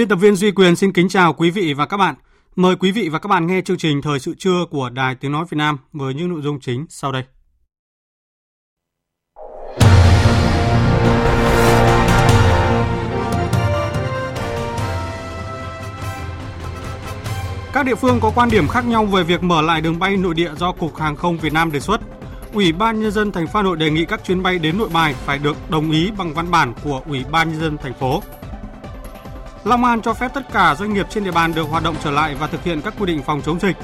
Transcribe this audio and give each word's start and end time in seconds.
Biên 0.00 0.08
tập 0.08 0.16
viên 0.16 0.36
Duy 0.36 0.50
Quyền 0.50 0.76
xin 0.76 0.92
kính 0.92 1.08
chào 1.08 1.32
quý 1.32 1.50
vị 1.50 1.74
và 1.74 1.86
các 1.86 1.96
bạn. 1.96 2.14
Mời 2.56 2.76
quý 2.76 2.92
vị 2.92 3.08
và 3.08 3.18
các 3.18 3.28
bạn 3.28 3.46
nghe 3.46 3.60
chương 3.60 3.76
trình 3.76 4.02
Thời 4.02 4.18
sự 4.18 4.34
trưa 4.38 4.64
của 4.70 4.90
Đài 4.90 5.14
Tiếng 5.14 5.32
Nói 5.32 5.44
Việt 5.50 5.56
Nam 5.56 5.78
với 5.92 6.14
những 6.14 6.28
nội 6.28 6.42
dung 6.42 6.60
chính 6.60 6.86
sau 6.88 7.12
đây. 7.12 7.22
Các 17.72 17.86
địa 17.86 17.94
phương 17.94 18.20
có 18.20 18.32
quan 18.34 18.50
điểm 18.50 18.68
khác 18.68 18.86
nhau 18.86 19.06
về 19.06 19.22
việc 19.22 19.42
mở 19.42 19.62
lại 19.62 19.80
đường 19.80 19.98
bay 19.98 20.16
nội 20.16 20.34
địa 20.34 20.50
do 20.56 20.72
Cục 20.72 20.96
Hàng 20.96 21.16
không 21.16 21.38
Việt 21.38 21.52
Nam 21.52 21.72
đề 21.72 21.80
xuất. 21.80 22.00
Ủy 22.54 22.72
ban 22.72 23.00
nhân 23.00 23.10
dân 23.10 23.32
thành 23.32 23.46
phố 23.46 23.52
Hà 23.54 23.62
Nội 23.62 23.76
đề 23.76 23.90
nghị 23.90 24.04
các 24.04 24.24
chuyến 24.24 24.42
bay 24.42 24.58
đến 24.58 24.78
Nội 24.78 24.88
Bài 24.92 25.14
phải 25.14 25.38
được 25.38 25.70
đồng 25.70 25.90
ý 25.90 26.10
bằng 26.18 26.34
văn 26.34 26.50
bản 26.50 26.74
của 26.84 27.02
Ủy 27.06 27.24
ban 27.30 27.50
nhân 27.50 27.60
dân 27.60 27.76
thành 27.82 27.94
phố. 27.94 28.22
Long 29.64 29.84
An 29.84 30.02
cho 30.02 30.14
phép 30.14 30.34
tất 30.34 30.52
cả 30.52 30.74
doanh 30.74 30.94
nghiệp 30.94 31.06
trên 31.10 31.24
địa 31.24 31.30
bàn 31.30 31.54
được 31.54 31.68
hoạt 31.70 31.82
động 31.82 31.96
trở 32.04 32.10
lại 32.10 32.34
và 32.34 32.46
thực 32.46 32.64
hiện 32.64 32.82
các 32.82 32.94
quy 32.98 33.06
định 33.06 33.22
phòng 33.22 33.42
chống 33.42 33.60
dịch. 33.60 33.76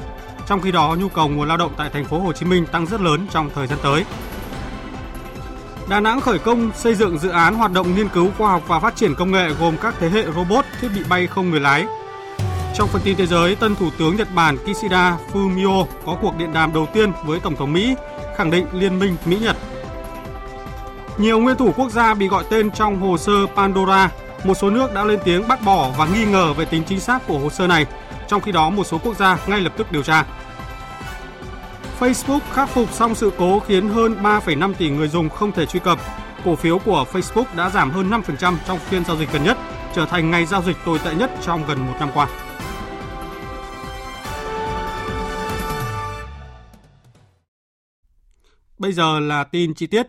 Trong 0.47 0.61
khi 0.61 0.71
đó, 0.71 0.95
nhu 0.99 1.09
cầu 1.09 1.27
nguồn 1.27 1.47
lao 1.47 1.57
động 1.57 1.73
tại 1.77 1.89
thành 1.93 2.05
phố 2.05 2.19
Hồ 2.19 2.33
Chí 2.33 2.45
Minh 2.45 2.65
tăng 2.65 2.85
rất 2.85 3.01
lớn 3.01 3.27
trong 3.31 3.49
thời 3.55 3.67
gian 3.67 3.79
tới. 3.83 4.05
Đà 5.89 5.99
Nẵng 5.99 6.21
khởi 6.21 6.39
công 6.39 6.71
xây 6.75 6.95
dựng 6.95 7.17
dự 7.17 7.29
án 7.29 7.55
hoạt 7.55 7.71
động 7.71 7.95
nghiên 7.95 8.09
cứu 8.09 8.31
khoa 8.37 8.51
học 8.51 8.63
và 8.67 8.79
phát 8.79 8.95
triển 8.95 9.15
công 9.15 9.31
nghệ 9.31 9.49
gồm 9.59 9.77
các 9.77 9.95
thế 9.99 10.09
hệ 10.09 10.23
robot, 10.35 10.65
thiết 10.81 10.87
bị 10.95 11.01
bay 11.09 11.27
không 11.27 11.49
người 11.49 11.59
lái. 11.59 11.85
Trong 12.75 12.87
phần 12.87 13.01
tin 13.05 13.17
thế 13.17 13.25
giới, 13.25 13.55
tân 13.55 13.75
thủ 13.75 13.89
tướng 13.97 14.15
Nhật 14.15 14.27
Bản 14.35 14.57
Kishida 14.57 15.17
Fumio 15.33 15.85
có 16.05 16.17
cuộc 16.21 16.37
điện 16.37 16.53
đàm 16.53 16.73
đầu 16.73 16.87
tiên 16.93 17.11
với 17.25 17.39
Tổng 17.39 17.55
thống 17.55 17.73
Mỹ, 17.73 17.95
khẳng 18.37 18.51
định 18.51 18.67
liên 18.73 18.99
minh 18.99 19.15
Mỹ-Nhật. 19.25 19.57
Nhiều 21.17 21.39
nguyên 21.39 21.57
thủ 21.57 21.71
quốc 21.75 21.91
gia 21.91 22.13
bị 22.13 22.27
gọi 22.27 22.43
tên 22.49 22.71
trong 22.71 23.01
hồ 23.01 23.17
sơ 23.17 23.33
Pandora 23.55 24.09
một 24.47 24.57
số 24.57 24.69
nước 24.69 24.93
đã 24.93 25.03
lên 25.03 25.19
tiếng 25.23 25.47
bác 25.47 25.65
bỏ 25.65 25.91
và 25.97 26.05
nghi 26.05 26.25
ngờ 26.25 26.53
về 26.53 26.65
tính 26.65 26.83
chính 26.87 26.99
xác 26.99 27.27
của 27.27 27.39
hồ 27.39 27.49
sơ 27.49 27.67
này, 27.67 27.85
trong 28.27 28.41
khi 28.41 28.51
đó 28.51 28.69
một 28.69 28.83
số 28.83 28.97
quốc 28.97 29.17
gia 29.17 29.39
ngay 29.47 29.61
lập 29.61 29.73
tức 29.77 29.91
điều 29.91 30.03
tra. 30.03 30.25
Facebook 31.99 32.39
khắc 32.53 32.69
phục 32.69 32.93
xong 32.93 33.15
sự 33.15 33.31
cố 33.37 33.59
khiến 33.59 33.89
hơn 33.89 34.23
3,5 34.23 34.73
tỷ 34.73 34.89
người 34.89 35.07
dùng 35.07 35.29
không 35.29 35.51
thể 35.51 35.65
truy 35.65 35.79
cập. 35.79 35.99
Cổ 36.45 36.55
phiếu 36.55 36.79
của 36.79 37.05
Facebook 37.11 37.43
đã 37.55 37.69
giảm 37.69 37.91
hơn 37.91 38.09
5% 38.09 38.55
trong 38.67 38.79
phiên 38.79 39.05
giao 39.05 39.17
dịch 39.17 39.33
gần 39.33 39.43
nhất, 39.43 39.57
trở 39.95 40.05
thành 40.05 40.31
ngày 40.31 40.45
giao 40.45 40.63
dịch 40.63 40.77
tồi 40.85 40.99
tệ 41.05 41.15
nhất 41.15 41.31
trong 41.41 41.67
gần 41.67 41.85
một 41.85 41.93
năm 41.99 42.09
qua. 42.13 42.27
Bây 48.77 48.93
giờ 48.93 49.19
là 49.19 49.43
tin 49.43 49.73
chi 49.73 49.87
tiết. 49.87 50.07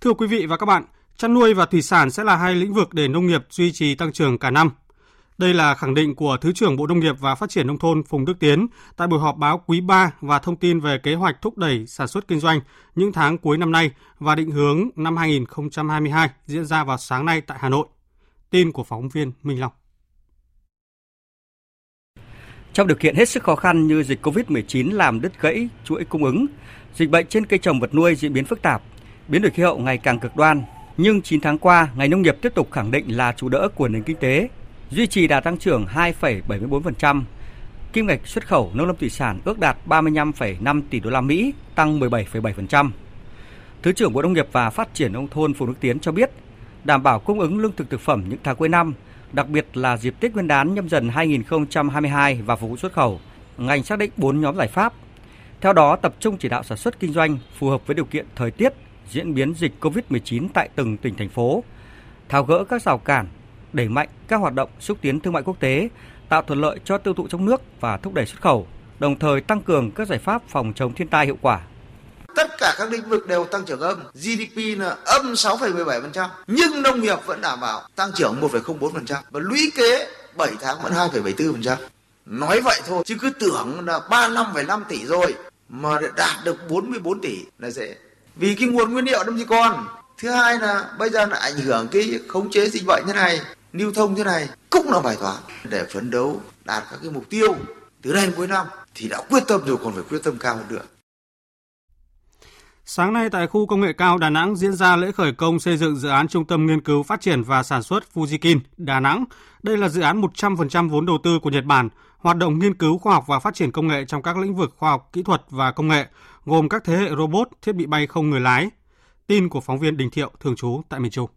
Thưa 0.00 0.12
quý 0.12 0.26
vị 0.26 0.46
và 0.46 0.56
các 0.56 0.66
bạn, 0.66 0.84
Chăn 1.16 1.34
nuôi 1.34 1.54
và 1.54 1.66
thủy 1.66 1.82
sản 1.82 2.10
sẽ 2.10 2.24
là 2.24 2.36
hai 2.36 2.54
lĩnh 2.54 2.74
vực 2.74 2.94
để 2.94 3.08
nông 3.08 3.26
nghiệp 3.26 3.46
duy 3.50 3.72
trì 3.72 3.94
tăng 3.94 4.12
trưởng 4.12 4.38
cả 4.38 4.50
năm. 4.50 4.70
Đây 5.38 5.54
là 5.54 5.74
khẳng 5.74 5.94
định 5.94 6.14
của 6.14 6.36
Thứ 6.40 6.52
trưởng 6.52 6.76
Bộ 6.76 6.86
Nông 6.86 7.00
nghiệp 7.00 7.14
và 7.20 7.34
Phát 7.34 7.50
triển 7.50 7.66
Nông 7.66 7.78
thôn 7.78 8.02
Phùng 8.02 8.24
Đức 8.24 8.38
Tiến 8.38 8.66
tại 8.96 9.08
buổi 9.08 9.18
họp 9.20 9.36
báo 9.36 9.62
quý 9.66 9.80
3 9.80 10.10
và 10.20 10.38
thông 10.38 10.56
tin 10.56 10.80
về 10.80 10.98
kế 10.98 11.14
hoạch 11.14 11.42
thúc 11.42 11.58
đẩy 11.58 11.86
sản 11.86 12.08
xuất 12.08 12.28
kinh 12.28 12.40
doanh 12.40 12.60
những 12.94 13.12
tháng 13.12 13.38
cuối 13.38 13.58
năm 13.58 13.72
nay 13.72 13.90
và 14.18 14.34
định 14.34 14.50
hướng 14.50 14.88
năm 14.96 15.16
2022 15.16 16.30
diễn 16.46 16.64
ra 16.64 16.84
vào 16.84 16.98
sáng 16.98 17.26
nay 17.26 17.40
tại 17.40 17.58
Hà 17.60 17.68
Nội. 17.68 17.86
Tin 18.50 18.72
của 18.72 18.84
phóng 18.84 19.08
viên 19.08 19.32
Minh 19.42 19.60
Long. 19.60 19.72
Trong 22.72 22.86
điều 22.86 22.96
kiện 22.96 23.16
hết 23.16 23.28
sức 23.28 23.42
khó 23.42 23.56
khăn 23.56 23.86
như 23.86 24.02
dịch 24.02 24.26
COVID-19 24.26 24.94
làm 24.94 25.20
đứt 25.20 25.32
gãy 25.40 25.68
chuỗi 25.84 26.04
cung 26.04 26.24
ứng, 26.24 26.46
dịch 26.94 27.10
bệnh 27.10 27.26
trên 27.26 27.46
cây 27.46 27.58
trồng 27.58 27.80
vật 27.80 27.94
nuôi 27.94 28.14
diễn 28.14 28.32
biến 28.32 28.44
phức 28.44 28.62
tạp, 28.62 28.82
biến 29.28 29.42
đổi 29.42 29.50
khí 29.50 29.62
hậu 29.62 29.78
ngày 29.78 29.98
càng 29.98 30.18
cực 30.18 30.36
đoan 30.36 30.62
nhưng 30.96 31.22
9 31.22 31.40
tháng 31.40 31.58
qua, 31.58 31.88
ngành 31.96 32.10
nông 32.10 32.22
nghiệp 32.22 32.36
tiếp 32.42 32.52
tục 32.54 32.68
khẳng 32.72 32.90
định 32.90 33.16
là 33.16 33.32
chủ 33.32 33.48
đỡ 33.48 33.68
của 33.74 33.88
nền 33.88 34.02
kinh 34.02 34.16
tế, 34.16 34.48
duy 34.90 35.06
trì 35.06 35.26
đà 35.26 35.40
tăng 35.40 35.58
trưởng 35.58 35.86
2,74%. 35.94 37.22
Kim 37.92 38.06
ngạch 38.06 38.26
xuất 38.26 38.46
khẩu 38.46 38.70
nông 38.74 38.86
lâm 38.86 38.96
thủy 38.96 39.10
sản 39.10 39.40
ước 39.44 39.58
đạt 39.58 39.76
35,5 39.86 40.82
tỷ 40.90 41.00
đô 41.00 41.10
la 41.10 41.20
Mỹ, 41.20 41.52
tăng 41.74 42.00
17,7%. 42.00 42.90
Thứ 43.82 43.92
trưởng 43.92 44.12
Bộ 44.12 44.22
Nông 44.22 44.32
nghiệp 44.32 44.48
và 44.52 44.70
Phát 44.70 44.94
triển 44.94 45.12
nông 45.12 45.28
thôn 45.28 45.54
Phùng 45.54 45.68
Đức 45.68 45.74
Tiến 45.80 46.00
cho 46.00 46.12
biết, 46.12 46.30
đảm 46.84 47.02
bảo 47.02 47.20
cung 47.20 47.40
ứng 47.40 47.58
lương 47.58 47.72
thực 47.76 47.90
thực 47.90 48.00
phẩm 48.00 48.24
những 48.28 48.38
tháng 48.44 48.56
cuối 48.56 48.68
năm, 48.68 48.94
đặc 49.32 49.48
biệt 49.48 49.66
là 49.76 49.96
dịp 49.96 50.14
Tết 50.20 50.34
Nguyên 50.34 50.48
đán 50.48 50.74
nhâm 50.74 50.88
dần 50.88 51.08
2022 51.08 52.42
và 52.46 52.56
phục 52.56 52.70
vụ 52.70 52.76
xuất 52.76 52.92
khẩu, 52.92 53.20
ngành 53.58 53.82
xác 53.82 53.98
định 53.98 54.10
4 54.16 54.40
nhóm 54.40 54.56
giải 54.56 54.68
pháp. 54.68 54.92
Theo 55.60 55.72
đó, 55.72 55.96
tập 55.96 56.14
trung 56.20 56.36
chỉ 56.38 56.48
đạo 56.48 56.62
sản 56.62 56.78
xuất 56.78 57.00
kinh 57.00 57.12
doanh 57.12 57.38
phù 57.58 57.68
hợp 57.68 57.86
với 57.86 57.94
điều 57.94 58.04
kiện 58.04 58.26
thời 58.36 58.50
tiết, 58.50 58.72
diễn 59.10 59.34
biến 59.34 59.54
dịch 59.54 59.72
COVID-19 59.80 60.48
tại 60.54 60.68
từng 60.76 60.96
tỉnh 60.96 61.14
thành 61.16 61.28
phố, 61.28 61.64
tháo 62.28 62.44
gỡ 62.44 62.64
các 62.68 62.82
rào 62.82 62.98
cản, 62.98 63.26
đẩy 63.72 63.88
mạnh 63.88 64.08
các 64.28 64.36
hoạt 64.36 64.54
động 64.54 64.70
xúc 64.80 64.98
tiến 65.00 65.20
thương 65.20 65.32
mại 65.32 65.42
quốc 65.42 65.60
tế, 65.60 65.88
tạo 66.28 66.42
thuận 66.42 66.60
lợi 66.60 66.78
cho 66.84 66.98
tiêu 66.98 67.14
thụ 67.14 67.28
trong 67.28 67.44
nước 67.44 67.62
và 67.80 67.96
thúc 67.96 68.14
đẩy 68.14 68.26
xuất 68.26 68.40
khẩu, 68.40 68.66
đồng 68.98 69.18
thời 69.18 69.40
tăng 69.40 69.62
cường 69.62 69.90
các 69.90 70.08
giải 70.08 70.18
pháp 70.18 70.42
phòng 70.48 70.72
chống 70.76 70.94
thiên 70.94 71.08
tai 71.08 71.26
hiệu 71.26 71.38
quả. 71.42 71.60
Tất 72.36 72.50
cả 72.58 72.74
các 72.78 72.92
lĩnh 72.92 73.08
vực 73.08 73.26
đều 73.26 73.44
tăng 73.44 73.64
trưởng 73.64 73.80
âm, 73.80 74.02
GDP 74.14 74.78
là 74.78 74.96
âm 75.04 75.32
6,17%, 75.32 76.28
nhưng 76.46 76.82
nông 76.82 77.00
nghiệp 77.00 77.18
vẫn 77.26 77.40
đảm 77.40 77.60
bảo 77.60 77.82
tăng 77.96 78.10
trưởng 78.14 78.40
1,04% 78.40 79.22
và 79.30 79.40
lũy 79.40 79.72
kế 79.76 80.08
7 80.36 80.50
tháng 80.60 80.76
vẫn 80.82 80.92
2,74%. 80.92 81.76
Nói 82.26 82.60
vậy 82.60 82.80
thôi 82.86 83.02
chứ 83.06 83.16
cứ 83.20 83.30
tưởng 83.30 83.86
là 83.86 84.00
35,5 84.10 84.80
tỷ 84.88 85.06
rồi 85.06 85.34
mà 85.68 85.98
đạt 86.16 86.44
được 86.44 86.56
44 86.68 87.20
tỷ 87.20 87.38
là 87.58 87.70
dễ 87.70 87.96
vì 88.36 88.54
cái 88.54 88.68
nguồn 88.68 88.92
nguyên 88.92 89.04
liệu 89.04 89.24
làm 89.24 89.38
gì 89.38 89.44
còn. 89.44 89.86
Thứ 90.18 90.30
hai 90.30 90.58
là 90.58 90.90
bây 90.98 91.10
giờ 91.10 91.26
là 91.26 91.36
ảnh 91.36 91.56
hưởng 91.56 91.88
cái 91.88 92.20
khống 92.28 92.50
chế 92.50 92.68
dịch 92.68 92.86
bệnh 92.86 93.04
thế 93.06 93.12
này 93.12 93.40
lưu 93.72 93.92
thông 93.94 94.14
thế 94.14 94.24
này 94.24 94.48
cũng 94.70 94.90
là 94.90 95.00
bài 95.00 95.16
toán 95.20 95.36
để 95.64 95.84
phấn 95.92 96.10
đấu 96.10 96.40
đạt 96.64 96.82
các 96.90 96.98
cái 97.02 97.10
mục 97.10 97.24
tiêu 97.30 97.56
từ 98.02 98.12
nay 98.12 98.26
đến 98.26 98.34
cuối 98.36 98.46
năm 98.46 98.66
thì 98.94 99.08
đã 99.08 99.20
quyết 99.30 99.42
tâm 99.48 99.60
rồi 99.66 99.76
còn 99.84 99.94
phải 99.94 100.02
quyết 100.10 100.18
tâm 100.24 100.38
cao 100.38 100.56
hơn 100.56 100.64
nữa. 100.68 100.82
Sáng 102.84 103.12
nay 103.12 103.30
tại 103.30 103.46
khu 103.46 103.66
công 103.66 103.80
nghệ 103.80 103.92
cao 103.92 104.18
Đà 104.18 104.30
Nẵng 104.30 104.56
diễn 104.56 104.72
ra 104.72 104.96
lễ 104.96 105.12
khởi 105.12 105.32
công 105.32 105.60
xây 105.60 105.76
dựng 105.76 105.96
dự 105.96 106.08
án 106.08 106.28
Trung 106.28 106.46
tâm 106.46 106.66
Nghiên 106.66 106.80
cứu 106.80 107.02
Phát 107.02 107.20
triển 107.20 107.42
và 107.42 107.62
Sản 107.62 107.82
xuất 107.82 108.04
Fujikin 108.14 108.58
Đà 108.76 109.00
Nẵng. 109.00 109.24
Đây 109.62 109.76
là 109.76 109.88
dự 109.88 110.00
án 110.00 110.20
100% 110.20 110.88
vốn 110.88 111.06
đầu 111.06 111.18
tư 111.22 111.38
của 111.38 111.50
Nhật 111.50 111.64
Bản, 111.64 111.88
hoạt 112.18 112.36
động 112.36 112.58
nghiên 112.58 112.74
cứu 112.74 112.98
khoa 112.98 113.14
học 113.14 113.24
và 113.26 113.38
phát 113.38 113.54
triển 113.54 113.72
công 113.72 113.86
nghệ 113.86 114.04
trong 114.04 114.22
các 114.22 114.36
lĩnh 114.36 114.56
vực 114.56 114.74
khoa 114.76 114.90
học 114.90 115.08
kỹ 115.12 115.22
thuật 115.22 115.42
và 115.50 115.72
công 115.72 115.88
nghệ, 115.88 116.06
gồm 116.44 116.68
các 116.68 116.84
thế 116.84 116.96
hệ 116.96 117.08
robot, 117.18 117.48
thiết 117.62 117.72
bị 117.72 117.86
bay 117.86 118.06
không 118.06 118.30
người 118.30 118.40
lái. 118.40 118.70
Tin 119.26 119.48
của 119.48 119.60
phóng 119.60 119.78
viên 119.78 119.96
Đình 119.96 120.10
Thiệu 120.10 120.30
thường 120.40 120.56
trú 120.56 120.82
tại 120.88 121.00
miền 121.00 121.10
Trung. 121.10 121.30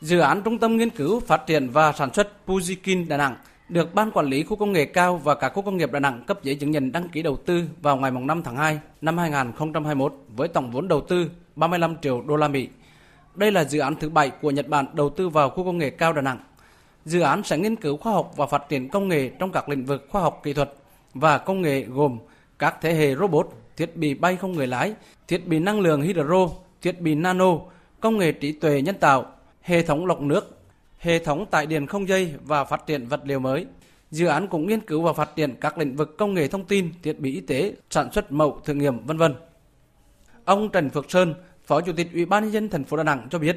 Dự 0.00 0.18
án 0.18 0.42
Trung 0.42 0.58
tâm 0.58 0.76
Nghiên 0.76 0.90
cứu 0.90 1.20
Phát 1.20 1.46
triển 1.46 1.68
và 1.68 1.92
Sản 1.92 2.14
xuất 2.14 2.32
Pujikin 2.46 3.08
Đà 3.08 3.16
Nẵng 3.16 3.36
được 3.68 3.94
Ban 3.94 4.10
Quản 4.10 4.26
lý 4.26 4.42
Khu 4.42 4.56
công 4.56 4.72
nghệ 4.72 4.84
cao 4.84 5.16
và 5.16 5.34
cả 5.34 5.48
khu 5.48 5.62
công 5.62 5.76
nghiệp 5.76 5.92
Đà 5.92 6.00
Nẵng 6.00 6.24
cấp 6.26 6.38
giấy 6.42 6.54
chứng 6.54 6.70
nhận 6.70 6.92
đăng 6.92 7.08
ký 7.08 7.22
đầu 7.22 7.36
tư 7.36 7.64
vào 7.82 7.96
ngày 7.96 8.10
5 8.10 8.42
tháng 8.42 8.56
2 8.56 8.80
năm 9.00 9.18
2021 9.18 10.14
với 10.36 10.48
tổng 10.48 10.70
vốn 10.70 10.88
đầu 10.88 11.00
tư 11.00 11.30
35 11.56 11.96
triệu 12.02 12.22
đô 12.22 12.36
la 12.36 12.48
Mỹ. 12.48 12.68
Đây 13.34 13.52
là 13.52 13.64
dự 13.64 13.78
án 13.78 13.96
thứ 13.96 14.08
bảy 14.08 14.30
của 14.30 14.50
Nhật 14.50 14.68
Bản 14.68 14.86
đầu 14.92 15.10
tư 15.10 15.28
vào 15.28 15.50
khu 15.50 15.64
công 15.64 15.78
nghệ 15.78 15.90
cao 15.90 16.12
Đà 16.12 16.22
Nẵng. 16.22 16.38
Dự 17.04 17.20
án 17.20 17.42
sẽ 17.42 17.58
nghiên 17.58 17.76
cứu 17.76 17.96
khoa 17.96 18.12
học 18.12 18.32
và 18.36 18.46
phát 18.46 18.68
triển 18.68 18.88
công 18.88 19.08
nghệ 19.08 19.28
trong 19.28 19.52
các 19.52 19.68
lĩnh 19.68 19.84
vực 19.84 20.06
khoa 20.10 20.22
học 20.22 20.40
kỹ 20.42 20.52
thuật 20.52 20.74
và 21.14 21.38
công 21.38 21.62
nghệ 21.62 21.82
gồm 21.82 22.18
các 22.58 22.76
thế 22.80 22.94
hệ 22.94 23.14
robot, 23.14 23.48
thiết 23.76 23.96
bị 23.96 24.14
bay 24.14 24.36
không 24.36 24.52
người 24.52 24.66
lái, 24.66 24.94
thiết 25.28 25.46
bị 25.46 25.58
năng 25.58 25.80
lượng 25.80 26.02
hydro, 26.02 26.48
thiết 26.82 27.00
bị 27.00 27.14
nano, 27.14 27.58
công 28.00 28.18
nghệ 28.18 28.32
trí 28.32 28.52
tuệ 28.52 28.82
nhân 28.82 28.94
tạo, 29.00 29.32
hệ 29.60 29.82
thống 29.82 30.06
lọc 30.06 30.20
nước, 30.20 30.60
hệ 30.98 31.18
thống 31.18 31.46
tải 31.46 31.66
điện 31.66 31.86
không 31.86 32.08
dây 32.08 32.34
và 32.44 32.64
phát 32.64 32.86
triển 32.86 33.06
vật 33.06 33.20
liệu 33.24 33.38
mới. 33.38 33.66
Dự 34.10 34.26
án 34.26 34.48
cũng 34.48 34.66
nghiên 34.66 34.80
cứu 34.80 35.02
và 35.02 35.12
phát 35.12 35.36
triển 35.36 35.54
các 35.60 35.78
lĩnh 35.78 35.96
vực 35.96 36.18
công 36.18 36.34
nghệ 36.34 36.48
thông 36.48 36.64
tin, 36.64 36.92
thiết 37.02 37.20
bị 37.20 37.34
y 37.34 37.40
tế, 37.40 37.74
sản 37.90 38.12
xuất 38.12 38.32
mẫu 38.32 38.60
thử 38.64 38.74
nghiệm 38.74 39.06
vân 39.06 39.18
vân. 39.18 39.34
Ông 40.44 40.68
Trần 40.68 40.90
Phước 40.90 41.10
Sơn, 41.10 41.34
Phó 41.66 41.80
Chủ 41.80 41.92
tịch 41.92 42.08
Ủy 42.12 42.24
ban 42.24 42.42
nhân 42.42 42.52
dân 42.52 42.68
thành 42.68 42.84
phố 42.84 42.96
Đà 42.96 43.02
Nẵng 43.02 43.28
cho 43.30 43.38
biết, 43.38 43.56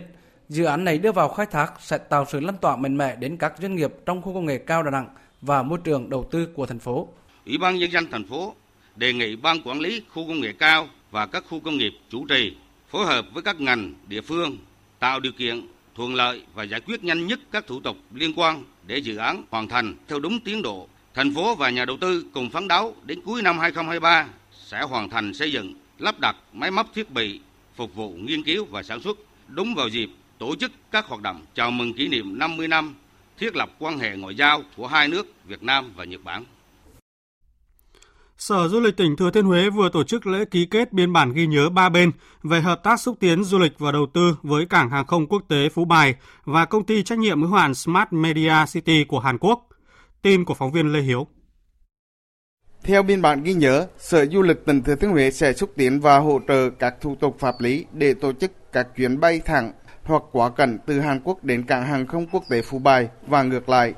dự 0.49 0.65
án 0.65 0.83
này 0.83 0.97
đưa 0.97 1.11
vào 1.11 1.29
khai 1.29 1.45
thác 1.45 1.73
sẽ 1.79 1.97
tạo 1.97 2.25
sự 2.29 2.39
lan 2.39 2.55
tỏa 2.61 2.75
mạnh 2.75 2.97
mẽ 2.97 3.15
đến 3.15 3.37
các 3.37 3.53
doanh 3.61 3.75
nghiệp 3.75 3.93
trong 4.05 4.21
khu 4.21 4.33
công 4.33 4.45
nghệ 4.45 4.57
cao 4.57 4.83
Đà 4.83 4.91
Nẵng 4.91 5.07
và 5.41 5.63
môi 5.63 5.79
trường 5.83 6.09
đầu 6.09 6.23
tư 6.31 6.47
của 6.55 6.65
thành 6.65 6.79
phố. 6.79 7.07
Ủy 7.45 7.57
ban 7.57 7.75
nhân 7.77 7.91
dân 7.91 8.05
thành 8.11 8.27
phố 8.27 8.53
đề 8.99 9.13
nghị 9.13 9.35
ban 9.35 9.61
quản 9.61 9.79
lý 9.79 10.01
khu 10.09 10.27
công 10.27 10.39
nghệ 10.39 10.53
cao 10.53 10.89
và 11.11 11.25
các 11.25 11.43
khu 11.49 11.59
công 11.59 11.77
nghiệp 11.77 11.93
chủ 12.09 12.25
trì 12.25 12.55
phối 12.89 13.05
hợp 13.05 13.25
với 13.33 13.43
các 13.43 13.61
ngành 13.61 13.93
địa 14.07 14.21
phương 14.21 14.57
tạo 14.99 15.19
điều 15.19 15.31
kiện 15.31 15.67
thuận 15.95 16.15
lợi 16.15 16.43
và 16.53 16.63
giải 16.63 16.79
quyết 16.79 17.03
nhanh 17.03 17.27
nhất 17.27 17.39
các 17.51 17.67
thủ 17.67 17.79
tục 17.79 17.97
liên 18.13 18.33
quan 18.35 18.63
để 18.87 18.97
dự 18.97 19.17
án 19.17 19.43
hoàn 19.49 19.67
thành 19.67 19.95
theo 20.07 20.19
đúng 20.19 20.39
tiến 20.39 20.61
độ. 20.61 20.87
Thành 21.13 21.33
phố 21.33 21.55
và 21.55 21.69
nhà 21.69 21.85
đầu 21.85 21.97
tư 21.97 22.25
cùng 22.33 22.49
phấn 22.49 22.67
đấu 22.67 22.95
đến 23.03 23.21
cuối 23.21 23.41
năm 23.41 23.59
2023 23.59 24.27
sẽ 24.51 24.81
hoàn 24.81 25.09
thành 25.09 25.33
xây 25.33 25.51
dựng, 25.51 25.73
lắp 25.99 26.19
đặt 26.19 26.35
máy 26.53 26.71
móc 26.71 26.93
thiết 26.95 27.11
bị 27.11 27.39
phục 27.75 27.95
vụ 27.95 28.09
nghiên 28.09 28.43
cứu 28.43 28.65
và 28.65 28.83
sản 28.83 29.01
xuất 29.01 29.17
đúng 29.47 29.75
vào 29.75 29.87
dịp 29.87 30.09
tổ 30.37 30.55
chức 30.55 30.71
các 30.91 31.05
hoạt 31.05 31.21
động 31.21 31.45
chào 31.55 31.71
mừng 31.71 31.93
kỷ 31.93 32.07
niệm 32.07 32.39
50 32.39 32.67
năm 32.67 32.95
thiết 33.37 33.55
lập 33.55 33.69
quan 33.79 33.99
hệ 33.99 34.15
ngoại 34.15 34.35
giao 34.35 34.63
của 34.75 34.87
hai 34.87 35.07
nước 35.07 35.33
Việt 35.45 35.63
Nam 35.63 35.91
và 35.95 36.03
Nhật 36.03 36.23
Bản. 36.23 36.45
Sở 38.39 38.67
Du 38.67 38.79
lịch 38.79 38.97
tỉnh 38.97 39.15
Thừa 39.15 39.31
Thiên 39.31 39.45
Huế 39.45 39.69
vừa 39.69 39.89
tổ 39.89 40.03
chức 40.03 40.27
lễ 40.27 40.45
ký 40.45 40.65
kết 40.65 40.93
biên 40.93 41.13
bản 41.13 41.33
ghi 41.33 41.47
nhớ 41.47 41.69
ba 41.69 41.89
bên 41.89 42.11
về 42.43 42.61
hợp 42.61 42.83
tác 42.83 42.99
xúc 42.99 43.17
tiến 43.19 43.43
du 43.43 43.59
lịch 43.59 43.79
và 43.79 43.91
đầu 43.91 44.07
tư 44.13 44.37
với 44.43 44.65
cảng 44.65 44.89
hàng 44.89 45.05
không 45.05 45.27
quốc 45.27 45.43
tế 45.47 45.69
Phú 45.69 45.85
Bài 45.85 46.15
và 46.45 46.65
công 46.65 46.85
ty 46.85 47.03
trách 47.03 47.19
nhiệm 47.19 47.41
hữu 47.41 47.51
hạn 47.51 47.73
Smart 47.73 48.07
Media 48.11 48.53
City 48.73 49.03
của 49.03 49.19
Hàn 49.19 49.37
Quốc. 49.37 49.67
Tin 50.21 50.45
của 50.45 50.53
phóng 50.53 50.71
viên 50.71 50.93
Lê 50.93 51.01
Hiếu. 51.01 51.27
Theo 52.83 53.03
biên 53.03 53.21
bản 53.21 53.43
ghi 53.43 53.53
nhớ, 53.53 53.87
Sở 53.97 54.25
Du 54.25 54.41
lịch 54.41 54.65
tỉnh 54.65 54.83
Thừa 54.83 54.95
Thiên 54.95 55.11
Huế 55.11 55.31
sẽ 55.31 55.53
xúc 55.53 55.73
tiến 55.75 55.99
và 55.99 56.17
hỗ 56.17 56.39
trợ 56.47 56.69
các 56.69 56.95
thủ 57.01 57.15
tục 57.15 57.35
pháp 57.39 57.61
lý 57.61 57.85
để 57.93 58.13
tổ 58.13 58.33
chức 58.33 58.51
các 58.71 58.87
chuyến 58.95 59.19
bay 59.19 59.41
thẳng 59.45 59.73
hoặc 60.03 60.23
quá 60.31 60.49
cảnh 60.49 60.77
từ 60.85 60.99
Hàn 60.99 61.21
Quốc 61.23 61.43
đến 61.43 61.63
cảng 61.63 61.85
hàng 61.85 62.07
không 62.07 62.27
quốc 62.31 62.43
tế 62.49 62.61
Phú 62.61 62.79
Bài 62.79 63.09
và 63.27 63.43
ngược 63.43 63.69
lại. 63.69 63.93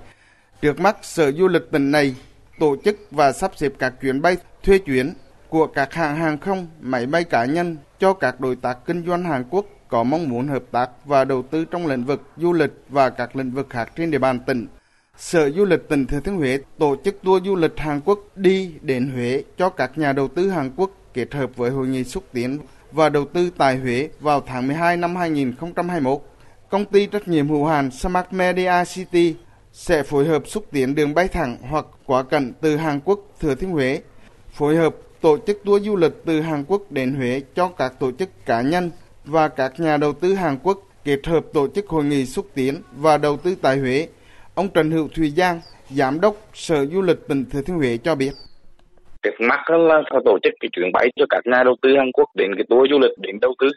Trước 0.62 0.80
mắt, 0.80 0.98
Sở 1.02 1.32
Du 1.32 1.48
lịch 1.48 1.72
tỉnh 1.72 1.92
này 1.92 2.16
tổ 2.62 2.76
chức 2.86 2.98
và 3.12 3.32
sắp 3.32 3.52
xếp 3.56 3.72
các 3.80 3.94
chuyến 4.02 4.22
bay 4.22 4.38
thuê 4.64 4.78
chuyến 4.78 5.14
của 5.50 5.68
các 5.68 5.94
hãng 5.94 6.16
hàng 6.16 6.38
không, 6.38 6.68
máy 6.82 7.06
bay 7.06 7.24
cá 7.24 7.46
nhân 7.46 7.78
cho 8.00 8.14
các 8.14 8.40
đối 8.40 8.56
tác 8.56 8.78
kinh 8.86 9.06
doanh 9.08 9.24
Hàn 9.24 9.44
Quốc 9.50 9.66
có 9.88 10.04
mong 10.04 10.30
muốn 10.30 10.48
hợp 10.48 10.64
tác 10.72 10.90
và 11.06 11.26
đầu 11.26 11.44
tư 11.44 11.66
trong 11.66 11.88
lĩnh 11.88 12.04
vực 12.04 12.22
du 12.38 12.54
lịch 12.54 12.72
và 12.90 13.10
các 13.10 13.36
lĩnh 13.36 13.52
vực 13.52 13.70
khác 13.70 13.92
trên 13.96 14.12
địa 14.12 14.18
bàn 14.18 14.40
tỉnh. 14.40 14.68
Sở 15.18 15.52
Du 15.52 15.66
lịch 15.66 15.90
tỉnh 15.90 16.06
Thừa 16.06 16.20
Thiên 16.20 16.36
Huế 16.36 16.60
tổ 16.78 16.96
chức 17.06 17.22
tour 17.24 17.46
du 17.46 17.56
lịch 17.56 17.78
Hàn 17.78 18.02
Quốc 18.06 18.20
đi 18.36 18.74
đến 18.82 19.12
Huế 19.12 19.44
cho 19.58 19.70
các 19.70 19.98
nhà 19.98 20.14
đầu 20.14 20.28
tư 20.28 20.50
Hàn 20.50 20.72
Quốc 20.76 20.92
kết 21.14 21.34
hợp 21.34 21.50
với 21.56 21.72
hội 21.72 21.88
nghị 21.88 22.04
xúc 22.04 22.24
tiến 22.34 22.60
và 22.92 23.10
đầu 23.10 23.26
tư 23.26 23.52
tại 23.58 23.78
Huế 23.78 24.10
vào 24.20 24.42
tháng 24.42 24.68
12 24.68 24.98
năm 24.98 25.16
2021. 25.16 26.22
Công 26.70 26.86
ty 26.86 27.06
trách 27.06 27.28
nhiệm 27.28 27.50
hữu 27.50 27.66
hạn 27.66 27.92
Smart 27.92 28.28
Media 28.32 28.86
City 28.94 29.36
sẽ 29.74 30.04
phối 30.04 30.26
hợp 30.26 30.48
xúc 30.48 30.66
tiến 30.72 30.96
đường 30.96 31.14
bay 31.14 31.28
thẳng 31.28 31.58
hoặc 31.70 31.86
quá 32.06 32.24
cảnh 32.24 32.54
từ 32.62 32.78
Hàn 32.78 33.00
Quốc 33.06 33.20
Thừa 33.40 33.56
Thiên 33.56 33.72
Huế, 33.72 34.02
phối 34.54 34.76
hợp 34.76 34.96
tổ 35.22 35.38
chức 35.48 35.62
tour 35.66 35.86
du 35.86 35.96
lịch 35.96 36.14
từ 36.26 36.42
Hàn 36.42 36.64
Quốc 36.64 36.92
đến 36.92 37.16
Huế 37.16 37.42
cho 37.56 37.68
các 37.68 37.94
tổ 38.00 38.12
chức 38.12 38.30
cá 38.46 38.62
nhân 38.62 38.92
và 39.26 39.48
các 39.48 39.80
nhà 39.80 39.98
đầu 39.98 40.14
tư 40.14 40.34
Hàn 40.34 40.58
Quốc 40.64 40.82
kết 41.04 41.28
hợp 41.28 41.46
tổ 41.54 41.68
chức 41.68 41.88
hội 41.88 42.04
nghị 42.04 42.26
xúc 42.26 42.48
tiến 42.54 42.82
và 42.96 43.18
đầu 43.18 43.38
tư 43.38 43.56
tại 43.62 43.78
Huế. 43.78 44.08
Ông 44.54 44.70
Trần 44.70 44.92
Hữu 44.92 45.08
Thùy 45.08 45.34
Giang, 45.38 45.62
Giám 45.90 46.22
đốc 46.22 46.36
Sở 46.54 46.86
Du 46.86 47.02
lịch 47.02 47.28
tỉnh 47.28 47.46
Thừa 47.46 47.62
Thiên 47.62 47.78
Huế 47.78 47.98
cho 47.98 48.16
biết. 48.16 48.32
Trước 49.24 49.36
mắt 49.40 49.70
là 49.70 50.02
tổ 50.26 50.38
chức 50.44 50.54
cái 50.60 50.70
chuyến 50.74 50.92
bay 50.92 51.08
cho 51.16 51.26
các 51.30 51.42
nhà 51.46 51.64
đầu 51.64 51.76
tư 51.82 51.90
Hàn 51.98 52.12
Quốc 52.12 52.30
đến 52.36 52.52
cái 52.58 52.66
tour 52.70 52.92
du 52.92 53.00
lịch 53.00 53.16
đến 53.18 53.40
đầu 53.42 53.54
tư 53.60 53.68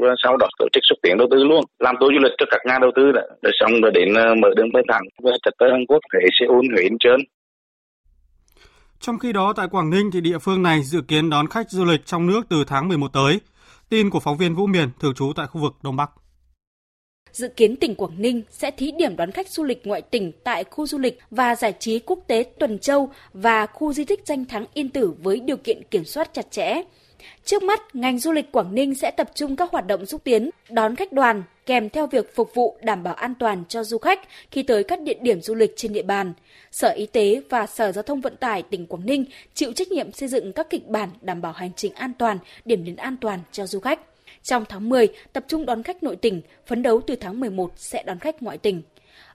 và 0.00 0.14
sau 0.22 0.36
đó 0.36 0.46
tổ 0.58 0.66
chức 0.72 0.82
xúc 0.88 0.98
tiến 1.02 1.16
đầu 1.18 1.28
tư 1.30 1.44
luôn 1.44 1.64
làm 1.78 1.94
tour 2.00 2.12
du 2.14 2.20
lịch 2.24 2.32
cho 2.38 2.46
các 2.50 2.60
nhà 2.66 2.78
đầu 2.80 2.90
tư 2.96 3.12
đó 3.12 3.22
rồi 3.42 3.52
xong 3.60 3.72
rồi 3.82 3.90
đến 3.94 4.14
ờ, 4.14 4.34
mở 4.34 4.48
đường 4.56 4.72
bay 4.72 4.82
thẳng 4.88 5.02
về 5.24 5.32
trật 5.44 5.54
tới 5.58 5.68
Hàn 5.72 5.86
Quốc 5.88 6.00
Huế 6.12 6.22
Seoul 6.38 6.66
Huế 6.74 6.82
Incheon 6.82 7.20
trong 9.00 9.18
khi 9.18 9.32
đó, 9.32 9.52
tại 9.56 9.68
Quảng 9.68 9.90
Ninh 9.90 10.10
thì 10.10 10.20
địa 10.20 10.38
phương 10.38 10.62
này 10.62 10.82
dự 10.82 11.00
kiến 11.08 11.30
đón 11.30 11.46
khách 11.46 11.70
du 11.70 11.84
lịch 11.84 12.06
trong 12.06 12.26
nước 12.26 12.40
từ 12.48 12.64
tháng 12.66 12.88
11 12.88 13.12
tới. 13.12 13.40
Tin 13.88 14.10
của 14.10 14.20
phóng 14.20 14.36
viên 14.36 14.54
Vũ 14.54 14.66
Miền 14.66 14.88
thường 15.00 15.14
trú 15.14 15.32
tại 15.36 15.46
khu 15.46 15.60
vực 15.60 15.72
Đông 15.82 15.96
Bắc. 15.96 16.10
Dự 17.32 17.48
kiến 17.48 17.76
tỉnh 17.76 17.94
Quảng 17.94 18.22
Ninh 18.22 18.42
sẽ 18.50 18.70
thí 18.70 18.90
điểm 18.90 19.16
đón 19.16 19.30
khách 19.30 19.48
du 19.48 19.64
lịch 19.64 19.86
ngoại 19.86 20.02
tỉnh 20.02 20.32
tại 20.44 20.64
khu 20.64 20.86
du 20.86 20.98
lịch 20.98 21.18
và 21.30 21.54
giải 21.54 21.74
trí 21.78 21.98
quốc 21.98 22.18
tế 22.26 22.44
Tuần 22.58 22.78
Châu 22.78 23.10
và 23.32 23.66
khu 23.66 23.92
di 23.92 24.04
tích 24.04 24.20
danh 24.26 24.44
thắng 24.44 24.64
Yên 24.74 24.88
Tử 24.88 25.12
với 25.22 25.40
điều 25.40 25.56
kiện 25.56 25.82
kiểm 25.90 26.04
soát 26.04 26.30
chặt 26.34 26.50
chẽ. 26.50 26.82
Trước 27.44 27.62
mắt, 27.62 27.94
ngành 27.94 28.18
du 28.18 28.32
lịch 28.32 28.52
Quảng 28.52 28.74
Ninh 28.74 28.94
sẽ 28.94 29.10
tập 29.10 29.30
trung 29.34 29.56
các 29.56 29.70
hoạt 29.70 29.86
động 29.86 30.06
xúc 30.06 30.24
tiến, 30.24 30.50
đón 30.70 30.96
khách 30.96 31.12
đoàn, 31.12 31.42
kèm 31.66 31.90
theo 31.90 32.06
việc 32.06 32.34
phục 32.34 32.54
vụ 32.54 32.76
đảm 32.82 33.02
bảo 33.02 33.14
an 33.14 33.34
toàn 33.38 33.64
cho 33.68 33.84
du 33.84 33.98
khách 33.98 34.20
khi 34.50 34.62
tới 34.62 34.84
các 34.84 35.00
địa 35.00 35.18
điểm 35.22 35.40
du 35.40 35.54
lịch 35.54 35.72
trên 35.76 35.92
địa 35.92 36.02
bàn. 36.02 36.32
Sở 36.70 36.88
Y 36.96 37.06
tế 37.06 37.42
và 37.50 37.66
Sở 37.66 37.92
Giao 37.92 38.02
thông 38.02 38.20
Vận 38.20 38.36
tải 38.36 38.62
tỉnh 38.62 38.86
Quảng 38.86 39.06
Ninh 39.06 39.24
chịu 39.54 39.72
trách 39.72 39.88
nhiệm 39.88 40.12
xây 40.12 40.28
dựng 40.28 40.52
các 40.52 40.70
kịch 40.70 40.88
bản 40.88 41.10
đảm 41.20 41.40
bảo 41.40 41.52
hành 41.52 41.70
trình 41.76 41.92
an 41.94 42.12
toàn, 42.18 42.38
điểm 42.64 42.84
đến 42.84 42.96
an 42.96 43.16
toàn 43.20 43.40
cho 43.52 43.66
du 43.66 43.80
khách. 43.80 44.00
Trong 44.42 44.64
tháng 44.68 44.88
10, 44.88 45.08
tập 45.32 45.44
trung 45.48 45.66
đón 45.66 45.82
khách 45.82 46.02
nội 46.02 46.16
tỉnh, 46.16 46.40
phấn 46.66 46.82
đấu 46.82 47.00
từ 47.06 47.16
tháng 47.16 47.40
11 47.40 47.72
sẽ 47.76 48.02
đón 48.02 48.18
khách 48.18 48.42
ngoại 48.42 48.58
tỉnh. 48.58 48.82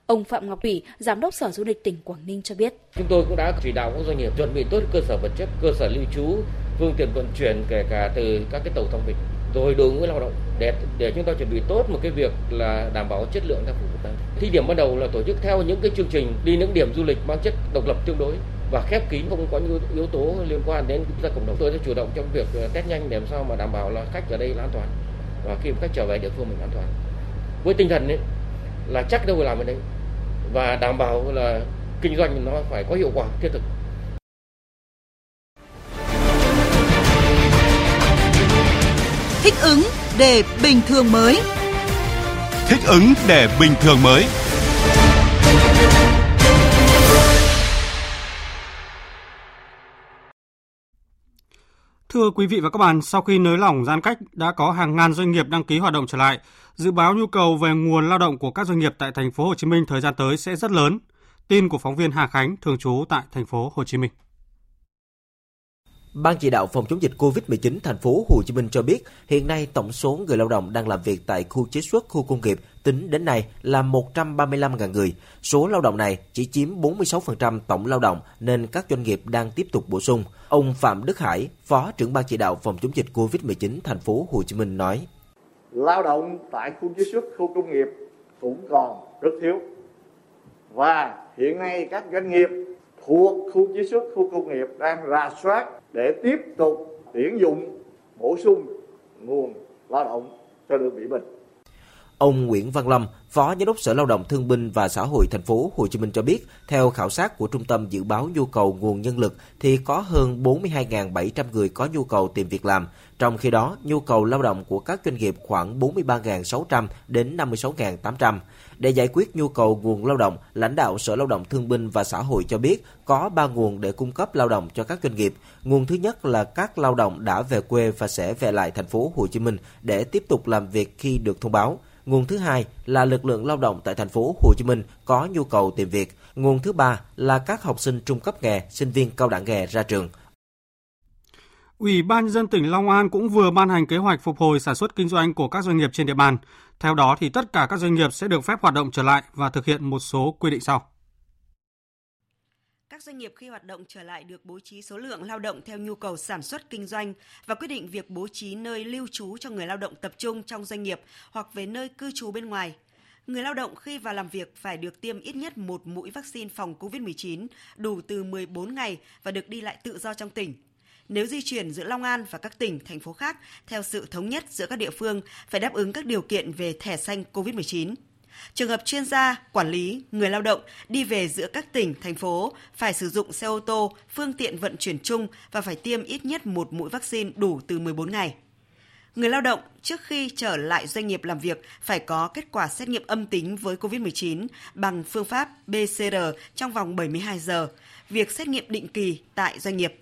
Ông 0.06 0.24
Phạm 0.24 0.48
Ngọc 0.48 0.58
Thủy, 0.62 0.82
Giám 0.98 1.20
đốc 1.20 1.34
Sở 1.34 1.50
Du 1.50 1.64
lịch 1.64 1.84
tỉnh 1.84 1.96
Quảng 2.04 2.26
Ninh 2.26 2.42
cho 2.42 2.54
biết. 2.54 2.74
Chúng 2.94 3.06
tôi 3.08 3.24
cũng 3.28 3.36
đã 3.36 3.52
chỉ 3.62 3.72
đạo 3.72 3.92
các 3.96 4.02
doanh 4.06 4.18
nghiệp 4.18 4.32
chuẩn 4.36 4.54
bị 4.54 4.64
tốt 4.70 4.82
cơ 4.92 5.00
sở 5.00 5.16
vật 5.22 5.30
chất, 5.36 5.48
cơ 5.62 5.72
sở 5.78 5.88
lưu 5.88 6.04
trú, 6.14 6.36
phương 6.78 6.94
tiện 6.96 7.08
vận 7.14 7.26
chuyển 7.38 7.62
kể 7.68 7.84
cả 7.90 8.12
từ 8.14 8.40
các 8.50 8.62
cái 8.64 8.72
tàu 8.74 8.84
thông 8.90 9.06
minh 9.06 9.16
rồi 9.54 9.74
đội 9.74 9.92
ngũ 9.92 10.06
lao 10.06 10.20
động 10.20 10.32
để 10.58 10.72
để 10.98 11.12
chúng 11.14 11.24
ta 11.24 11.32
chuẩn 11.32 11.50
bị 11.50 11.62
tốt 11.68 11.84
một 11.88 11.98
cái 12.02 12.10
việc 12.10 12.32
là 12.50 12.90
đảm 12.94 13.08
bảo 13.08 13.26
chất 13.32 13.42
lượng 13.46 13.62
theo 13.66 13.74
phục 13.74 14.02
vụ 14.02 14.10
thí 14.40 14.50
điểm 14.50 14.66
ban 14.68 14.76
đầu 14.76 14.96
là 14.96 15.06
tổ 15.12 15.22
chức 15.22 15.36
theo 15.42 15.62
những 15.62 15.78
cái 15.82 15.90
chương 15.96 16.06
trình 16.10 16.32
đi 16.44 16.56
những 16.56 16.74
điểm 16.74 16.92
du 16.96 17.04
lịch 17.04 17.18
mang 17.26 17.38
chất 17.42 17.54
độc 17.74 17.86
lập 17.86 17.96
tương 18.06 18.18
đối 18.18 18.34
và 18.74 18.82
khép 18.86 19.10
kín 19.10 19.26
không 19.30 19.46
có 19.50 19.58
những 19.58 19.80
yếu 19.94 20.06
tố 20.06 20.34
liên 20.48 20.60
quan 20.66 20.84
đến 20.88 21.04
ra 21.22 21.28
cộng 21.34 21.46
đồng 21.46 21.56
tôi 21.58 21.72
sẽ 21.72 21.78
chủ 21.84 21.94
động 21.94 22.10
trong 22.14 22.28
việc 22.32 22.46
ờ, 22.54 22.68
test 22.72 22.86
nhanh 22.86 23.06
để 23.08 23.18
làm 23.18 23.28
sao 23.30 23.46
mà 23.48 23.56
đảm 23.56 23.72
bảo 23.72 23.90
là 23.90 24.04
khách 24.12 24.30
ở 24.30 24.36
đây 24.36 24.48
là 24.48 24.62
an 24.62 24.70
toàn 24.72 24.86
và 25.44 25.56
khi 25.62 25.70
khách 25.80 25.90
trở 25.92 26.06
về 26.06 26.18
địa 26.18 26.28
phương 26.36 26.48
mình 26.48 26.58
an 26.60 26.70
toàn 26.74 26.86
với 27.64 27.74
tinh 27.74 27.88
thần 27.88 28.08
ấy, 28.08 28.18
là 28.88 29.02
chắc 29.02 29.26
đâu 29.26 29.42
làm 29.42 29.58
ở 29.58 29.64
đấy 29.64 29.76
và 30.52 30.78
đảm 30.80 30.98
bảo 30.98 31.32
là 31.32 31.60
kinh 32.02 32.16
doanh 32.16 32.44
nó 32.44 32.52
phải 32.70 32.84
có 32.88 32.94
hiệu 32.94 33.10
quả 33.14 33.26
thiết 33.40 33.48
thực 33.52 33.62
Thích 39.42 39.54
ứng 39.62 39.82
để 40.18 40.42
bình 40.62 40.80
thường 40.88 41.12
mới. 41.12 41.40
Thích 42.68 42.80
ứng 42.86 43.14
để 43.28 43.48
bình 43.60 43.72
thường 43.80 44.02
mới. 44.02 44.24
Thưa 52.14 52.30
quý 52.30 52.46
vị 52.46 52.60
và 52.60 52.70
các 52.70 52.78
bạn, 52.78 53.02
sau 53.02 53.22
khi 53.22 53.38
nới 53.38 53.58
lỏng 53.58 53.84
giãn 53.84 54.00
cách 54.00 54.18
đã 54.32 54.52
có 54.52 54.72
hàng 54.72 54.96
ngàn 54.96 55.12
doanh 55.12 55.32
nghiệp 55.32 55.48
đăng 55.48 55.64
ký 55.64 55.78
hoạt 55.78 55.92
động 55.92 56.06
trở 56.06 56.18
lại. 56.18 56.38
Dự 56.74 56.92
báo 56.92 57.14
nhu 57.14 57.26
cầu 57.26 57.56
về 57.56 57.70
nguồn 57.70 58.08
lao 58.08 58.18
động 58.18 58.38
của 58.38 58.50
các 58.50 58.66
doanh 58.66 58.78
nghiệp 58.78 58.94
tại 58.98 59.10
thành 59.14 59.32
phố 59.32 59.44
Hồ 59.44 59.54
Chí 59.54 59.66
Minh 59.66 59.84
thời 59.88 60.00
gian 60.00 60.14
tới 60.14 60.36
sẽ 60.36 60.56
rất 60.56 60.70
lớn. 60.70 60.98
Tin 61.48 61.68
của 61.68 61.78
phóng 61.78 61.96
viên 61.96 62.10
Hà 62.10 62.26
Khánh 62.26 62.56
thường 62.62 62.78
trú 62.78 63.04
tại 63.08 63.22
thành 63.32 63.46
phố 63.46 63.72
Hồ 63.74 63.84
Chí 63.84 63.98
Minh. 63.98 64.10
Ban 66.14 66.36
chỉ 66.40 66.50
đạo 66.50 66.66
phòng 66.66 66.86
chống 66.88 67.02
dịch 67.02 67.12
COVID-19 67.18 67.78
thành 67.82 67.98
phố 67.98 68.26
Hồ 68.28 68.42
Chí 68.46 68.54
Minh 68.54 68.68
cho 68.68 68.82
biết, 68.82 68.98
hiện 69.28 69.46
nay 69.46 69.66
tổng 69.66 69.92
số 69.92 70.20
người 70.26 70.36
lao 70.36 70.48
động 70.48 70.72
đang 70.72 70.88
làm 70.88 71.02
việc 71.02 71.26
tại 71.26 71.44
khu 71.50 71.66
chế 71.70 71.80
xuất, 71.80 72.08
khu 72.08 72.22
công 72.22 72.40
nghiệp 72.40 72.60
tính 72.84 73.10
đến 73.10 73.24
nay 73.24 73.46
là 73.62 73.82
135.000 73.82 74.92
người. 74.92 75.14
Số 75.42 75.66
lao 75.66 75.80
động 75.80 75.96
này 75.96 76.18
chỉ 76.32 76.46
chiếm 76.46 76.68
46% 76.80 77.60
tổng 77.66 77.86
lao 77.86 77.98
động 77.98 78.20
nên 78.40 78.66
các 78.66 78.86
doanh 78.90 79.02
nghiệp 79.02 79.20
đang 79.24 79.50
tiếp 79.56 79.66
tục 79.72 79.84
bổ 79.88 80.00
sung. 80.00 80.24
Ông 80.48 80.74
Phạm 80.80 81.04
Đức 81.04 81.18
Hải, 81.18 81.48
Phó 81.64 81.92
trưởng 81.96 82.12
ban 82.12 82.24
chỉ 82.26 82.36
đạo 82.36 82.58
phòng 82.62 82.76
chống 82.82 82.92
dịch 82.94 83.06
COVID-19 83.14 83.78
thành 83.84 83.98
phố 83.98 84.26
Hồ 84.30 84.42
Chí 84.42 84.56
Minh 84.56 84.76
nói: 84.76 85.06
Lao 85.72 86.02
động 86.02 86.38
tại 86.50 86.72
khu 86.80 86.90
chế 86.96 87.04
xuất, 87.12 87.24
khu 87.38 87.54
công 87.54 87.72
nghiệp 87.72 87.86
cũng 88.40 88.66
còn 88.70 89.00
rất 89.20 89.30
thiếu. 89.40 89.60
Và 90.74 91.26
hiện 91.36 91.58
nay 91.58 91.88
các 91.90 92.04
doanh 92.12 92.30
nghiệp 92.30 92.48
thuộc 93.06 93.52
khu 93.52 93.66
chế 93.74 93.84
xuất, 93.90 94.02
khu 94.14 94.30
công 94.30 94.48
nghiệp 94.48 94.66
đang 94.78 94.98
rà 95.10 95.30
soát 95.42 95.66
để 95.92 96.12
tiếp 96.22 96.36
tục 96.56 97.02
tuyển 97.14 97.38
dụng 97.40 97.78
bổ 98.18 98.36
sung 98.44 98.66
nguồn 99.20 99.54
lao 99.88 100.04
động 100.04 100.38
cho 100.68 100.78
đơn 100.78 100.90
vị 100.90 101.06
mình. 101.06 101.22
Ông 102.18 102.46
Nguyễn 102.46 102.70
Văn 102.70 102.88
Lâm, 102.88 103.06
Phó 103.30 103.54
Giám 103.54 103.64
đốc 103.64 103.80
Sở 103.80 103.94
Lao 103.94 104.06
động 104.06 104.24
Thương 104.28 104.48
binh 104.48 104.70
và 104.70 104.88
Xã 104.88 105.02
hội 105.02 105.26
thành 105.30 105.42
phố 105.42 105.72
Hồ 105.76 105.86
Chí 105.86 105.98
Minh 105.98 106.10
cho 106.12 106.22
biết, 106.22 106.46
theo 106.68 106.90
khảo 106.90 107.10
sát 107.10 107.38
của 107.38 107.46
Trung 107.46 107.64
tâm 107.64 107.86
Dự 107.90 108.04
báo 108.04 108.30
nhu 108.34 108.46
cầu 108.46 108.78
nguồn 108.80 109.02
nhân 109.02 109.18
lực 109.18 109.36
thì 109.60 109.76
có 109.76 110.00
hơn 110.06 110.42
42.700 110.42 111.44
người 111.52 111.68
có 111.68 111.86
nhu 111.86 112.04
cầu 112.04 112.28
tìm 112.28 112.48
việc 112.48 112.64
làm. 112.64 112.86
Trong 113.18 113.38
khi 113.38 113.50
đó, 113.50 113.76
nhu 113.82 114.00
cầu 114.00 114.24
lao 114.24 114.42
động 114.42 114.64
của 114.68 114.78
các 114.78 115.00
doanh 115.04 115.16
nghiệp 115.16 115.36
khoảng 115.46 115.80
43.600 115.80 116.86
đến 117.08 117.36
56.800. 117.36 118.38
Để 118.78 118.90
giải 118.90 119.08
quyết 119.12 119.36
nhu 119.36 119.48
cầu 119.48 119.80
nguồn 119.82 120.06
lao 120.06 120.16
động, 120.16 120.36
lãnh 120.54 120.76
đạo 120.76 120.98
Sở 120.98 121.16
Lao 121.16 121.26
động 121.26 121.44
Thương 121.44 121.68
binh 121.68 121.88
và 121.88 122.04
Xã 122.04 122.18
hội 122.18 122.44
cho 122.48 122.58
biết 122.58 122.84
có 123.04 123.28
3 123.28 123.46
nguồn 123.46 123.80
để 123.80 123.92
cung 123.92 124.12
cấp 124.12 124.34
lao 124.34 124.48
động 124.48 124.68
cho 124.74 124.84
các 124.84 124.98
doanh 125.02 125.14
nghiệp. 125.14 125.34
Nguồn 125.62 125.86
thứ 125.86 125.94
nhất 125.94 126.24
là 126.24 126.44
các 126.44 126.78
lao 126.78 126.94
động 126.94 127.24
đã 127.24 127.42
về 127.42 127.60
quê 127.60 127.90
và 127.90 128.08
sẽ 128.08 128.34
về 128.34 128.52
lại 128.52 128.70
thành 128.70 128.86
phố 128.86 129.12
Hồ 129.16 129.26
Chí 129.26 129.38
Minh 129.38 129.56
để 129.82 130.04
tiếp 130.04 130.24
tục 130.28 130.46
làm 130.48 130.68
việc 130.68 130.98
khi 130.98 131.18
được 131.18 131.40
thông 131.40 131.52
báo. 131.52 131.78
Nguồn 132.06 132.26
thứ 132.26 132.38
hai 132.38 132.64
là 132.86 133.04
lực 133.04 133.24
lượng 133.24 133.46
lao 133.46 133.56
động 133.56 133.80
tại 133.84 133.94
thành 133.94 134.08
phố 134.08 134.36
Hồ 134.42 134.52
Chí 134.56 134.64
Minh 134.64 134.82
có 135.04 135.28
nhu 135.30 135.44
cầu 135.44 135.72
tìm 135.76 135.88
việc. 135.88 136.18
Nguồn 136.34 136.58
thứ 136.58 136.72
ba 136.72 137.00
là 137.16 137.38
các 137.38 137.62
học 137.62 137.80
sinh 137.80 138.00
trung 138.04 138.20
cấp 138.20 138.42
nghề, 138.42 138.62
sinh 138.70 138.90
viên 138.90 139.10
cao 139.10 139.28
đẳng 139.28 139.44
nghề 139.44 139.66
ra 139.66 139.82
trường. 139.82 140.08
Ủy 141.78 142.02
ban 142.02 142.24
nhân 142.24 142.32
dân 142.32 142.46
tỉnh 142.46 142.70
Long 142.70 142.90
An 142.90 143.10
cũng 143.10 143.28
vừa 143.28 143.50
ban 143.50 143.68
hành 143.68 143.86
kế 143.86 143.96
hoạch 143.96 144.22
phục 144.22 144.38
hồi 144.38 144.60
sản 144.60 144.74
xuất 144.74 144.96
kinh 144.96 145.08
doanh 145.08 145.34
của 145.34 145.48
các 145.48 145.64
doanh 145.64 145.76
nghiệp 145.76 145.90
trên 145.92 146.06
địa 146.06 146.14
bàn. 146.14 146.36
Theo 146.80 146.94
đó 146.94 147.16
thì 147.20 147.28
tất 147.28 147.52
cả 147.52 147.66
các 147.70 147.78
doanh 147.78 147.94
nghiệp 147.94 148.12
sẽ 148.12 148.28
được 148.28 148.44
phép 148.44 148.58
hoạt 148.62 148.74
động 148.74 148.90
trở 148.90 149.02
lại 149.02 149.22
và 149.34 149.50
thực 149.50 149.66
hiện 149.66 149.84
một 149.84 149.98
số 149.98 150.36
quy 150.40 150.50
định 150.50 150.60
sau. 150.60 150.88
Các 152.94 153.02
doanh 153.02 153.18
nghiệp 153.18 153.32
khi 153.36 153.48
hoạt 153.48 153.64
động 153.64 153.84
trở 153.88 154.02
lại 154.02 154.24
được 154.24 154.44
bố 154.44 154.60
trí 154.60 154.82
số 154.82 154.98
lượng 154.98 155.22
lao 155.22 155.38
động 155.38 155.60
theo 155.64 155.78
nhu 155.78 155.94
cầu 155.94 156.16
sản 156.16 156.42
xuất 156.42 156.70
kinh 156.70 156.86
doanh 156.86 157.14
và 157.46 157.54
quyết 157.54 157.68
định 157.68 157.88
việc 157.88 158.10
bố 158.10 158.28
trí 158.28 158.54
nơi 158.54 158.84
lưu 158.84 159.06
trú 159.10 159.36
cho 159.38 159.50
người 159.50 159.66
lao 159.66 159.76
động 159.76 159.94
tập 160.00 160.12
trung 160.18 160.42
trong 160.42 160.64
doanh 160.64 160.82
nghiệp 160.82 161.00
hoặc 161.30 161.54
về 161.54 161.66
nơi 161.66 161.88
cư 161.88 162.10
trú 162.14 162.30
bên 162.30 162.46
ngoài. 162.46 162.74
Người 163.26 163.42
lao 163.42 163.54
động 163.54 163.76
khi 163.76 163.98
vào 163.98 164.14
làm 164.14 164.28
việc 164.28 164.56
phải 164.56 164.76
được 164.76 165.00
tiêm 165.00 165.20
ít 165.20 165.36
nhất 165.36 165.58
một 165.58 165.86
mũi 165.86 166.10
vaccine 166.10 166.48
phòng 166.48 166.74
COVID-19 166.78 167.46
đủ 167.76 168.00
từ 168.00 168.24
14 168.24 168.74
ngày 168.74 168.98
và 169.22 169.30
được 169.30 169.48
đi 169.48 169.60
lại 169.60 169.78
tự 169.82 169.98
do 169.98 170.14
trong 170.14 170.30
tỉnh. 170.30 170.54
Nếu 171.08 171.26
di 171.26 171.42
chuyển 171.42 171.70
giữa 171.70 171.84
Long 171.84 172.02
An 172.02 172.24
và 172.30 172.38
các 172.38 172.58
tỉnh, 172.58 172.80
thành 172.84 173.00
phố 173.00 173.12
khác 173.12 173.38
theo 173.66 173.82
sự 173.82 174.06
thống 174.10 174.28
nhất 174.28 174.44
giữa 174.50 174.66
các 174.66 174.76
địa 174.76 174.90
phương 174.90 175.20
phải 175.48 175.60
đáp 175.60 175.72
ứng 175.72 175.92
các 175.92 176.06
điều 176.06 176.22
kiện 176.22 176.52
về 176.52 176.76
thẻ 176.80 176.96
xanh 176.96 177.24
COVID-19. 177.32 177.94
Trường 178.54 178.68
hợp 178.68 178.84
chuyên 178.84 179.04
gia, 179.04 179.42
quản 179.52 179.70
lý, 179.70 180.02
người 180.12 180.30
lao 180.30 180.42
động 180.42 180.60
đi 180.88 181.04
về 181.04 181.28
giữa 181.28 181.46
các 181.46 181.72
tỉnh, 181.72 181.94
thành 182.00 182.14
phố 182.14 182.52
phải 182.76 182.92
sử 182.92 183.08
dụng 183.08 183.32
xe 183.32 183.46
ô 183.46 183.60
tô, 183.60 183.96
phương 184.14 184.32
tiện 184.32 184.58
vận 184.58 184.76
chuyển 184.76 184.98
chung 184.98 185.26
và 185.52 185.60
phải 185.60 185.76
tiêm 185.76 186.04
ít 186.04 186.24
nhất 186.24 186.46
một 186.46 186.72
mũi 186.72 186.90
vaccine 186.90 187.30
đủ 187.36 187.60
từ 187.66 187.78
14 187.78 188.10
ngày. 188.10 188.34
Người 189.16 189.30
lao 189.30 189.40
động 189.40 189.60
trước 189.82 190.00
khi 190.02 190.30
trở 190.36 190.56
lại 190.56 190.86
doanh 190.86 191.06
nghiệp 191.06 191.24
làm 191.24 191.38
việc 191.38 191.62
phải 191.82 191.98
có 191.98 192.28
kết 192.28 192.44
quả 192.50 192.68
xét 192.68 192.88
nghiệm 192.88 193.02
âm 193.06 193.26
tính 193.26 193.56
với 193.56 193.76
COVID-19 193.76 194.46
bằng 194.74 195.04
phương 195.04 195.24
pháp 195.24 195.48
PCR 195.66 196.16
trong 196.54 196.72
vòng 196.72 196.96
72 196.96 197.38
giờ, 197.38 197.68
việc 198.10 198.30
xét 198.30 198.48
nghiệm 198.48 198.64
định 198.68 198.88
kỳ 198.88 199.20
tại 199.34 199.60
doanh 199.60 199.76
nghiệp. 199.76 199.94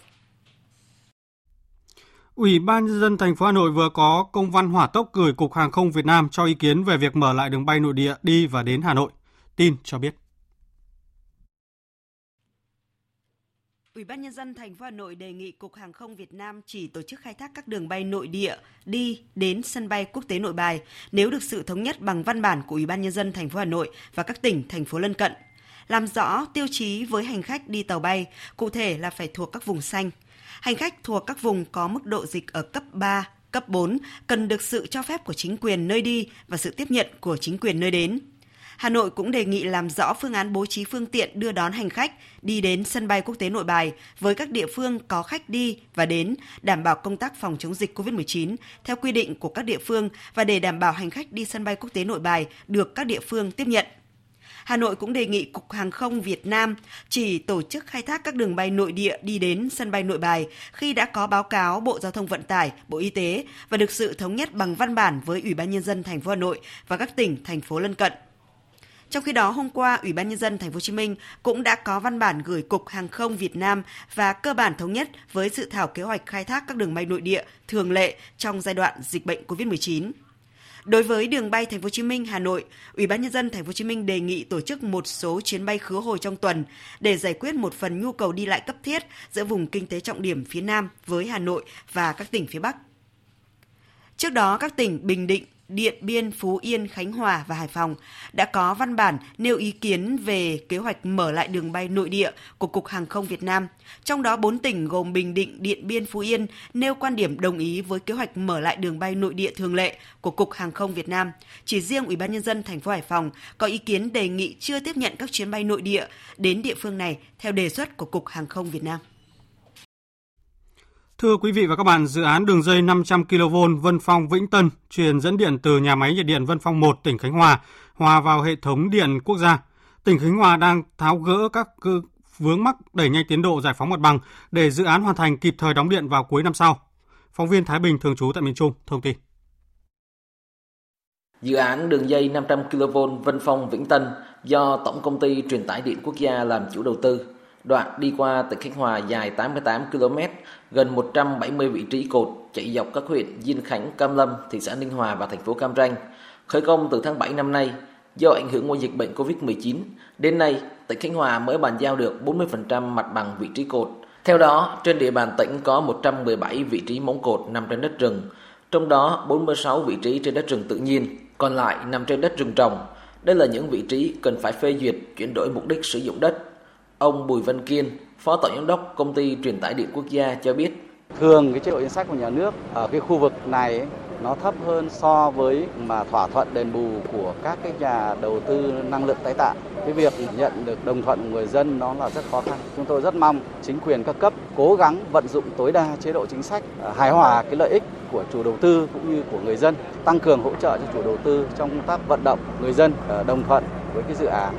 Ủy 2.34 2.58
ban 2.58 2.86
nhân 2.86 3.00
dân 3.00 3.18
thành 3.18 3.36
phố 3.36 3.46
Hà 3.46 3.52
Nội 3.52 3.70
vừa 3.70 3.88
có 3.88 4.26
công 4.32 4.50
văn 4.50 4.70
hỏa 4.70 4.86
tốc 4.86 5.10
gửi 5.12 5.32
Cục 5.32 5.54
Hàng 5.54 5.70
không 5.70 5.92
Việt 5.92 6.06
Nam 6.06 6.28
cho 6.28 6.44
ý 6.44 6.54
kiến 6.54 6.84
về 6.84 6.96
việc 6.96 7.16
mở 7.16 7.32
lại 7.32 7.50
đường 7.50 7.66
bay 7.66 7.80
nội 7.80 7.92
địa 7.92 8.14
đi 8.22 8.46
và 8.46 8.62
đến 8.62 8.82
Hà 8.82 8.94
Nội. 8.94 9.10
Tin 9.56 9.76
cho 9.84 9.98
biết. 9.98 10.14
Ủy 13.94 14.04
ban 14.04 14.22
nhân 14.22 14.32
dân 14.32 14.54
thành 14.54 14.74
phố 14.74 14.84
Hà 14.84 14.90
Nội 14.90 15.14
đề 15.14 15.32
nghị 15.32 15.52
Cục 15.52 15.74
Hàng 15.74 15.92
không 15.92 16.16
Việt 16.16 16.32
Nam 16.32 16.60
chỉ 16.66 16.88
tổ 16.88 17.02
chức 17.02 17.20
khai 17.20 17.34
thác 17.34 17.50
các 17.54 17.68
đường 17.68 17.88
bay 17.88 18.04
nội 18.04 18.28
địa 18.28 18.56
đi 18.84 19.22
đến 19.34 19.62
sân 19.62 19.88
bay 19.88 20.04
quốc 20.04 20.24
tế 20.28 20.38
Nội 20.38 20.52
Bài 20.52 20.80
nếu 21.12 21.30
được 21.30 21.42
sự 21.42 21.62
thống 21.62 21.82
nhất 21.82 22.00
bằng 22.00 22.22
văn 22.22 22.42
bản 22.42 22.62
của 22.66 22.74
Ủy 22.74 22.86
ban 22.86 23.02
nhân 23.02 23.12
dân 23.12 23.32
thành 23.32 23.48
phố 23.48 23.58
Hà 23.58 23.64
Nội 23.64 23.90
và 24.14 24.22
các 24.22 24.42
tỉnh 24.42 24.68
thành 24.68 24.84
phố 24.84 24.98
lân 24.98 25.14
cận. 25.14 25.32
Làm 25.88 26.06
rõ 26.06 26.44
tiêu 26.44 26.66
chí 26.70 27.04
với 27.04 27.24
hành 27.24 27.42
khách 27.42 27.68
đi 27.68 27.82
tàu 27.82 28.00
bay, 28.00 28.26
cụ 28.56 28.70
thể 28.70 28.98
là 28.98 29.10
phải 29.10 29.28
thuộc 29.28 29.52
các 29.52 29.66
vùng 29.66 29.80
xanh. 29.80 30.10
Hành 30.62 30.76
khách 30.76 31.04
thuộc 31.04 31.26
các 31.26 31.42
vùng 31.42 31.64
có 31.64 31.88
mức 31.88 32.06
độ 32.06 32.26
dịch 32.26 32.52
ở 32.52 32.62
cấp 32.62 32.82
3, 32.92 33.28
cấp 33.50 33.68
4 33.68 33.98
cần 34.26 34.48
được 34.48 34.62
sự 34.62 34.86
cho 34.86 35.02
phép 35.02 35.24
của 35.24 35.32
chính 35.32 35.56
quyền 35.56 35.88
nơi 35.88 36.02
đi 36.02 36.28
và 36.48 36.56
sự 36.56 36.70
tiếp 36.70 36.90
nhận 36.90 37.06
của 37.20 37.36
chính 37.36 37.58
quyền 37.58 37.80
nơi 37.80 37.90
đến. 37.90 38.18
Hà 38.76 38.88
Nội 38.88 39.10
cũng 39.10 39.30
đề 39.30 39.44
nghị 39.44 39.64
làm 39.64 39.90
rõ 39.90 40.14
phương 40.14 40.32
án 40.32 40.52
bố 40.52 40.66
trí 40.66 40.84
phương 40.84 41.06
tiện 41.06 41.40
đưa 41.40 41.52
đón 41.52 41.72
hành 41.72 41.90
khách 41.90 42.12
đi 42.42 42.60
đến 42.60 42.84
sân 42.84 43.08
bay 43.08 43.22
quốc 43.22 43.34
tế 43.38 43.50
Nội 43.50 43.64
Bài 43.64 43.92
với 44.20 44.34
các 44.34 44.50
địa 44.50 44.66
phương 44.74 44.98
có 45.08 45.22
khách 45.22 45.48
đi 45.48 45.78
và 45.94 46.06
đến, 46.06 46.34
đảm 46.62 46.82
bảo 46.82 46.94
công 46.94 47.16
tác 47.16 47.40
phòng 47.40 47.56
chống 47.58 47.74
dịch 47.74 47.98
COVID-19 47.98 48.56
theo 48.84 48.96
quy 48.96 49.12
định 49.12 49.34
của 49.34 49.48
các 49.48 49.62
địa 49.62 49.78
phương 49.78 50.08
và 50.34 50.44
để 50.44 50.60
đảm 50.60 50.78
bảo 50.78 50.92
hành 50.92 51.10
khách 51.10 51.32
đi 51.32 51.44
sân 51.44 51.64
bay 51.64 51.76
quốc 51.76 51.90
tế 51.92 52.04
Nội 52.04 52.20
Bài 52.20 52.46
được 52.68 52.94
các 52.94 53.06
địa 53.06 53.20
phương 53.20 53.50
tiếp 53.50 53.66
nhận. 53.66 53.86
Hà 54.64 54.76
Nội 54.76 54.96
cũng 54.96 55.12
đề 55.12 55.26
nghị 55.26 55.44
Cục 55.44 55.72
Hàng 55.72 55.90
không 55.90 56.20
Việt 56.20 56.46
Nam 56.46 56.74
chỉ 57.08 57.38
tổ 57.38 57.62
chức 57.62 57.86
khai 57.86 58.02
thác 58.02 58.24
các 58.24 58.34
đường 58.34 58.56
bay 58.56 58.70
nội 58.70 58.92
địa 58.92 59.16
đi 59.22 59.38
đến 59.38 59.68
sân 59.70 59.90
bay 59.90 60.02
Nội 60.02 60.18
Bài 60.18 60.48
khi 60.72 60.94
đã 60.94 61.04
có 61.04 61.26
báo 61.26 61.42
cáo 61.42 61.80
Bộ 61.80 62.00
Giao 62.00 62.12
thông 62.12 62.26
Vận 62.26 62.42
tải, 62.42 62.72
Bộ 62.88 62.98
Y 62.98 63.10
tế 63.10 63.44
và 63.68 63.76
được 63.76 63.90
sự 63.90 64.12
thống 64.12 64.36
nhất 64.36 64.54
bằng 64.54 64.74
văn 64.74 64.94
bản 64.94 65.20
với 65.24 65.40
Ủy 65.40 65.54
ban 65.54 65.70
nhân 65.70 65.82
dân 65.82 66.02
thành 66.02 66.20
phố 66.20 66.30
Hà 66.30 66.36
Nội 66.36 66.60
và 66.88 66.96
các 66.96 67.16
tỉnh 67.16 67.44
thành 67.44 67.60
phố 67.60 67.80
lân 67.80 67.94
cận. 67.94 68.12
Trong 69.10 69.22
khi 69.22 69.32
đó, 69.32 69.50
hôm 69.50 69.70
qua, 69.70 69.94
Ủy 70.02 70.12
ban 70.12 70.28
nhân 70.28 70.38
dân 70.38 70.58
thành 70.58 70.70
phố 70.70 70.74
Hồ 70.74 70.80
Chí 70.80 70.92
Minh 70.92 71.16
cũng 71.42 71.62
đã 71.62 71.74
có 71.74 72.00
văn 72.00 72.18
bản 72.18 72.42
gửi 72.44 72.62
Cục 72.62 72.88
Hàng 72.88 73.08
không 73.08 73.36
Việt 73.36 73.56
Nam 73.56 73.82
và 74.14 74.32
cơ 74.32 74.54
bản 74.54 74.74
thống 74.78 74.92
nhất 74.92 75.08
với 75.32 75.48
dự 75.48 75.68
thảo 75.70 75.86
kế 75.88 76.02
hoạch 76.02 76.26
khai 76.26 76.44
thác 76.44 76.64
các 76.68 76.76
đường 76.76 76.94
bay 76.94 77.06
nội 77.06 77.20
địa 77.20 77.44
thường 77.68 77.92
lệ 77.92 78.16
trong 78.38 78.60
giai 78.60 78.74
đoạn 78.74 79.00
dịch 79.02 79.26
bệnh 79.26 79.38
COVID-19. 79.48 80.12
Đối 80.84 81.02
với 81.02 81.28
đường 81.28 81.50
bay 81.50 81.66
Thành 81.66 81.80
phố 81.80 81.84
Hồ 81.86 81.90
Chí 81.90 82.02
Minh 82.02 82.24
Hà 82.24 82.38
Nội, 82.38 82.64
Ủy 82.94 83.06
ban 83.06 83.20
nhân 83.20 83.32
dân 83.32 83.50
Thành 83.50 83.64
phố 83.64 83.66
Hồ 83.66 83.72
Chí 83.72 83.84
Minh 83.84 84.06
đề 84.06 84.20
nghị 84.20 84.44
tổ 84.44 84.60
chức 84.60 84.82
một 84.82 85.06
số 85.06 85.40
chuyến 85.40 85.64
bay 85.64 85.78
khứ 85.78 85.96
hồi 85.96 86.18
trong 86.18 86.36
tuần 86.36 86.64
để 87.00 87.16
giải 87.16 87.34
quyết 87.34 87.54
một 87.54 87.74
phần 87.74 88.00
nhu 88.00 88.12
cầu 88.12 88.32
đi 88.32 88.46
lại 88.46 88.62
cấp 88.66 88.76
thiết 88.82 89.02
giữa 89.32 89.44
vùng 89.44 89.66
kinh 89.66 89.86
tế 89.86 90.00
trọng 90.00 90.22
điểm 90.22 90.44
phía 90.44 90.60
Nam 90.60 90.88
với 91.06 91.26
Hà 91.26 91.38
Nội 91.38 91.64
và 91.92 92.12
các 92.12 92.30
tỉnh 92.30 92.46
phía 92.46 92.58
Bắc. 92.58 92.76
Trước 94.16 94.32
đó, 94.32 94.58
các 94.58 94.76
tỉnh 94.76 95.06
Bình 95.06 95.26
Định, 95.26 95.44
Điện 95.68 95.94
Biên, 96.00 96.30
Phú 96.30 96.58
Yên, 96.62 96.88
Khánh 96.88 97.12
Hòa 97.12 97.44
và 97.48 97.54
Hải 97.54 97.68
Phòng 97.68 97.94
đã 98.32 98.44
có 98.44 98.74
văn 98.74 98.96
bản 98.96 99.18
nêu 99.38 99.56
ý 99.56 99.70
kiến 99.70 100.16
về 100.16 100.60
kế 100.68 100.78
hoạch 100.78 101.06
mở 101.06 101.32
lại 101.32 101.48
đường 101.48 101.72
bay 101.72 101.88
nội 101.88 102.08
địa 102.08 102.30
của 102.58 102.66
Cục 102.66 102.86
Hàng 102.86 103.06
không 103.06 103.26
Việt 103.26 103.42
Nam. 103.42 103.68
Trong 104.04 104.22
đó 104.22 104.36
4 104.36 104.58
tỉnh 104.58 104.88
gồm 104.88 105.12
Bình 105.12 105.34
Định, 105.34 105.62
Điện 105.62 105.86
Biên, 105.86 106.06
Phú 106.06 106.20
Yên 106.20 106.46
nêu 106.74 106.94
quan 106.94 107.16
điểm 107.16 107.40
đồng 107.40 107.58
ý 107.58 107.80
với 107.80 108.00
kế 108.00 108.14
hoạch 108.14 108.36
mở 108.36 108.60
lại 108.60 108.76
đường 108.76 108.98
bay 108.98 109.14
nội 109.14 109.34
địa 109.34 109.50
thường 109.56 109.74
lệ 109.74 109.96
của 110.20 110.30
Cục 110.30 110.52
Hàng 110.52 110.72
không 110.72 110.94
Việt 110.94 111.08
Nam. 111.08 111.32
Chỉ 111.64 111.80
riêng 111.80 112.04
Ủy 112.04 112.16
ban 112.16 112.32
nhân 112.32 112.42
dân 112.42 112.62
thành 112.62 112.80
phố 112.80 112.90
Hải 112.90 113.02
Phòng 113.02 113.30
có 113.58 113.66
ý 113.66 113.78
kiến 113.78 114.12
đề 114.12 114.28
nghị 114.28 114.56
chưa 114.60 114.80
tiếp 114.80 114.96
nhận 114.96 115.16
các 115.18 115.32
chuyến 115.32 115.50
bay 115.50 115.64
nội 115.64 115.82
địa 115.82 116.06
đến 116.36 116.62
địa 116.62 116.74
phương 116.74 116.98
này 116.98 117.18
theo 117.38 117.52
đề 117.52 117.68
xuất 117.68 117.96
của 117.96 118.06
Cục 118.06 118.28
Hàng 118.28 118.46
không 118.46 118.70
Việt 118.70 118.82
Nam. 118.82 119.00
Thưa 121.22 121.36
quý 121.36 121.52
vị 121.52 121.66
và 121.66 121.76
các 121.76 121.84
bạn, 121.84 122.06
dự 122.06 122.22
án 122.22 122.46
đường 122.46 122.62
dây 122.62 122.82
500 122.82 123.24
kV 123.24 123.56
Vân 123.80 123.98
Phong 123.98 124.28
Vĩnh 124.28 124.46
Tân 124.46 124.70
truyền 124.90 125.20
dẫn 125.20 125.36
điện 125.36 125.58
từ 125.58 125.78
nhà 125.78 125.94
máy 125.94 126.14
nhiệt 126.14 126.26
điện 126.26 126.44
Vân 126.44 126.58
Phong 126.58 126.80
1 126.80 126.98
tỉnh 127.02 127.18
Khánh 127.18 127.32
Hòa 127.32 127.60
hòa 127.94 128.20
vào 128.20 128.42
hệ 128.42 128.56
thống 128.62 128.90
điện 128.90 129.20
quốc 129.24 129.38
gia. 129.38 129.58
Tỉnh 130.04 130.18
Khánh 130.18 130.36
Hòa 130.36 130.56
đang 130.56 130.82
tháo 130.98 131.16
gỡ 131.18 131.48
các 131.52 131.68
cơ 131.80 132.00
vướng 132.38 132.64
mắc 132.64 132.76
đẩy 132.94 133.08
nhanh 133.08 133.24
tiến 133.28 133.42
độ 133.42 133.60
giải 133.60 133.74
phóng 133.74 133.90
mặt 133.90 134.00
bằng 134.00 134.18
để 134.50 134.70
dự 134.70 134.84
án 134.84 135.02
hoàn 135.02 135.16
thành 135.16 135.36
kịp 135.36 135.54
thời 135.58 135.74
đóng 135.74 135.88
điện 135.88 136.08
vào 136.08 136.24
cuối 136.24 136.42
năm 136.42 136.54
sau. 136.54 136.78
Phóng 137.32 137.48
viên 137.48 137.64
Thái 137.64 137.78
Bình 137.78 137.98
thường 137.98 138.16
trú 138.16 138.32
tại 138.34 138.42
miền 138.42 138.54
Trung 138.54 138.72
thông 138.86 139.00
tin. 139.00 139.16
Dự 141.42 141.56
án 141.56 141.88
đường 141.88 142.08
dây 142.08 142.28
500 142.28 142.60
kV 142.70 142.98
Vân 143.24 143.40
Phong 143.40 143.70
Vĩnh 143.70 143.86
Tân 143.86 144.06
do 144.44 144.76
Tổng 144.84 145.00
công 145.02 145.20
ty 145.20 145.42
Truyền 145.50 145.66
tải 145.66 145.82
điện 145.82 145.98
quốc 146.02 146.16
gia 146.16 146.44
làm 146.44 146.62
chủ 146.72 146.82
đầu 146.82 146.96
tư 147.02 147.26
Đoạn 147.64 147.90
đi 147.98 148.14
qua 148.16 148.42
tỉnh 148.50 148.58
Khánh 148.58 148.72
Hòa 148.72 148.98
dài 148.98 149.30
88 149.30 149.82
km, 149.92 150.18
gần 150.72 150.94
170 150.94 151.68
vị 151.68 151.82
trí 151.90 152.04
cột 152.04 152.28
chạy 152.52 152.72
dọc 152.74 152.86
các 152.94 153.04
huyện 153.06 153.26
Diên 153.42 153.60
Khánh, 153.60 153.90
Cam 153.98 154.16
Lâm, 154.16 154.34
thị 154.50 154.60
xã 154.60 154.74
Ninh 154.74 154.90
Hòa 154.90 155.14
và 155.14 155.26
thành 155.26 155.38
phố 155.38 155.54
Cam 155.54 155.74
Ranh. 155.76 155.94
Khởi 156.46 156.62
công 156.62 156.88
từ 156.90 157.00
tháng 157.04 157.18
7 157.18 157.32
năm 157.32 157.52
nay, 157.52 157.70
do 158.16 158.30
ảnh 158.30 158.48
hưởng 158.52 158.68
của 158.68 158.74
dịch 158.74 158.96
bệnh 158.96 159.14
Covid-19, 159.14 159.76
đến 160.18 160.38
nay 160.38 160.60
tỉnh 160.86 160.98
Khánh 161.00 161.14
Hòa 161.14 161.38
mới 161.38 161.58
bàn 161.58 161.76
giao 161.78 161.96
được 161.96 162.14
40% 162.24 162.82
mặt 162.82 163.06
bằng 163.14 163.36
vị 163.38 163.48
trí 163.54 163.64
cột. 163.64 163.90
Theo 164.24 164.38
đó, 164.38 164.80
trên 164.84 164.98
địa 164.98 165.10
bàn 165.10 165.34
tỉnh 165.38 165.58
có 165.64 165.80
117 165.80 166.64
vị 166.64 166.82
trí 166.86 167.00
móng 167.00 167.22
cột 167.22 167.40
nằm 167.50 167.66
trên 167.70 167.80
đất 167.80 167.98
rừng, 167.98 168.22
trong 168.70 168.88
đó 168.88 169.26
46 169.28 169.82
vị 169.82 169.96
trí 170.02 170.18
trên 170.18 170.34
đất 170.34 170.48
rừng 170.48 170.64
tự 170.68 170.76
nhiên, 170.76 171.16
còn 171.38 171.56
lại 171.56 171.76
nằm 171.86 172.04
trên 172.04 172.20
đất 172.20 172.36
rừng 172.36 172.52
trồng. 172.52 172.86
Đây 173.22 173.36
là 173.36 173.46
những 173.46 173.70
vị 173.70 173.82
trí 173.88 174.14
cần 174.22 174.36
phải 174.42 174.52
phê 174.52 174.76
duyệt 174.80 174.94
chuyển 175.16 175.34
đổi 175.34 175.48
mục 175.54 175.68
đích 175.68 175.84
sử 175.84 175.98
dụng 175.98 176.20
đất 176.20 176.38
Ông 177.02 177.26
Bùi 177.26 177.42
Văn 177.42 177.60
Kiên, 177.60 177.90
Phó 178.22 178.36
Tổng 178.36 178.52
Giám 178.54 178.66
đốc 178.66 178.94
Công 178.96 179.14
ty 179.14 179.36
Truyền 179.44 179.60
tải 179.60 179.74
điện 179.74 179.88
quốc 179.94 180.04
gia 180.08 180.34
cho 180.34 180.54
biết. 180.54 180.72
Thường 181.20 181.52
cái 181.52 181.60
chế 181.60 181.70
độ 181.70 181.80
chính 181.80 181.88
sách 181.88 182.08
của 182.08 182.14
nhà 182.14 182.30
nước 182.30 182.54
ở 182.74 182.88
cái 182.92 183.00
khu 183.00 183.18
vực 183.18 183.32
này 183.46 183.78
ấy, 183.78 183.86
nó 184.22 184.34
thấp 184.34 184.54
hơn 184.66 184.88
so 184.90 185.30
với 185.30 185.66
mà 185.86 186.04
thỏa 186.04 186.28
thuận 186.28 186.54
đền 186.54 186.72
bù 186.72 186.88
của 187.12 187.34
các 187.42 187.58
cái 187.62 187.72
nhà 187.78 188.14
đầu 188.20 188.40
tư 188.40 188.72
năng 188.88 189.04
lượng 189.04 189.16
tái 189.22 189.34
tạo. 189.34 189.54
cái 189.76 189.92
việc 189.92 190.12
nhận 190.36 190.52
được 190.64 190.84
đồng 190.84 191.02
thuận 191.02 191.22
của 191.22 191.28
người 191.28 191.46
dân 191.46 191.78
nó 191.78 191.94
là 191.94 192.10
rất 192.10 192.24
khó 192.30 192.40
khăn. 192.40 192.58
Chúng 192.76 192.84
tôi 192.84 193.00
rất 193.00 193.14
mong 193.14 193.40
chính 193.62 193.80
quyền 193.80 194.04
các 194.04 194.16
cấp 194.18 194.32
cố 194.56 194.74
gắng 194.74 194.96
vận 195.12 195.28
dụng 195.28 195.44
tối 195.56 195.72
đa 195.72 195.96
chế 196.00 196.12
độ 196.12 196.26
chính 196.26 196.42
sách 196.42 196.62
à, 196.84 196.92
hài 196.96 197.10
hòa 197.10 197.42
cái 197.42 197.56
lợi 197.56 197.70
ích 197.70 197.82
của 198.12 198.24
chủ 198.32 198.42
đầu 198.42 198.56
tư 198.60 198.88
cũng 198.92 199.14
như 199.14 199.22
của 199.30 199.38
người 199.44 199.56
dân, 199.56 199.74
tăng 200.04 200.20
cường 200.20 200.42
hỗ 200.42 200.52
trợ 200.60 200.78
cho 200.78 200.92
chủ 200.92 201.02
đầu 201.02 201.16
tư 201.16 201.46
trong 201.58 201.70
công 201.70 201.86
tác 201.86 202.08
vận 202.08 202.24
động 202.24 202.38
người 202.60 202.72
dân 202.72 202.92
à, 203.08 203.22
đồng 203.22 203.42
thuận 203.48 203.64
với 203.94 204.02
cái 204.02 204.14
dự 204.14 204.26
án. 204.26 204.54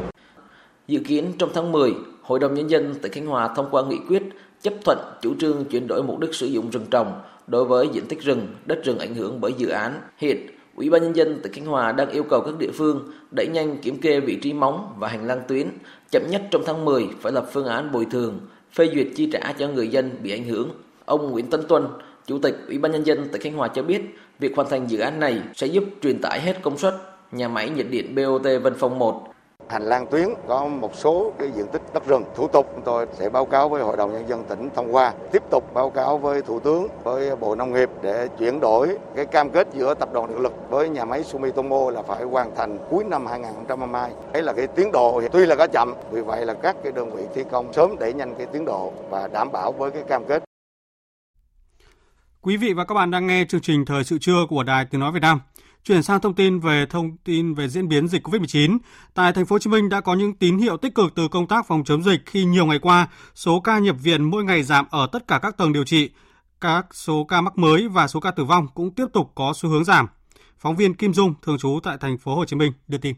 Dự 0.88 1.00
kiến 1.08 1.34
trong 1.40 1.50
tháng 1.54 1.72
10, 1.72 1.94
Hội 2.24 2.40
đồng 2.40 2.54
Nhân 2.54 2.70
dân 2.70 2.96
tỉnh 3.02 3.12
Khánh 3.12 3.26
Hòa 3.26 3.54
thông 3.56 3.68
qua 3.72 3.84
nghị 3.90 3.98
quyết 4.08 4.24
chấp 4.62 4.74
thuận 4.86 4.98
chủ 5.22 5.36
trương 5.40 5.66
chuyển 5.66 5.88
đổi 5.88 6.04
mục 6.04 6.20
đích 6.20 6.36
sử 6.36 6.46
dụng 6.46 6.70
rừng 6.70 6.86
trồng 6.92 7.22
đối 7.48 7.66
với 7.66 7.88
diện 7.92 8.06
tích 8.06 8.22
rừng, 8.22 8.48
đất 8.66 8.84
rừng 8.84 9.00
ảnh 9.00 9.16
hưởng 9.16 9.42
bởi 9.42 9.54
dự 9.58 9.70
án. 9.70 10.02
Hiện, 10.18 10.48
Ủy 10.76 10.90
ban 10.90 11.02
Nhân 11.02 11.16
dân 11.16 11.40
tỉnh 11.44 11.54
Khánh 11.54 11.66
Hòa 11.66 11.92
đang 11.92 12.10
yêu 12.10 12.24
cầu 12.24 12.42
các 12.42 12.58
địa 12.60 12.72
phương 12.74 13.12
đẩy 13.36 13.48
nhanh 13.48 13.78
kiểm 13.78 14.02
kê 14.02 14.20
vị 14.20 14.36
trí 14.36 14.54
móng 14.54 14.94
và 14.98 15.08
hành 15.08 15.28
lang 15.28 15.42
tuyến, 15.48 15.68
chậm 16.12 16.22
nhất 16.30 16.42
trong 16.52 16.62
tháng 16.66 16.86
10 16.86 17.08
phải 17.22 17.32
lập 17.32 17.48
phương 17.52 17.66
án 17.66 17.92
bồi 17.92 18.06
thường, 18.12 18.40
phê 18.72 18.90
duyệt 18.94 19.08
chi 19.16 19.30
trả 19.34 19.54
cho 19.58 19.68
người 19.68 19.88
dân 19.88 20.12
bị 20.22 20.32
ảnh 20.32 20.44
hưởng. 20.44 20.70
Ông 21.06 21.32
Nguyễn 21.32 21.50
Tấn 21.50 21.62
Tuân, 21.68 21.88
Chủ 22.28 22.40
tịch 22.40 22.58
Ủy 22.68 22.78
ban 22.78 22.92
Nhân 22.92 23.06
dân 23.06 23.28
tỉnh 23.32 23.42
Khánh 23.42 23.54
Hòa 23.54 23.68
cho 23.68 23.84
biết, 23.84 24.02
việc 24.40 24.56
hoàn 24.56 24.70
thành 24.70 24.88
dự 24.88 25.00
án 25.00 25.20
này 25.20 25.42
sẽ 25.56 25.68
giúp 25.68 25.84
truyền 26.02 26.22
tải 26.22 26.42
hết 26.42 26.62
công 26.62 26.78
suất 26.78 26.94
nhà 27.32 27.48
máy 27.48 27.70
nhiệt 27.70 27.86
điện 27.90 28.16
BOT 28.16 28.44
Vân 28.64 28.74
Phong 28.78 29.00
1 29.00 29.33
hành 29.68 29.84
lang 29.84 30.08
tuyến 30.08 30.30
có 30.48 30.68
một 30.68 30.96
số 30.96 31.32
cái 31.40 31.52
diện 31.52 31.66
tích 31.68 31.82
đất 31.94 32.08
rừng. 32.08 32.24
Thủ 32.36 32.48
tục 32.48 32.68
chúng 32.74 32.84
tôi 32.84 33.08
sẽ 33.14 33.30
báo 33.30 33.46
cáo 33.46 33.70
với 33.70 33.84
hội 33.84 33.98
đồng 33.98 34.14
nhân 34.14 34.30
dân 34.30 34.44
tỉnh 34.44 34.70
thông 34.76 34.96
qua. 34.96 35.14
Tiếp 35.32 35.44
tục 35.52 35.74
báo 35.74 35.90
cáo 35.90 36.18
với 36.18 36.42
thủ 36.42 36.60
tướng, 36.60 36.88
với 37.04 37.36
bộ 37.36 37.56
nông 37.56 37.74
nghiệp 37.74 37.90
để 38.02 38.28
chuyển 38.40 38.60
đổi 38.60 38.98
cái 39.16 39.26
cam 39.26 39.50
kết 39.50 39.68
giữa 39.74 39.94
tập 39.94 40.10
đoàn 40.14 40.30
điện 40.30 40.40
lực 40.40 40.54
với 40.70 40.90
nhà 40.90 41.06
máy 41.06 41.24
Sumitomo 41.24 41.90
là 41.90 42.02
phải 42.02 42.24
hoàn 42.24 42.56
thành 42.56 42.78
cuối 42.90 43.04
năm 43.04 43.26
2022 43.28 44.12
đấy 44.34 44.44
là 44.44 44.54
cái 44.54 44.68
tiến 44.68 44.92
độ 44.92 45.22
tuy 45.32 45.46
là 45.46 45.56
có 45.56 45.68
chậm, 45.68 45.94
vì 46.12 46.22
vậy 46.22 46.46
là 46.46 46.54
các 46.54 46.76
cái 46.84 46.92
đơn 46.92 47.16
vị 47.16 47.24
thi 47.36 47.44
công 47.52 47.74
sớm 47.74 47.96
đẩy 48.00 48.14
nhanh 48.14 48.36
cái 48.38 48.48
tiến 48.48 48.66
độ 48.66 48.94
và 49.10 49.28
đảm 49.28 49.52
bảo 49.52 49.72
với 49.72 49.92
cái 49.92 50.04
cam 50.08 50.26
kết. 50.26 50.44
Quý 52.42 52.58
vị 52.58 52.74
và 52.74 52.86
các 52.86 52.96
bạn 52.96 53.12
đang 53.12 53.28
nghe 53.28 53.46
chương 53.50 53.62
trình 53.62 53.86
Thời 53.86 54.04
sự 54.04 54.18
trưa 54.22 54.46
của 54.50 54.64
Đài 54.64 54.86
Tiếng 54.86 55.02
nói 55.02 55.12
Việt 55.12 55.22
Nam. 55.22 55.40
Chuyển 55.86 56.04
sang 56.04 56.22
thông 56.22 56.34
tin 56.34 56.60
về 56.60 56.86
thông 56.86 57.18
tin 57.18 57.54
về 57.54 57.68
diễn 57.68 57.88
biến 57.88 58.08
dịch 58.08 58.28
COVID-19, 58.28 58.78
tại 59.14 59.34
thành 59.34 59.46
phố 59.46 59.54
Hồ 59.54 59.60
Chí 59.60 59.70
Minh 59.70 59.90
đã 59.90 60.02
có 60.02 60.16
những 60.16 60.34
tín 60.34 60.58
hiệu 60.58 60.78
tích 60.78 60.96
cực 60.96 61.16
từ 61.16 61.28
công 61.28 61.48
tác 61.48 61.68
phòng 61.68 61.84
chống 61.84 62.04
dịch 62.04 62.22
khi 62.26 62.46
nhiều 62.46 62.66
ngày 62.66 62.80
qua 62.80 63.08
số 63.36 63.60
ca 63.60 63.80
nhập 63.80 63.96
viện 64.02 64.24
mỗi 64.24 64.44
ngày 64.44 64.64
giảm 64.64 64.86
ở 64.90 65.08
tất 65.12 65.28
cả 65.28 65.40
các 65.40 65.58
tầng 65.58 65.74
điều 65.74 65.84
trị, 65.84 66.10
các 66.62 66.86
số 66.92 67.24
ca 67.24 67.42
mắc 67.42 67.58
mới 67.58 67.88
và 67.88 68.08
số 68.08 68.20
ca 68.20 68.32
tử 68.32 68.44
vong 68.44 68.68
cũng 68.74 68.92
tiếp 68.92 69.06
tục 69.14 69.32
có 69.36 69.54
xu 69.56 69.70
hướng 69.70 69.84
giảm. 69.84 70.08
Phóng 70.60 70.76
viên 70.76 70.94
Kim 70.94 71.14
Dung 71.14 71.34
thường 71.42 71.58
trú 71.58 71.80
tại 71.84 71.98
thành 72.00 72.18
phố 72.18 72.36
Hồ 72.36 72.46
Chí 72.46 72.56
Minh 72.56 72.72
đưa 72.88 72.98
tin. 72.98 73.16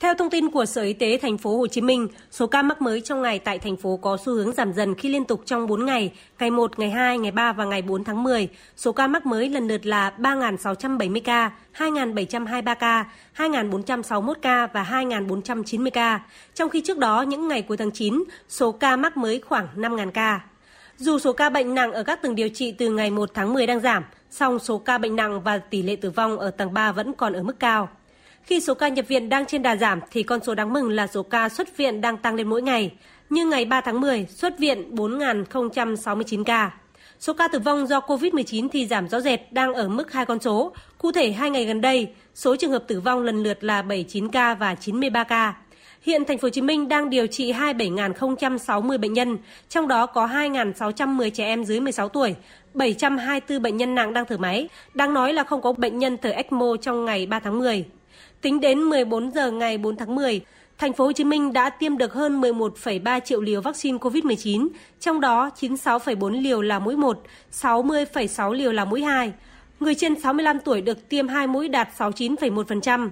Theo 0.00 0.14
thông 0.14 0.30
tin 0.30 0.50
của 0.50 0.64
Sở 0.64 0.82
Y 0.82 0.92
tế 0.92 1.18
thành 1.22 1.38
phố 1.38 1.58
Hồ 1.58 1.66
Chí 1.66 1.80
Minh, 1.80 2.08
số 2.30 2.46
ca 2.46 2.62
mắc 2.62 2.82
mới 2.82 3.00
trong 3.00 3.22
ngày 3.22 3.38
tại 3.38 3.58
thành 3.58 3.76
phố 3.76 3.96
có 3.96 4.16
xu 4.16 4.34
hướng 4.34 4.52
giảm 4.52 4.72
dần 4.72 4.94
khi 4.94 5.08
liên 5.08 5.24
tục 5.24 5.42
trong 5.44 5.66
4 5.66 5.86
ngày, 5.86 6.12
ngày 6.38 6.50
1, 6.50 6.78
ngày 6.78 6.90
2, 6.90 7.18
ngày 7.18 7.30
3 7.30 7.52
và 7.52 7.64
ngày 7.64 7.82
4 7.82 8.04
tháng 8.04 8.22
10, 8.22 8.48
số 8.76 8.92
ca 8.92 9.06
mắc 9.06 9.26
mới 9.26 9.48
lần 9.48 9.68
lượt 9.68 9.86
là 9.86 10.12
3.670 10.18 11.20
ca, 11.24 11.52
2.723 11.76 12.74
ca, 12.74 13.04
2.461 13.36 14.34
ca 14.42 14.66
và 14.66 14.82
2.490 14.90 15.90
ca. 15.90 16.20
Trong 16.54 16.68
khi 16.68 16.80
trước 16.80 16.98
đó, 16.98 17.22
những 17.22 17.48
ngày 17.48 17.62
cuối 17.62 17.76
tháng 17.76 17.90
9, 17.90 18.24
số 18.48 18.72
ca 18.72 18.96
mắc 18.96 19.16
mới 19.16 19.40
khoảng 19.40 19.68
5.000 19.76 20.10
ca. 20.10 20.40
Dù 20.96 21.18
số 21.18 21.32
ca 21.32 21.50
bệnh 21.50 21.74
nặng 21.74 21.92
ở 21.92 22.02
các 22.02 22.22
tầng 22.22 22.34
điều 22.34 22.48
trị 22.48 22.72
từ 22.72 22.90
ngày 22.90 23.10
1 23.10 23.30
tháng 23.34 23.52
10 23.54 23.66
đang 23.66 23.80
giảm, 23.80 24.04
song 24.30 24.58
số 24.58 24.78
ca 24.78 24.98
bệnh 24.98 25.16
nặng 25.16 25.40
và 25.40 25.58
tỷ 25.58 25.82
lệ 25.82 25.96
tử 25.96 26.10
vong 26.10 26.38
ở 26.38 26.50
tầng 26.50 26.74
3 26.74 26.92
vẫn 26.92 27.14
còn 27.14 27.32
ở 27.32 27.42
mức 27.42 27.60
cao. 27.60 27.88
Khi 28.42 28.60
số 28.60 28.74
ca 28.74 28.88
nhập 28.88 29.08
viện 29.08 29.28
đang 29.28 29.46
trên 29.46 29.62
đà 29.62 29.76
giảm 29.76 30.00
thì 30.10 30.22
con 30.22 30.40
số 30.44 30.54
đáng 30.54 30.72
mừng 30.72 30.90
là 30.90 31.06
số 31.06 31.22
ca 31.22 31.48
xuất 31.48 31.76
viện 31.76 32.00
đang 32.00 32.16
tăng 32.16 32.34
lên 32.34 32.48
mỗi 32.48 32.62
ngày. 32.62 32.92
Như 33.30 33.46
ngày 33.46 33.64
3 33.64 33.80
tháng 33.80 34.00
10, 34.00 34.26
xuất 34.28 34.58
viện 34.58 34.94
4.069 34.94 36.44
ca. 36.44 36.70
Số 37.20 37.32
ca 37.32 37.48
tử 37.48 37.58
vong 37.58 37.86
do 37.86 38.00
COVID-19 38.00 38.68
thì 38.72 38.86
giảm 38.86 39.08
rõ 39.08 39.20
rệt, 39.20 39.52
đang 39.52 39.74
ở 39.74 39.88
mức 39.88 40.12
hai 40.12 40.26
con 40.26 40.40
số. 40.40 40.72
Cụ 40.98 41.12
thể, 41.12 41.32
hai 41.32 41.50
ngày 41.50 41.64
gần 41.64 41.80
đây, 41.80 42.08
số 42.34 42.56
trường 42.56 42.70
hợp 42.70 42.84
tử 42.88 43.00
vong 43.00 43.22
lần 43.22 43.42
lượt 43.42 43.64
là 43.64 43.82
79 43.82 44.28
ca 44.28 44.54
và 44.54 44.74
93 44.74 45.24
ca. 45.24 45.54
Hiện 46.02 46.24
thành 46.24 46.38
phố 46.38 46.46
Hồ 46.46 46.50
Chí 46.50 46.60
Minh 46.60 46.88
đang 46.88 47.10
điều 47.10 47.26
trị 47.26 47.52
27.060 47.52 48.98
bệnh 48.98 49.12
nhân, 49.12 49.38
trong 49.68 49.88
đó 49.88 50.06
có 50.06 50.26
2.610 50.26 51.30
trẻ 51.30 51.44
em 51.44 51.64
dưới 51.64 51.80
16 51.80 52.08
tuổi, 52.08 52.34
724 52.74 53.62
bệnh 53.62 53.76
nhân 53.76 53.94
nặng 53.94 54.12
đang 54.14 54.24
thở 54.24 54.36
máy. 54.36 54.68
Đang 54.94 55.14
nói 55.14 55.32
là 55.32 55.44
không 55.44 55.62
có 55.62 55.72
bệnh 55.72 55.98
nhân 55.98 56.16
thở 56.22 56.30
ECMO 56.30 56.76
trong 56.82 57.04
ngày 57.04 57.26
3 57.26 57.40
tháng 57.40 57.58
10. 57.58 57.84
Tính 58.40 58.60
đến 58.60 58.78
14 58.78 59.30
giờ 59.30 59.50
ngày 59.50 59.78
4 59.78 59.96
tháng 59.96 60.14
10, 60.14 60.40
thành 60.78 60.92
phố 60.92 61.04
Hồ 61.04 61.12
Chí 61.12 61.24
Minh 61.24 61.52
đã 61.52 61.70
tiêm 61.70 61.98
được 61.98 62.12
hơn 62.12 62.40
11,3 62.40 63.20
triệu 63.20 63.40
liều 63.40 63.60
vaccine 63.60 63.98
COVID-19, 63.98 64.68
trong 65.00 65.20
đó 65.20 65.50
96,4 65.60 66.42
liều 66.42 66.62
là 66.62 66.78
mũi 66.78 66.96
1, 66.96 67.22
60,6 67.52 68.52
liều 68.52 68.72
là 68.72 68.84
mũi 68.84 69.02
2. 69.02 69.32
Người 69.80 69.94
trên 69.94 70.20
65 70.20 70.58
tuổi 70.64 70.80
được 70.80 71.08
tiêm 71.08 71.28
2 71.28 71.46
mũi 71.46 71.68
đạt 71.68 71.88
69,1%. 71.98 73.10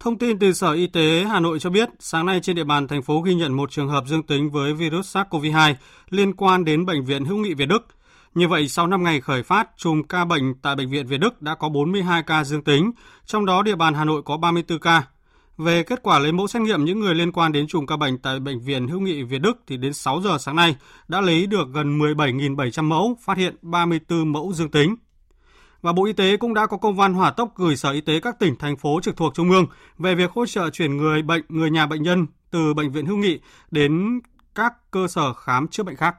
Thông 0.00 0.18
tin 0.18 0.38
từ 0.38 0.52
Sở 0.52 0.72
Y 0.72 0.86
tế 0.86 1.24
Hà 1.24 1.40
Nội 1.40 1.58
cho 1.58 1.70
biết, 1.70 1.88
sáng 2.00 2.26
nay 2.26 2.40
trên 2.42 2.56
địa 2.56 2.64
bàn 2.64 2.88
thành 2.88 3.02
phố 3.02 3.20
ghi 3.20 3.34
nhận 3.34 3.52
một 3.52 3.70
trường 3.70 3.88
hợp 3.88 4.04
dương 4.06 4.22
tính 4.22 4.50
với 4.50 4.72
virus 4.72 5.16
SARS-CoV-2 5.16 5.74
liên 6.10 6.32
quan 6.32 6.64
đến 6.64 6.86
Bệnh 6.86 7.04
viện 7.04 7.24
Hữu 7.24 7.38
nghị 7.38 7.54
Việt 7.54 7.66
Đức. 7.66 7.86
Như 8.34 8.48
vậy, 8.48 8.68
sau 8.68 8.86
5 8.86 9.02
ngày 9.02 9.20
khởi 9.20 9.42
phát, 9.42 9.68
chùm 9.76 10.02
ca 10.02 10.24
bệnh 10.24 10.54
tại 10.62 10.76
Bệnh 10.76 10.90
viện 10.90 11.06
Việt 11.06 11.18
Đức 11.18 11.42
đã 11.42 11.54
có 11.54 11.68
42 11.68 12.22
ca 12.22 12.44
dương 12.44 12.64
tính, 12.64 12.92
trong 13.26 13.46
đó 13.46 13.62
địa 13.62 13.74
bàn 13.74 13.94
Hà 13.94 14.04
Nội 14.04 14.22
có 14.24 14.36
34 14.36 14.78
ca. 14.78 15.02
Về 15.58 15.82
kết 15.82 16.02
quả 16.02 16.18
lấy 16.18 16.32
mẫu 16.32 16.46
xét 16.46 16.62
nghiệm 16.62 16.84
những 16.84 17.00
người 17.00 17.14
liên 17.14 17.32
quan 17.32 17.52
đến 17.52 17.66
chùm 17.66 17.86
ca 17.86 17.96
bệnh 17.96 18.18
tại 18.18 18.40
Bệnh 18.40 18.60
viện 18.60 18.88
Hữu 18.88 19.00
nghị 19.00 19.22
Việt 19.22 19.38
Đức 19.38 19.62
thì 19.66 19.76
đến 19.76 19.92
6 19.92 20.20
giờ 20.20 20.38
sáng 20.38 20.56
nay 20.56 20.76
đã 21.08 21.20
lấy 21.20 21.46
được 21.46 21.68
gần 21.72 21.98
17.700 21.98 22.84
mẫu, 22.84 23.18
phát 23.22 23.38
hiện 23.38 23.56
34 23.62 24.32
mẫu 24.32 24.52
dương 24.52 24.70
tính. 24.70 24.96
Và 25.82 25.92
Bộ 25.92 26.04
Y 26.04 26.12
tế 26.12 26.36
cũng 26.36 26.54
đã 26.54 26.66
có 26.66 26.76
công 26.76 26.96
văn 26.96 27.14
hỏa 27.14 27.30
tốc 27.30 27.52
gửi 27.56 27.76
Sở 27.76 27.90
Y 27.90 28.00
tế 28.00 28.20
các 28.20 28.38
tỉnh, 28.38 28.56
thành 28.56 28.76
phố 28.76 29.00
trực 29.02 29.16
thuộc 29.16 29.34
Trung 29.34 29.50
ương 29.50 29.66
về 29.98 30.14
việc 30.14 30.30
hỗ 30.30 30.46
trợ 30.46 30.70
chuyển 30.70 30.96
người 30.96 31.22
bệnh, 31.22 31.44
người 31.48 31.70
nhà 31.70 31.86
bệnh 31.86 32.02
nhân 32.02 32.26
từ 32.50 32.74
Bệnh 32.74 32.92
viện 32.92 33.06
Hữu 33.06 33.16
nghị 33.16 33.40
đến 33.70 34.20
các 34.54 34.90
cơ 34.90 35.08
sở 35.08 35.32
khám 35.32 35.68
chữa 35.68 35.82
bệnh 35.82 35.96
khác. 35.96 36.16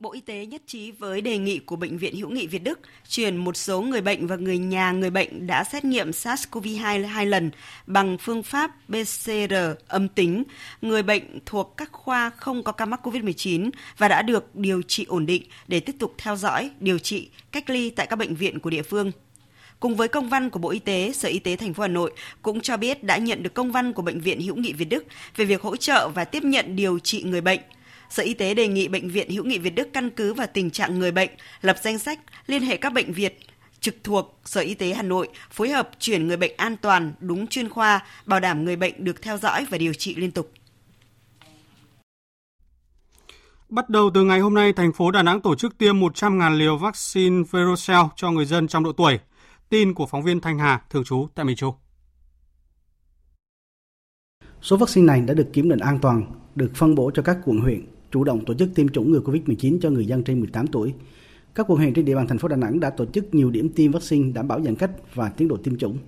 Bộ 0.00 0.12
Y 0.12 0.20
tế 0.20 0.46
nhất 0.46 0.62
trí 0.66 0.90
với 0.90 1.20
đề 1.20 1.38
nghị 1.38 1.58
của 1.58 1.76
Bệnh 1.76 1.98
viện 1.98 2.16
Hữu 2.16 2.30
nghị 2.30 2.46
Việt 2.46 2.64
Đức 2.64 2.80
chuyển 3.08 3.36
một 3.36 3.56
số 3.56 3.82
người 3.82 4.00
bệnh 4.00 4.26
và 4.26 4.36
người 4.36 4.58
nhà 4.58 4.92
người 4.92 5.10
bệnh 5.10 5.46
đã 5.46 5.64
xét 5.64 5.84
nghiệm 5.84 6.10
SARS-CoV-2 6.10 7.06
hai 7.06 7.26
lần 7.26 7.50
bằng 7.86 8.18
phương 8.20 8.42
pháp 8.42 8.70
PCR 8.88 9.54
âm 9.88 10.08
tính, 10.08 10.44
người 10.82 11.02
bệnh 11.02 11.22
thuộc 11.46 11.74
các 11.76 11.92
khoa 11.92 12.30
không 12.30 12.62
có 12.62 12.72
ca 12.72 12.84
mắc 12.86 13.06
COVID-19 13.06 13.70
và 13.98 14.08
đã 14.08 14.22
được 14.22 14.56
điều 14.56 14.82
trị 14.82 15.04
ổn 15.08 15.26
định 15.26 15.42
để 15.68 15.80
tiếp 15.80 15.96
tục 15.98 16.14
theo 16.18 16.36
dõi, 16.36 16.70
điều 16.80 16.98
trị, 16.98 17.28
cách 17.52 17.70
ly 17.70 17.90
tại 17.90 18.06
các 18.06 18.16
bệnh 18.16 18.34
viện 18.34 18.58
của 18.58 18.70
địa 18.70 18.82
phương. 18.82 19.12
Cùng 19.80 19.96
với 19.96 20.08
công 20.08 20.28
văn 20.28 20.50
của 20.50 20.58
Bộ 20.58 20.70
Y 20.70 20.78
tế, 20.78 21.12
Sở 21.14 21.28
Y 21.28 21.38
tế 21.38 21.56
thành 21.56 21.74
phố 21.74 21.82
Hà 21.82 21.88
Nội 21.88 22.12
cũng 22.42 22.60
cho 22.60 22.76
biết 22.76 23.04
đã 23.04 23.16
nhận 23.16 23.42
được 23.42 23.54
công 23.54 23.72
văn 23.72 23.92
của 23.92 24.02
Bệnh 24.02 24.20
viện 24.20 24.40
Hữu 24.40 24.56
nghị 24.56 24.72
Việt 24.72 24.88
Đức 24.88 25.04
về 25.36 25.44
việc 25.44 25.62
hỗ 25.62 25.76
trợ 25.76 26.08
và 26.08 26.24
tiếp 26.24 26.42
nhận 26.42 26.76
điều 26.76 26.98
trị 26.98 27.22
người 27.22 27.40
bệnh– 27.40 27.60
Sở 28.10 28.22
Y 28.22 28.34
tế 28.34 28.54
đề 28.54 28.68
nghị 28.68 28.88
Bệnh 28.88 29.08
viện 29.10 29.30
Hữu 29.30 29.44
nghị 29.44 29.58
Việt 29.58 29.74
Đức 29.74 29.88
căn 29.92 30.10
cứ 30.10 30.34
vào 30.34 30.46
tình 30.54 30.70
trạng 30.70 30.98
người 30.98 31.12
bệnh, 31.12 31.30
lập 31.60 31.76
danh 31.82 31.98
sách, 31.98 32.20
liên 32.46 32.62
hệ 32.62 32.76
các 32.76 32.92
bệnh 32.92 33.12
viện 33.12 33.32
trực 33.80 33.94
thuộc 34.04 34.40
Sở 34.44 34.60
Y 34.60 34.74
tế 34.74 34.92
Hà 34.92 35.02
Nội 35.02 35.28
phối 35.50 35.68
hợp 35.68 35.90
chuyển 35.98 36.28
người 36.28 36.36
bệnh 36.36 36.52
an 36.56 36.76
toàn, 36.76 37.12
đúng 37.20 37.46
chuyên 37.46 37.68
khoa, 37.68 38.00
bảo 38.26 38.40
đảm 38.40 38.64
người 38.64 38.76
bệnh 38.76 39.04
được 39.04 39.22
theo 39.22 39.38
dõi 39.38 39.66
và 39.70 39.78
điều 39.78 39.94
trị 39.94 40.14
liên 40.14 40.30
tục. 40.30 40.52
Bắt 43.68 43.88
đầu 43.90 44.10
từ 44.14 44.24
ngày 44.24 44.40
hôm 44.40 44.54
nay, 44.54 44.72
thành 44.72 44.92
phố 44.92 45.10
Đà 45.10 45.22
Nẵng 45.22 45.40
tổ 45.40 45.54
chức 45.54 45.78
tiêm 45.78 46.00
100.000 46.00 46.56
liều 46.56 46.76
vaccine 46.76 47.42
Verocell 47.50 48.02
cho 48.16 48.30
người 48.30 48.44
dân 48.44 48.68
trong 48.68 48.84
độ 48.84 48.92
tuổi. 48.92 49.18
Tin 49.68 49.94
của 49.94 50.06
phóng 50.06 50.22
viên 50.22 50.40
Thanh 50.40 50.58
Hà, 50.58 50.82
thường 50.90 51.04
trú 51.04 51.28
tại 51.34 51.44
Mỹ 51.44 51.54
Châu. 51.56 51.78
Số 54.62 54.76
vaccine 54.76 55.06
này 55.06 55.20
đã 55.20 55.34
được 55.34 55.48
kiểm 55.52 55.68
định 55.68 55.78
an 55.78 55.98
toàn, 56.02 56.32
được 56.54 56.70
phân 56.74 56.94
bổ 56.94 57.10
cho 57.14 57.22
các 57.22 57.38
quận 57.44 57.60
huyện 57.60 57.86
chủ 58.10 58.24
động 58.24 58.44
tổ 58.44 58.54
chức 58.54 58.68
tiêm 58.74 58.88
chủng 58.88 59.10
ngừa 59.10 59.20
Covid-19 59.20 59.78
cho 59.80 59.90
người 59.90 60.06
dân 60.06 60.22
trên 60.22 60.40
18 60.40 60.66
tuổi. 60.66 60.94
Các 61.54 61.70
quận 61.70 61.78
huyện 61.78 61.94
trên 61.94 62.04
địa 62.04 62.14
bàn 62.14 62.26
thành 62.26 62.38
phố 62.38 62.48
Đà 62.48 62.56
Nẵng 62.56 62.80
đã 62.80 62.90
tổ 62.90 63.04
chức 63.06 63.34
nhiều 63.34 63.50
điểm 63.50 63.68
tiêm 63.68 63.92
vaccine 63.92 64.32
đảm 64.32 64.48
bảo 64.48 64.62
giãn 64.62 64.74
cách 64.74 64.90
và 65.14 65.32
tiến 65.36 65.48
độ 65.48 65.56
tiêm 65.56 65.78
chủng. 65.78 65.98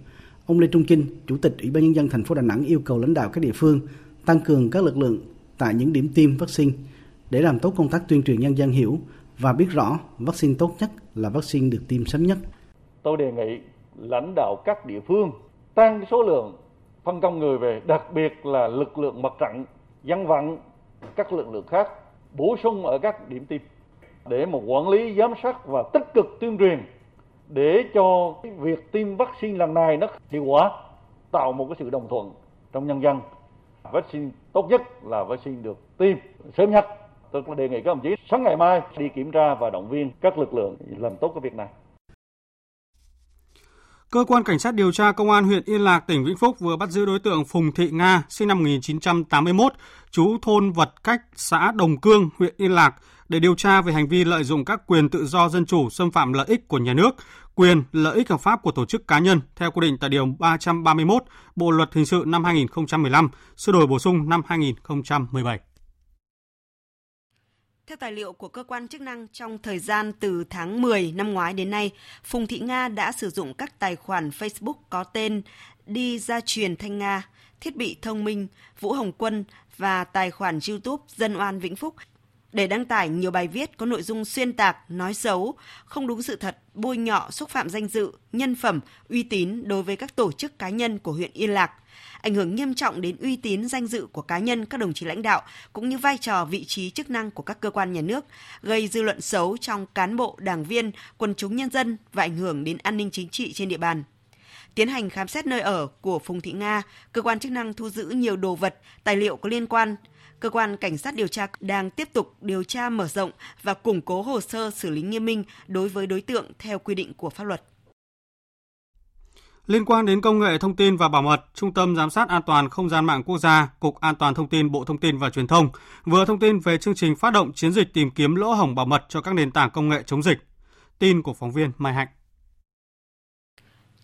Ông 0.47 0.61
Lê 0.61 0.67
Trung 0.67 0.85
Kinh, 0.85 1.07
Chủ 1.27 1.37
tịch 1.37 1.57
Ủy 1.63 1.71
ban 1.71 1.83
nhân 1.83 1.95
dân 1.95 2.09
thành 2.09 2.25
phố 2.25 2.35
Đà 2.35 2.43
Nẵng 2.43 2.65
yêu 2.65 2.81
cầu 2.85 2.99
lãnh 2.99 3.15
đạo 3.15 3.31
các 3.33 3.41
địa 3.41 3.53
phương 3.55 3.81
tăng 4.27 4.41
cường 4.41 4.71
các 4.71 4.85
lực 4.85 4.99
lượng 4.99 5.19
tại 5.59 5.75
những 5.75 5.93
điểm 5.93 6.09
tiêm 6.15 6.37
vaccine 6.37 6.73
để 7.31 7.43
làm 7.43 7.59
tốt 7.59 7.75
công 7.77 7.89
tác 7.89 8.09
tuyên 8.09 8.23
truyền 8.23 8.41
nhân 8.41 8.59
dân 8.59 8.71
hiểu 8.71 8.99
và 9.39 9.53
biết 9.53 9.67
rõ 9.71 9.99
vaccine 10.19 10.55
tốt 10.59 10.77
nhất 10.81 10.91
là 11.15 11.29
vaccine 11.29 11.71
được 11.71 11.83
tiêm 11.89 12.05
sớm 12.05 12.23
nhất. 12.23 12.39
Tôi 13.03 13.17
đề 13.17 13.33
nghị 13.33 13.59
lãnh 13.99 14.33
đạo 14.37 14.63
các 14.65 14.87
địa 14.87 15.01
phương 15.09 15.31
tăng 15.75 16.05
số 16.11 16.23
lượng 16.23 16.57
phân 17.05 17.21
công 17.21 17.39
người 17.39 17.59
về, 17.59 17.81
đặc 17.87 18.03
biệt 18.15 18.47
là 18.47 18.69
lực 18.69 18.99
lượng 18.99 19.23
mặt 19.23 19.33
trận, 19.41 19.65
dân 20.05 20.27
vận, 20.27 20.59
các 21.17 21.33
lực 21.33 21.49
lượng 21.53 21.67
khác 21.67 21.89
bổ 22.37 22.57
sung 22.63 22.87
ở 22.87 22.99
các 22.99 23.29
điểm 23.29 23.47
tiêm 23.47 23.61
để 24.29 24.47
mà 24.47 24.59
quản 24.67 24.89
lý 24.89 25.15
giám 25.15 25.33
sát 25.43 25.67
và 25.67 25.83
tích 25.93 26.15
cực 26.15 26.27
tuyên 26.41 26.59
truyền 26.59 26.87
để 27.49 27.85
cho 27.95 28.35
cái 28.43 28.53
việc 28.53 28.93
tiêm 28.93 29.17
vaccine 29.17 29.59
lần 29.59 29.75
này 29.75 29.97
nó 29.97 30.07
hiệu 30.31 30.45
quả, 30.45 30.71
tạo 31.31 31.53
một 31.53 31.67
cái 31.69 31.77
sự 31.79 31.91
đồng 31.91 32.09
thuận 32.09 32.33
trong 32.73 32.87
nhân 32.87 33.03
dân. 33.03 33.21
Vaccine 33.93 34.31
tốt 34.53 34.67
nhất 34.69 34.83
là 35.03 35.25
vaccine 35.25 35.63
được 35.63 35.99
tiêm 35.99 36.17
sớm 36.57 36.71
nhất. 36.71 36.87
Tôi 37.31 37.43
đề 37.57 37.69
nghị 37.69 37.77
các 37.77 37.87
đồng 37.87 38.01
chí 38.01 38.15
sáng 38.31 38.43
ngày 38.43 38.57
mai 38.57 38.81
đi 38.97 39.09
kiểm 39.09 39.33
tra 39.33 39.55
và 39.55 39.71
động 39.71 39.89
viên 39.89 40.11
các 40.21 40.39
lực 40.39 40.55
lượng 40.55 40.77
làm 40.97 41.17
tốt 41.17 41.29
cái 41.29 41.41
việc 41.41 41.55
này. 41.55 41.69
Cơ 44.13 44.25
quan 44.29 44.45
Cảnh 44.45 44.59
sát 44.59 44.75
điều 44.75 44.93
tra 44.93 45.13
Công 45.13 45.31
an 45.31 45.45
huyện 45.45 45.63
Yên 45.67 45.81
Lạc, 45.81 46.07
tỉnh 46.07 46.25
Vĩnh 46.25 46.37
Phúc 46.37 46.61
vừa 46.61 46.77
bắt 46.77 46.91
giữ 46.91 47.07
đối 47.07 47.19
tượng 47.19 47.45
Phùng 47.45 47.73
Thị 47.73 47.91
Nga, 47.91 48.23
sinh 48.29 48.49
năm 48.49 48.59
1981, 48.59 49.73
trú 50.11 50.37
thôn 50.43 50.73
Vật 50.73 51.05
Cách, 51.05 51.21
xã 51.37 51.73
Đồng 51.75 52.01
Cương, 52.01 52.31
huyện 52.39 52.55
Yên 52.57 52.73
Lạc, 52.73 52.95
để 53.29 53.41
điều 53.41 53.55
tra 53.55 53.81
về 53.81 53.93
hành 53.93 54.09
vi 54.09 54.25
lợi 54.25 54.45
dụng 54.45 54.65
các 54.65 54.87
quyền 54.87 55.09
tự 55.09 55.27
do 55.27 55.49
dân 55.49 55.67
chủ 55.67 55.91
xâm 55.91 56.11
phạm 56.11 56.33
lợi 56.33 56.47
ích 56.49 56.69
của 56.69 56.79
nhà 56.79 56.95
nước, 56.95 57.11
quyền 57.55 57.83
lợi 57.93 58.17
ích 58.17 58.31
hợp 58.31 58.41
pháp 58.41 58.63
của 58.63 58.71
tổ 58.71 58.85
chức 58.85 59.09
cá 59.09 59.19
nhân 59.19 59.41
theo 59.57 59.71
quy 59.71 59.87
định 59.87 59.99
tại 59.99 60.11
Điều 60.11 60.27
331 60.39 61.23
Bộ 61.57 61.71
Luật 61.71 61.95
Hình 61.95 62.07
sự 62.07 62.25
năm 62.27 62.45
2015, 62.45 63.29
sửa 63.57 63.73
đổi 63.73 63.87
bổ 63.87 63.99
sung 63.99 64.29
năm 64.29 64.43
2017. 64.47 65.61
Theo 67.91 67.97
tài 67.97 68.13
liệu 68.13 68.33
của 68.33 68.49
cơ 68.49 68.65
quan 68.65 68.89
chức 68.89 69.01
năng, 69.01 69.27
trong 69.33 69.59
thời 69.59 69.79
gian 69.79 70.13
từ 70.13 70.45
tháng 70.51 70.83
10 70.83 71.13
năm 71.13 71.33
ngoái 71.33 71.53
đến 71.53 71.71
nay, 71.71 71.91
Phùng 72.25 72.47
Thị 72.47 72.59
Nga 72.59 72.89
đã 72.89 73.13
sử 73.13 73.31
dụng 73.31 73.55
các 73.55 73.79
tài 73.79 73.97
khoản 73.97 74.31
Facebook 74.31 74.75
có 74.91 75.05
tên 75.05 75.43
Đi 75.87 76.19
gia 76.19 76.41
truyền 76.41 76.77
Thanh 76.77 76.99
Nga, 76.99 77.29
Thiết 77.61 77.77
bị 77.77 77.97
thông 78.03 78.25
minh, 78.25 78.47
Vũ 78.81 78.93
Hồng 78.93 79.13
Quân 79.13 79.45
và 79.77 80.05
tài 80.05 80.31
khoản 80.31 80.59
YouTube 80.69 81.03
Dân 81.17 81.37
oan 81.37 81.59
Vĩnh 81.59 81.77
Phúc 81.77 81.95
để 82.53 82.67
đăng 82.67 82.85
tải 82.85 83.09
nhiều 83.09 83.31
bài 83.31 83.49
viết 83.49 83.77
có 83.77 83.87
nội 83.87 84.03
dung 84.03 84.25
xuyên 84.25 84.53
tạc, 84.53 84.91
nói 84.91 85.15
xấu, 85.15 85.55
không 85.85 86.07
đúng 86.07 86.23
sự 86.23 86.37
thật, 86.37 86.59
bôi 86.75 86.97
nhọ, 86.97 87.31
xúc 87.31 87.51
phạm 87.51 87.69
danh 87.69 87.89
dự, 87.89 88.13
nhân 88.33 88.55
phẩm, 88.55 88.81
uy 89.09 89.23
tín 89.23 89.69
đối 89.69 89.83
với 89.83 89.97
các 89.97 90.17
tổ 90.17 90.33
chức 90.33 90.59
cá 90.59 90.69
nhân 90.69 90.99
của 90.99 91.13
huyện 91.13 91.31
Yên 91.33 91.51
Lạc, 91.51 91.71
ảnh 92.21 92.35
hưởng 92.35 92.55
nghiêm 92.55 92.75
trọng 92.75 93.01
đến 93.01 93.17
uy 93.17 93.37
tín 93.37 93.69
danh 93.69 93.87
dự 93.87 94.07
của 94.13 94.23
cá 94.23 94.39
nhân 94.39 94.67
các 94.67 94.81
đồng 94.81 94.93
chí 94.93 95.07
lãnh 95.07 95.23
đạo 95.23 95.43
cũng 95.73 95.89
như 95.89 95.99
vai 95.99 96.19
trò 96.19 96.45
vị 96.45 96.65
trí 96.65 96.91
chức 96.91 97.11
năng 97.11 97.31
của 97.31 97.43
các 97.43 97.61
cơ 97.61 97.71
quan 97.71 97.93
nhà 97.93 98.01
nước, 98.01 98.25
gây 98.63 98.89
dư 98.89 99.03
luận 99.03 99.21
xấu 99.21 99.57
trong 99.57 99.87
cán 99.95 100.17
bộ, 100.17 100.37
đảng 100.41 100.65
viên, 100.65 100.91
quần 101.19 101.35
chúng 101.35 101.57
nhân 101.57 101.71
dân 101.71 101.97
và 102.13 102.23
ảnh 102.23 102.37
hưởng 102.37 102.65
đến 102.65 102.79
an 102.83 102.97
ninh 102.97 103.11
chính 103.11 103.29
trị 103.29 103.53
trên 103.53 103.69
địa 103.69 103.77
bàn. 103.77 104.03
Tiến 104.75 104.89
hành 104.89 105.11
khám 105.11 105.29
xét 105.29 105.47
nơi 105.47 105.61
ở 105.61 105.87
của 106.01 106.19
Phùng 106.19 106.41
Thị 106.41 106.53
Nga, 106.53 106.83
cơ 107.13 107.23
quan 107.23 107.39
chức 107.39 107.53
năng 107.53 107.75
thu 107.75 107.89
giữ 107.89 108.05
nhiều 108.05 108.37
đồ 108.37 108.55
vật, 108.55 108.79
tài 109.05 109.17
liệu 109.17 109.37
có 109.37 109.49
liên 109.49 109.67
quan. 109.67 109.97
Cơ 110.41 110.51
quan 110.51 110.77
cảnh 110.77 110.99
sát 110.99 111.15
điều 111.15 111.29
tra 111.29 111.47
đang 111.61 111.91
tiếp 111.91 112.09
tục 112.13 112.35
điều 112.41 112.65
tra 112.65 112.89
mở 112.89 113.07
rộng 113.07 113.31
và 113.63 113.75
củng 113.75 114.01
cố 114.01 114.23
hồ 114.23 114.41
sơ 114.41 114.71
xử 114.71 114.91
lý 114.91 115.03
nghiêm 115.03 115.25
minh 115.25 115.45
đối 115.69 115.89
với 115.89 116.07
đối 116.07 116.21
tượng 116.21 116.47
theo 116.59 116.79
quy 116.79 116.95
định 116.95 117.15
của 117.15 117.31
pháp 117.31 117.45
luật. 117.45 117.63
Liên 119.67 119.85
quan 119.85 120.07
đến 120.07 120.21
công 120.21 120.39
nghệ 120.39 120.59
thông 120.59 120.77
tin 120.77 120.97
và 120.97 121.09
bảo 121.09 121.23
mật, 121.23 121.45
Trung 121.55 121.75
tâm 121.75 121.97
Giám 121.97 122.11
sát 122.11 122.29
An 122.29 122.43
toàn 122.47 122.69
Không 122.69 122.89
gian 122.89 123.05
mạng 123.05 123.23
quốc 123.23 123.39
gia, 123.39 123.69
Cục 123.81 124.01
An 124.01 124.15
toàn 124.15 124.35
Thông 124.35 124.49
tin 124.49 124.71
Bộ 124.71 124.85
Thông 124.85 124.99
tin 124.99 125.19
và 125.19 125.31
Truyền 125.31 125.47
thông 125.47 125.69
vừa 126.05 126.25
thông 126.25 126.39
tin 126.39 126.59
về 126.59 126.79
chương 126.79 126.95
trình 126.95 127.17
phát 127.17 127.33
động 127.33 127.53
chiến 127.53 127.73
dịch 127.73 127.95
tìm 127.95 128.11
kiếm 128.11 128.35
lỗ 128.35 128.53
hổng 128.53 128.75
bảo 128.75 128.87
mật 128.87 129.05
cho 129.09 129.21
các 129.21 129.35
nền 129.35 129.51
tảng 129.51 129.71
công 129.71 129.89
nghệ 129.89 130.03
chống 130.07 130.23
dịch. 130.23 130.39
Tin 130.99 131.23
của 131.23 131.35
phóng 131.35 131.53
viên 131.53 131.73
Mai 131.79 131.95
Hạnh. 131.95 132.09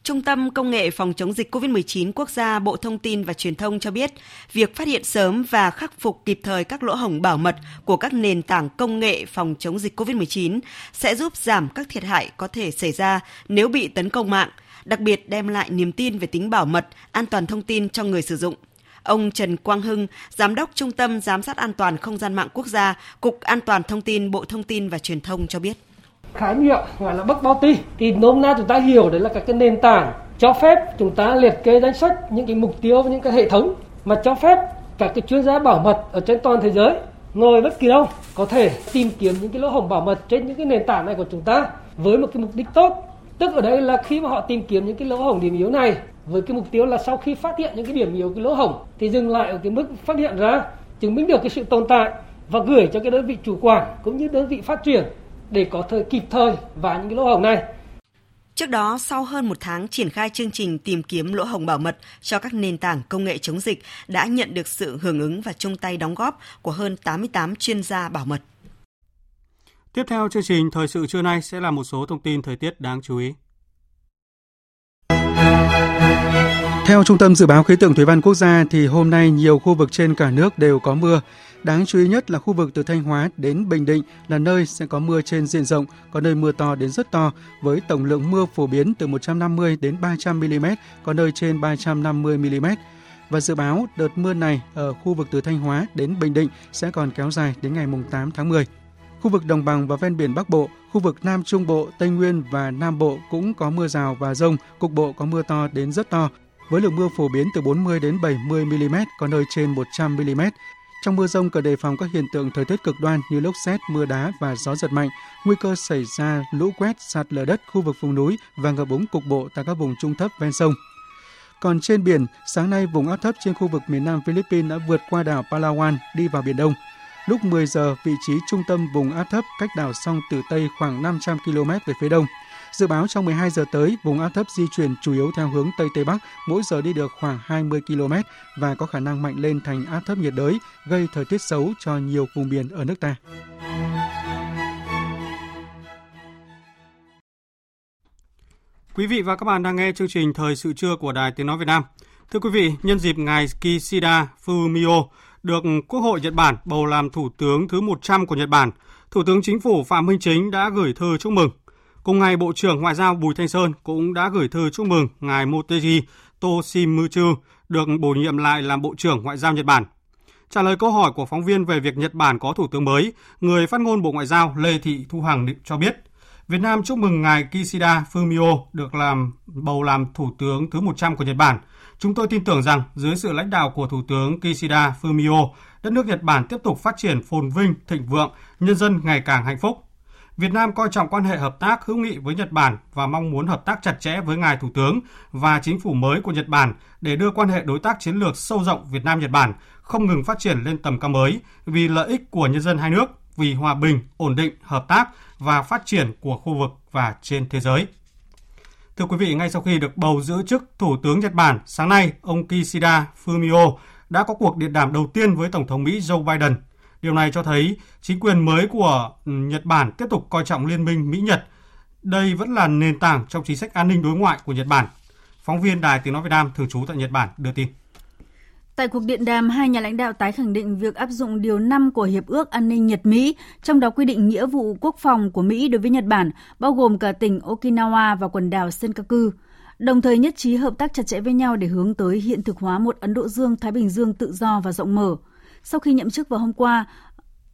Trung 0.07 0.23
tâm 0.23 0.51
Công 0.51 0.71
nghệ 0.71 0.91
Phòng 0.91 1.13
chống 1.17 1.33
dịch 1.33 1.55
COVID-19 1.55 2.13
Quốc 2.15 2.31
gia 2.31 2.59
Bộ 2.59 2.77
Thông 2.77 2.99
tin 2.99 3.25
và 3.25 3.33
Truyền 3.33 3.55
thông 3.55 3.81
cho 3.81 3.91
biết, 3.91 4.13
việc 4.53 4.77
phát 4.77 4.89
hiện 4.89 5.05
sớm 5.05 5.45
và 5.51 5.71
khắc 5.71 6.01
phục 6.01 6.23
kịp 6.25 6.41
thời 6.43 6.65
các 6.65 6.83
lỗ 6.83 6.95
hổng 6.95 7.23
bảo 7.23 7.37
mật 7.37 7.57
của 7.85 7.97
các 7.97 8.13
nền 8.13 8.43
tảng 8.43 8.69
công 8.77 9.01
nghệ 9.01 9.25
phòng 9.25 9.55
chống 9.59 9.79
dịch 9.79 10.01
COVID-19 10.01 10.61
sẽ 10.93 11.15
giúp 11.15 11.37
giảm 11.37 11.69
các 11.75 11.89
thiệt 11.89 12.05
hại 12.05 12.31
có 12.37 12.49
thể 12.49 12.71
xảy 12.71 12.93
ra 12.93 13.21
nếu 13.49 13.69
bị 13.69 13.89
tấn 13.89 14.11
công 14.11 14.31
mạng, 14.31 14.49
đặc 14.85 15.01
biệt 15.01 15.29
đem 15.29 15.49
lại 15.49 15.71
niềm 15.71 15.93
tin 15.93 16.19
về 16.19 16.27
tính 16.27 16.51
bảo 16.51 16.67
mật, 16.67 16.87
an 17.13 17.27
toàn 17.27 17.47
thông 17.47 17.63
tin 17.63 17.89
cho 17.89 18.05
người 18.05 18.23
sử 18.23 18.37
dụng. 18.37 18.55
Ông 19.03 19.31
Trần 19.31 19.57
Quang 19.57 19.83
Hưng, 19.83 20.07
Giám 20.31 20.55
đốc 20.55 20.71
Trung 20.75 20.93
tâm 20.93 21.21
Giám 21.21 21.43
sát 21.43 21.57
An 21.57 21.73
toàn 21.73 21.97
Không 21.99 22.19
gian 22.19 22.35
mạng 22.35 22.49
quốc 22.53 22.67
gia, 22.67 22.99
Cục 23.21 23.41
An 23.41 23.61
toàn 23.61 23.83
Thông 23.83 24.03
tin 24.03 24.31
Bộ 24.31 24.45
Thông 24.45 24.63
tin 24.63 24.89
và 24.89 24.99
Truyền 24.99 25.21
thông 25.21 25.47
cho 25.47 25.59
biết 25.59 25.86
khái 26.37 26.55
niệm 26.55 26.79
gọi 26.99 27.15
là 27.15 27.23
bất 27.23 27.43
bao 27.43 27.61
thì 27.99 28.13
nôm 28.13 28.43
na 28.43 28.55
chúng 28.57 28.67
ta 28.67 28.79
hiểu 28.79 29.11
đấy 29.11 29.21
là 29.21 29.29
các 29.29 29.47
cái 29.47 29.57
nền 29.57 29.81
tảng 29.81 30.13
cho 30.39 30.53
phép 30.53 30.79
chúng 30.99 31.11
ta 31.11 31.35
liệt 31.35 31.65
kê 31.65 31.81
danh 31.81 31.95
sách 31.95 32.33
những 32.33 32.47
cái 32.47 32.57
mục 32.57 32.75
tiêu 32.81 33.03
những 33.03 33.21
cái 33.21 33.33
hệ 33.33 33.49
thống. 33.49 33.75
Mà 34.05 34.15
cho 34.25 34.35
phép 34.35 34.59
các 34.99 35.13
cái 35.15 35.23
chuyên 35.23 35.43
gia 35.43 35.59
bảo 35.59 35.79
mật 35.79 36.03
ở 36.13 36.21
trên 36.21 36.41
toàn 36.43 36.61
thế 36.63 36.71
giới 36.71 36.95
ngồi 37.35 37.61
bất 37.61 37.79
kỳ 37.79 37.89
đâu 37.89 38.07
có 38.35 38.47
thể 38.47 38.71
tìm 38.93 39.11
kiếm 39.19 39.35
những 39.41 39.51
cái 39.51 39.63
lỗ 39.63 39.69
hổng 39.69 39.89
bảo 39.89 40.01
mật 40.01 40.19
trên 40.29 40.47
những 40.47 40.57
cái 40.57 40.67
nền 40.67 40.87
tảng 40.87 41.07
này 41.07 41.15
của 41.15 41.25
chúng 41.31 41.41
ta 41.41 41.67
với 41.97 42.19
một 42.19 42.27
cái 42.35 42.43
mục 42.43 42.51
đích 42.55 42.67
tốt. 42.75 43.03
Tức 43.39 43.55
ở 43.55 43.61
đây 43.61 43.81
là 43.81 43.97
khi 43.97 44.21
mà 44.21 44.29
họ 44.29 44.41
tìm 44.41 44.63
kiếm 44.63 44.87
những 44.87 44.97
cái 44.97 45.09
lỗ 45.09 45.17
hổng 45.17 45.41
điểm 45.41 45.57
yếu 45.59 45.71
này 45.71 45.97
với 46.27 46.43
cái 46.43 46.55
mục 46.55 46.67
tiêu 46.71 46.87
là 46.87 46.99
sau 46.99 47.17
khi 47.17 47.35
phát 47.35 47.59
hiện 47.59 47.73
những 47.77 47.87
cái 47.87 47.95
điểm 47.95 48.15
yếu, 48.15 48.33
cái 48.35 48.45
lỗ 48.45 48.55
hổng 48.55 48.75
thì 48.99 49.09
dừng 49.09 49.29
lại 49.29 49.51
ở 49.51 49.59
cái 49.63 49.71
mức 49.71 49.87
phát 50.05 50.19
hiện 50.19 50.37
ra, 50.37 50.63
chứng 51.01 51.15
minh 51.15 51.27
được 51.27 51.39
cái 51.43 51.51
sự 51.51 51.65
tồn 51.65 51.85
tại 51.89 52.11
và 52.49 52.61
gửi 52.67 52.89
cho 52.93 53.01
cái 53.01 53.11
đơn 53.11 53.27
vị 53.27 53.37
chủ 53.43 53.59
quản 53.61 53.87
cũng 54.03 54.17
như 54.17 54.29
đơn 54.29 54.47
vị 54.47 54.61
phát 54.61 54.83
triển 54.85 55.05
để 55.51 55.67
có 55.71 55.87
thời 55.91 56.05
kịp 56.11 56.23
thời 56.31 56.53
và 56.77 56.99
những 56.99 57.09
cái 57.09 57.17
lỗ 57.17 57.25
hổng 57.25 57.43
này. 57.43 57.63
Trước 58.55 58.71
đó, 58.71 58.99
sau 59.01 59.25
hơn 59.25 59.49
một 59.49 59.57
tháng 59.61 59.89
triển 59.89 60.11
khai 60.11 60.31
chương 60.31 60.51
trình 60.51 60.79
tìm 60.79 61.03
kiếm 61.03 61.33
lỗ 61.33 61.45
hổng 61.45 61.67
bảo 61.67 61.79
mật 61.79 61.97
cho 62.21 62.39
các 62.39 62.55
nền 62.55 62.79
tảng 62.79 63.03
công 63.09 63.25
nghệ 63.25 63.39
chống 63.39 63.61
dịch 63.61 63.83
đã 64.09 64.27
nhận 64.27 64.55
được 64.55 64.69
sự 64.69 64.99
hưởng 65.03 65.21
ứng 65.21 65.41
và 65.41 65.53
chung 65.53 65.77
tay 65.77 65.97
đóng 65.97 66.15
góp 66.15 66.41
của 66.63 66.71
hơn 66.71 66.97
88 66.97 67.57
chuyên 67.57 67.83
gia 67.83 68.09
bảo 68.09 68.25
mật. 68.25 68.43
Tiếp 69.93 70.03
theo 70.09 70.29
chương 70.29 70.43
trình 70.43 70.71
Thời 70.71 70.89
sự 70.89 71.07
trưa 71.07 71.23
nay 71.23 71.43
sẽ 71.43 71.61
là 71.61 71.71
một 71.71 71.85
số 71.85 72.07
thông 72.07 72.21
tin 72.21 72.43
thời 72.43 72.57
tiết 72.57 72.81
đáng 72.81 73.03
chú 73.03 73.19
ý. 73.19 73.33
Theo 76.87 77.05
Trung 77.05 77.19
tâm 77.19 77.35
Dự 77.35 77.47
báo 77.47 77.63
Khí 77.63 77.77
tượng 77.77 77.95
Thủy 77.95 78.05
văn 78.05 78.21
Quốc 78.21 78.35
gia 78.35 78.65
thì 78.71 78.87
hôm 78.87 79.11
nay 79.11 79.31
nhiều 79.31 79.59
khu 79.59 79.75
vực 79.75 79.93
trên 79.93 80.15
cả 80.15 80.31
nước 80.31 80.59
đều 80.59 80.79
có 80.79 80.95
mưa. 80.95 81.21
Đáng 81.67 81.87
chú 81.87 81.99
ý 81.99 82.09
nhất 82.09 82.31
là 82.31 82.39
khu 82.39 82.53
vực 82.53 82.71
từ 82.75 82.83
Thanh 82.83 83.03
Hóa 83.03 83.29
đến 83.37 83.69
Bình 83.69 83.87
Định 83.87 84.03
là 84.29 84.39
nơi 84.39 84.67
sẽ 84.67 84.87
có 84.87 84.99
mưa 84.99 85.23
trên 85.23 85.47
diện 85.47 85.65
rộng, 85.65 85.87
có 86.11 86.21
nơi 86.21 86.35
mưa 86.35 86.53
to 86.53 86.75
đến 86.75 86.91
rất 86.91 87.11
to 87.11 87.33
với 87.63 87.81
tổng 87.89 88.05
lượng 88.05 88.31
mưa 88.31 88.47
phổ 88.55 88.67
biến 88.67 88.95
từ 88.95 89.07
150 89.07 89.77
đến 89.81 89.97
300 90.01 90.41
mm, 90.41 90.67
có 91.03 91.13
nơi 91.13 91.33
trên 91.33 91.61
350 91.61 92.39
mm. 92.39 92.67
Và 93.31 93.41
dự 93.41 93.55
báo 93.55 93.87
đợt 93.97 94.09
mưa 94.19 94.35
này 94.35 94.63
ở 94.75 94.93
khu 94.93 95.15
vực 95.15 95.29
từ 95.31 95.41
Thanh 95.41 95.59
Hóa 95.59 95.87
đến 95.95 96.19
Bình 96.21 96.35
Định 96.35 96.49
sẽ 96.73 96.91
còn 96.91 97.11
kéo 97.11 97.31
dài 97.31 97.55
đến 97.63 97.75
ngày 97.75 97.87
8 98.11 98.31
tháng 98.31 98.49
10. 98.49 98.67
Khu 99.21 99.31
vực 99.31 99.45
đồng 99.45 99.65
bằng 99.65 99.89
và 99.89 99.97
ven 99.97 100.17
biển 100.17 100.35
Bắc 100.35 100.49
Bộ, 100.49 100.69
khu 100.93 101.01
vực 101.01 101.17
Nam 101.23 101.43
Trung 101.43 101.67
Bộ, 101.67 101.89
Tây 101.99 102.09
Nguyên 102.09 102.43
và 102.51 102.71
Nam 102.71 102.99
Bộ 102.99 103.19
cũng 103.31 103.55
có 103.55 103.71
mưa 103.71 103.89
rào 103.89 104.17
và 104.21 104.35
rông, 104.35 104.57
cục 104.79 104.93
bộ 104.93 105.13
có 105.13 105.25
mưa 105.25 105.43
to 105.43 105.69
đến 105.73 105.93
rất 105.93 106.11
to, 106.11 106.31
với 106.71 106.81
lượng 106.81 106.97
mưa 106.97 107.09
phổ 107.17 107.29
biến 107.29 107.47
từ 107.55 107.61
40 107.61 108.01
đến 108.01 108.19
70 108.23 108.65
mm, 108.65 108.97
có 109.19 109.27
nơi 109.27 109.45
trên 109.51 109.71
100 109.71 110.17
mm. 110.17 110.41
Trong 111.07 111.17
mưa 111.17 111.27
rông 111.27 111.51
cần 111.51 111.63
đề 111.63 111.77
phòng 111.77 111.97
các 111.97 112.09
hiện 112.13 112.25
tượng 112.33 112.51
thời 112.51 112.65
tiết 112.65 112.83
cực 112.83 112.95
đoan 113.01 113.21
như 113.31 113.41
lốc 113.41 113.55
xét, 113.65 113.81
mưa 113.91 114.07
đá 114.07 114.33
và 114.41 114.55
gió 114.57 114.75
giật 114.77 114.93
mạnh, 114.93 115.09
nguy 115.45 115.57
cơ 115.61 115.75
xảy 115.75 116.05
ra 116.19 116.45
lũ 116.53 116.71
quét, 116.79 116.97
sạt 117.01 117.33
lở 117.33 117.45
đất 117.45 117.61
khu 117.73 117.83
vực 117.83 117.97
vùng 118.01 118.15
núi 118.15 118.39
và 118.57 118.71
ngập 118.71 118.89
úng 118.91 119.07
cục 119.07 119.23
bộ 119.29 119.49
tại 119.55 119.65
các 119.67 119.75
vùng 119.75 119.95
trung 120.01 120.15
thấp 120.15 120.31
ven 120.41 120.53
sông. 120.53 120.75
Còn 121.61 121.81
trên 121.81 122.05
biển, 122.05 122.27
sáng 122.55 122.71
nay 122.71 122.87
vùng 122.87 123.09
áp 123.09 123.17
thấp 123.17 123.35
trên 123.45 123.55
khu 123.55 123.69
vực 123.69 123.83
miền 123.89 124.05
Nam 124.05 124.21
Philippines 124.27 124.71
đã 124.71 124.77
vượt 124.89 125.01
qua 125.11 125.23
đảo 125.23 125.45
Palawan 125.51 125.97
đi 126.17 126.29
vào 126.29 126.43
Biển 126.43 126.57
Đông. 126.57 126.75
Lúc 127.27 127.45
10 127.45 127.67
giờ, 127.67 127.95
vị 128.05 128.13
trí 128.27 128.33
trung 128.51 128.63
tâm 128.69 128.87
vùng 128.95 129.13
áp 129.13 129.27
thấp 129.31 129.45
cách 129.61 129.71
đảo 129.77 129.93
Song 129.93 130.21
Tử 130.31 130.41
Tây 130.51 130.69
khoảng 130.79 131.03
500 131.03 131.39
km 131.45 131.71
về 131.71 131.95
phía 132.01 132.09
đông. 132.09 132.27
Dự 132.77 132.87
báo 132.87 133.07
trong 133.09 133.25
12 133.25 133.51
giờ 133.51 133.65
tới, 133.73 133.97
vùng 134.03 134.21
áp 134.21 134.29
thấp 134.29 134.47
di 134.57 134.65
chuyển 134.77 134.95
chủ 135.03 135.13
yếu 135.13 135.31
theo 135.37 135.49
hướng 135.49 135.71
Tây 135.79 135.89
Tây 135.95 136.05
Bắc, 136.05 136.19
mỗi 136.49 136.63
giờ 136.71 136.83
đi 136.83 136.93
được 136.93 137.13
khoảng 137.21 137.39
20 137.43 137.81
km 137.87 138.13
và 138.57 138.75
có 138.75 138.87
khả 138.87 139.01
năng 139.01 139.23
mạnh 139.23 139.35
lên 139.39 139.61
thành 139.65 139.87
áp 139.87 140.01
thấp 140.07 140.19
nhiệt 140.19 140.35
đới, 140.37 140.59
gây 140.87 141.07
thời 141.13 141.25
tiết 141.25 141.43
xấu 141.43 141.73
cho 141.79 141.99
nhiều 141.99 142.27
vùng 142.37 142.49
biển 142.49 142.69
ở 142.69 142.85
nước 142.85 142.95
ta. 143.01 143.17
Quý 148.95 149.07
vị 149.07 149.23
và 149.23 149.37
các 149.37 149.45
bạn 149.45 149.63
đang 149.63 149.77
nghe 149.77 149.93
chương 149.93 150.09
trình 150.09 150.33
Thời 150.35 150.57
sự 150.57 150.73
trưa 150.73 150.97
của 150.97 151.13
Đài 151.13 151.33
Tiếng 151.33 151.47
Nói 151.47 151.59
Việt 151.59 151.67
Nam. 151.67 151.83
Thưa 152.31 152.41
quý 152.41 152.51
vị, 152.51 152.73
nhân 152.83 152.99
dịp 152.99 153.19
ngài 153.19 153.47
Kishida 153.61 154.29
Fumio 154.45 155.09
được 155.43 155.63
Quốc 155.89 156.01
hội 156.01 156.21
Nhật 156.21 156.35
Bản 156.35 156.57
bầu 156.65 156.87
làm 156.87 157.11
Thủ 157.11 157.29
tướng 157.37 157.69
thứ 157.69 157.81
100 157.81 158.27
của 158.27 158.35
Nhật 158.35 158.49
Bản, 158.49 158.71
Thủ 159.11 159.23
tướng 159.27 159.43
Chính 159.43 159.61
phủ 159.61 159.85
Phạm 159.85 160.07
Minh 160.07 160.19
Chính 160.19 160.51
đã 160.51 160.71
gửi 160.71 160.93
thư 160.93 161.17
chúc 161.19 161.33
mừng. 161.33 161.51
Cùng 162.07 162.19
ngày, 162.19 162.37
Bộ 162.37 162.53
trưởng 162.53 162.81
Ngoại 162.81 162.95
giao 162.95 163.15
Bùi 163.15 163.35
Thanh 163.35 163.49
Sơn 163.49 163.73
cũng 163.83 164.15
đã 164.15 164.29
gửi 164.29 164.49
thư 164.49 164.71
chúc 164.71 164.87
mừng 164.87 165.09
ngài 165.21 165.47
Motegi 165.47 166.03
Toshimitsu 166.41 167.35
được 167.69 167.89
bổ 168.01 168.09
nhiệm 168.09 168.37
lại 168.37 168.63
làm 168.63 168.83
Bộ 168.83 168.95
trưởng 168.99 169.23
Ngoại 169.23 169.37
giao 169.37 169.53
Nhật 169.53 169.67
Bản. 169.67 169.85
Trả 170.51 170.63
lời 170.63 170.77
câu 170.77 170.91
hỏi 170.93 171.13
của 171.15 171.27
phóng 171.27 171.45
viên 171.45 171.65
về 171.65 171.81
việc 171.81 171.97
Nhật 171.97 172.15
Bản 172.15 172.39
có 172.39 172.53
thủ 172.53 172.67
tướng 172.67 172.85
mới, 172.85 173.13
người 173.41 173.67
phát 173.67 173.81
ngôn 173.81 174.03
Bộ 174.03 174.13
Ngoại 174.13 174.27
giao 174.27 174.55
Lê 174.59 174.79
Thị 174.79 175.07
Thu 175.09 175.21
Hằng 175.21 175.47
cho 175.65 175.77
biết, 175.77 175.97
Việt 176.49 176.59
Nam 176.59 176.83
chúc 176.83 176.99
mừng 176.99 177.23
ngài 177.23 177.45
Kishida 177.53 178.05
Fumio 178.13 178.65
được 178.73 178.95
làm 178.95 179.33
bầu 179.47 179.83
làm 179.83 180.07
thủ 180.15 180.31
tướng 180.39 180.71
thứ 180.71 180.81
100 180.81 181.17
của 181.17 181.25
Nhật 181.25 181.37
Bản. 181.37 181.59
Chúng 181.99 182.15
tôi 182.15 182.29
tin 182.29 182.45
tưởng 182.45 182.63
rằng 182.63 182.83
dưới 182.95 183.17
sự 183.17 183.33
lãnh 183.33 183.51
đạo 183.51 183.73
của 183.75 183.87
Thủ 183.87 184.03
tướng 184.09 184.41
Kishida 184.41 184.95
Fumio, 185.03 185.51
đất 185.83 185.93
nước 185.93 186.07
Nhật 186.07 186.23
Bản 186.23 186.47
tiếp 186.49 186.57
tục 186.65 186.79
phát 186.83 186.95
triển 186.97 187.23
phồn 187.23 187.51
vinh, 187.51 187.75
thịnh 187.89 188.07
vượng, 188.07 188.31
nhân 188.61 188.77
dân 188.77 189.01
ngày 189.05 189.23
càng 189.27 189.45
hạnh 189.45 189.59
phúc. 189.59 189.86
Việt 190.37 190.53
Nam 190.53 190.73
coi 190.73 190.89
trọng 190.91 191.09
quan 191.09 191.25
hệ 191.25 191.37
hợp 191.37 191.61
tác 191.61 191.85
hữu 191.85 191.97
nghị 191.97 192.19
với 192.19 192.35
Nhật 192.35 192.53
Bản 192.53 192.79
và 192.95 193.07
mong 193.07 193.31
muốn 193.31 193.47
hợp 193.47 193.65
tác 193.65 193.79
chặt 193.83 193.97
chẽ 194.01 194.21
với 194.21 194.37
ngài 194.37 194.57
Thủ 194.57 194.71
tướng 194.75 195.01
và 195.33 195.61
chính 195.63 195.81
phủ 195.81 195.95
mới 195.95 196.21
của 196.21 196.33
Nhật 196.33 196.49
Bản 196.49 196.75
để 197.01 197.17
đưa 197.17 197.31
quan 197.31 197.49
hệ 197.49 197.63
đối 197.63 197.79
tác 197.79 197.97
chiến 198.01 198.17
lược 198.17 198.37
sâu 198.37 198.65
rộng 198.65 198.87
Việt 198.91 199.05
Nam 199.05 199.21
Nhật 199.21 199.31
Bản 199.31 199.53
không 199.83 200.07
ngừng 200.07 200.25
phát 200.25 200.39
triển 200.39 200.63
lên 200.65 200.79
tầm 200.79 201.01
cao 201.01 201.11
mới 201.11 201.41
vì 201.67 201.89
lợi 201.89 202.09
ích 202.09 202.31
của 202.31 202.47
nhân 202.47 202.63
dân 202.63 202.79
hai 202.79 202.91
nước, 202.91 203.11
vì 203.37 203.55
hòa 203.55 203.75
bình, 203.75 204.01
ổn 204.17 204.37
định, 204.37 204.55
hợp 204.63 204.85
tác 204.89 205.09
và 205.39 205.63
phát 205.63 205.83
triển 205.85 206.13
của 206.21 206.37
khu 206.37 206.55
vực 206.55 206.71
và 206.93 207.15
trên 207.23 207.49
thế 207.49 207.61
giới. 207.61 207.87
Thưa 208.97 209.05
quý 209.05 209.17
vị, 209.17 209.35
ngay 209.35 209.51
sau 209.51 209.63
khi 209.63 209.79
được 209.79 209.97
bầu 209.97 210.21
giữ 210.23 210.43
chức 210.47 210.65
Thủ 210.79 210.97
tướng 211.03 211.21
Nhật 211.21 211.33
Bản, 211.33 211.59
sáng 211.67 211.89
nay, 211.89 212.13
ông 212.23 212.49
Kishida 212.49 213.07
Fumio 213.25 213.77
đã 214.11 214.23
có 214.23 214.35
cuộc 214.35 214.57
điện 214.57 214.73
đàm 214.73 214.93
đầu 214.93 215.11
tiên 215.15 215.35
với 215.35 215.49
Tổng 215.49 215.67
thống 215.67 215.85
Mỹ 215.85 216.01
Joe 216.01 216.25
Biden. 216.25 216.57
Điều 217.07 217.15
này 217.15 217.31
cho 217.33 217.43
thấy 217.43 217.77
chính 218.01 218.21
quyền 218.21 218.45
mới 218.45 218.67
của 218.67 219.11
ừ, 219.27 219.33
Nhật 219.33 219.65
Bản 219.65 219.93
tiếp 219.93 220.05
tục 220.11 220.27
coi 220.31 220.45
trọng 220.45 220.67
liên 220.67 220.85
minh 220.85 221.11
Mỹ-Nhật. 221.11 221.45
Đây 222.03 222.35
vẫn 222.35 222.55
là 222.55 222.69
nền 222.69 222.99
tảng 222.99 223.25
trong 223.29 223.45
chính 223.45 223.57
sách 223.57 223.75
an 223.75 223.89
ninh 223.89 224.03
đối 224.03 224.15
ngoại 224.15 224.39
của 224.45 224.53
Nhật 224.53 224.67
Bản. 224.67 224.87
Phóng 225.43 225.61
viên 225.61 225.81
Đài 225.81 226.01
Tiếng 226.05 226.13
Nói 226.13 226.23
Việt 226.23 226.29
Nam 226.31 226.51
thường 226.57 226.69
trú 226.69 226.85
tại 226.89 226.97
Nhật 226.97 227.11
Bản 227.11 227.29
đưa 227.39 227.53
tin. 227.53 227.69
Tại 228.77 228.89
cuộc 228.89 229.03
điện 229.05 229.25
đàm, 229.25 229.51
hai 229.51 229.69
nhà 229.69 229.81
lãnh 229.81 229.97
đạo 229.97 230.13
tái 230.13 230.33
khẳng 230.33 230.53
định 230.53 230.79
việc 230.79 230.95
áp 230.95 231.11
dụng 231.11 231.41
Điều 231.41 231.59
5 231.59 231.91
của 231.91 232.03
Hiệp 232.03 232.27
ước 232.27 232.51
An 232.51 232.69
ninh 232.69 232.87
Nhật-Mỹ, 232.87 233.37
trong 233.63 233.81
đó 233.81 233.91
quy 233.91 234.05
định 234.05 234.29
nghĩa 234.29 234.47
vụ 234.47 234.77
quốc 234.81 234.97
phòng 234.99 235.31
của 235.31 235.43
Mỹ 235.43 235.69
đối 235.69 235.81
với 235.81 235.91
Nhật 235.91 236.05
Bản, 236.05 236.31
bao 236.59 236.73
gồm 236.73 236.99
cả 236.99 237.13
tỉnh 237.13 237.39
Okinawa 237.39 238.17
và 238.17 238.29
quần 238.29 238.51
đảo 238.51 238.71
Senkaku. 238.71 239.31
Đồng 239.79 240.03
thời 240.03 240.19
nhất 240.19 240.37
trí 240.37 240.57
hợp 240.57 240.79
tác 240.79 240.95
chặt 240.95 241.07
chẽ 241.07 241.21
với 241.21 241.33
nhau 241.33 241.57
để 241.57 241.67
hướng 241.67 241.95
tới 241.95 242.19
hiện 242.21 242.43
thực 242.43 242.59
hóa 242.59 242.79
một 242.79 242.97
Ấn 243.01 243.15
Độ 243.15 243.29
Dương-Thái 243.29 243.73
Bình 243.73 243.91
Dương 243.91 244.15
tự 244.15 244.33
do 244.33 244.61
và 244.61 244.73
rộng 244.73 244.95
mở. 244.95 245.17
Sau 245.69 245.81
khi 245.81 245.93
nhậm 245.93 246.11
chức 246.11 246.29
vào 246.29 246.41
hôm 246.41 246.53
qua, 246.53 246.87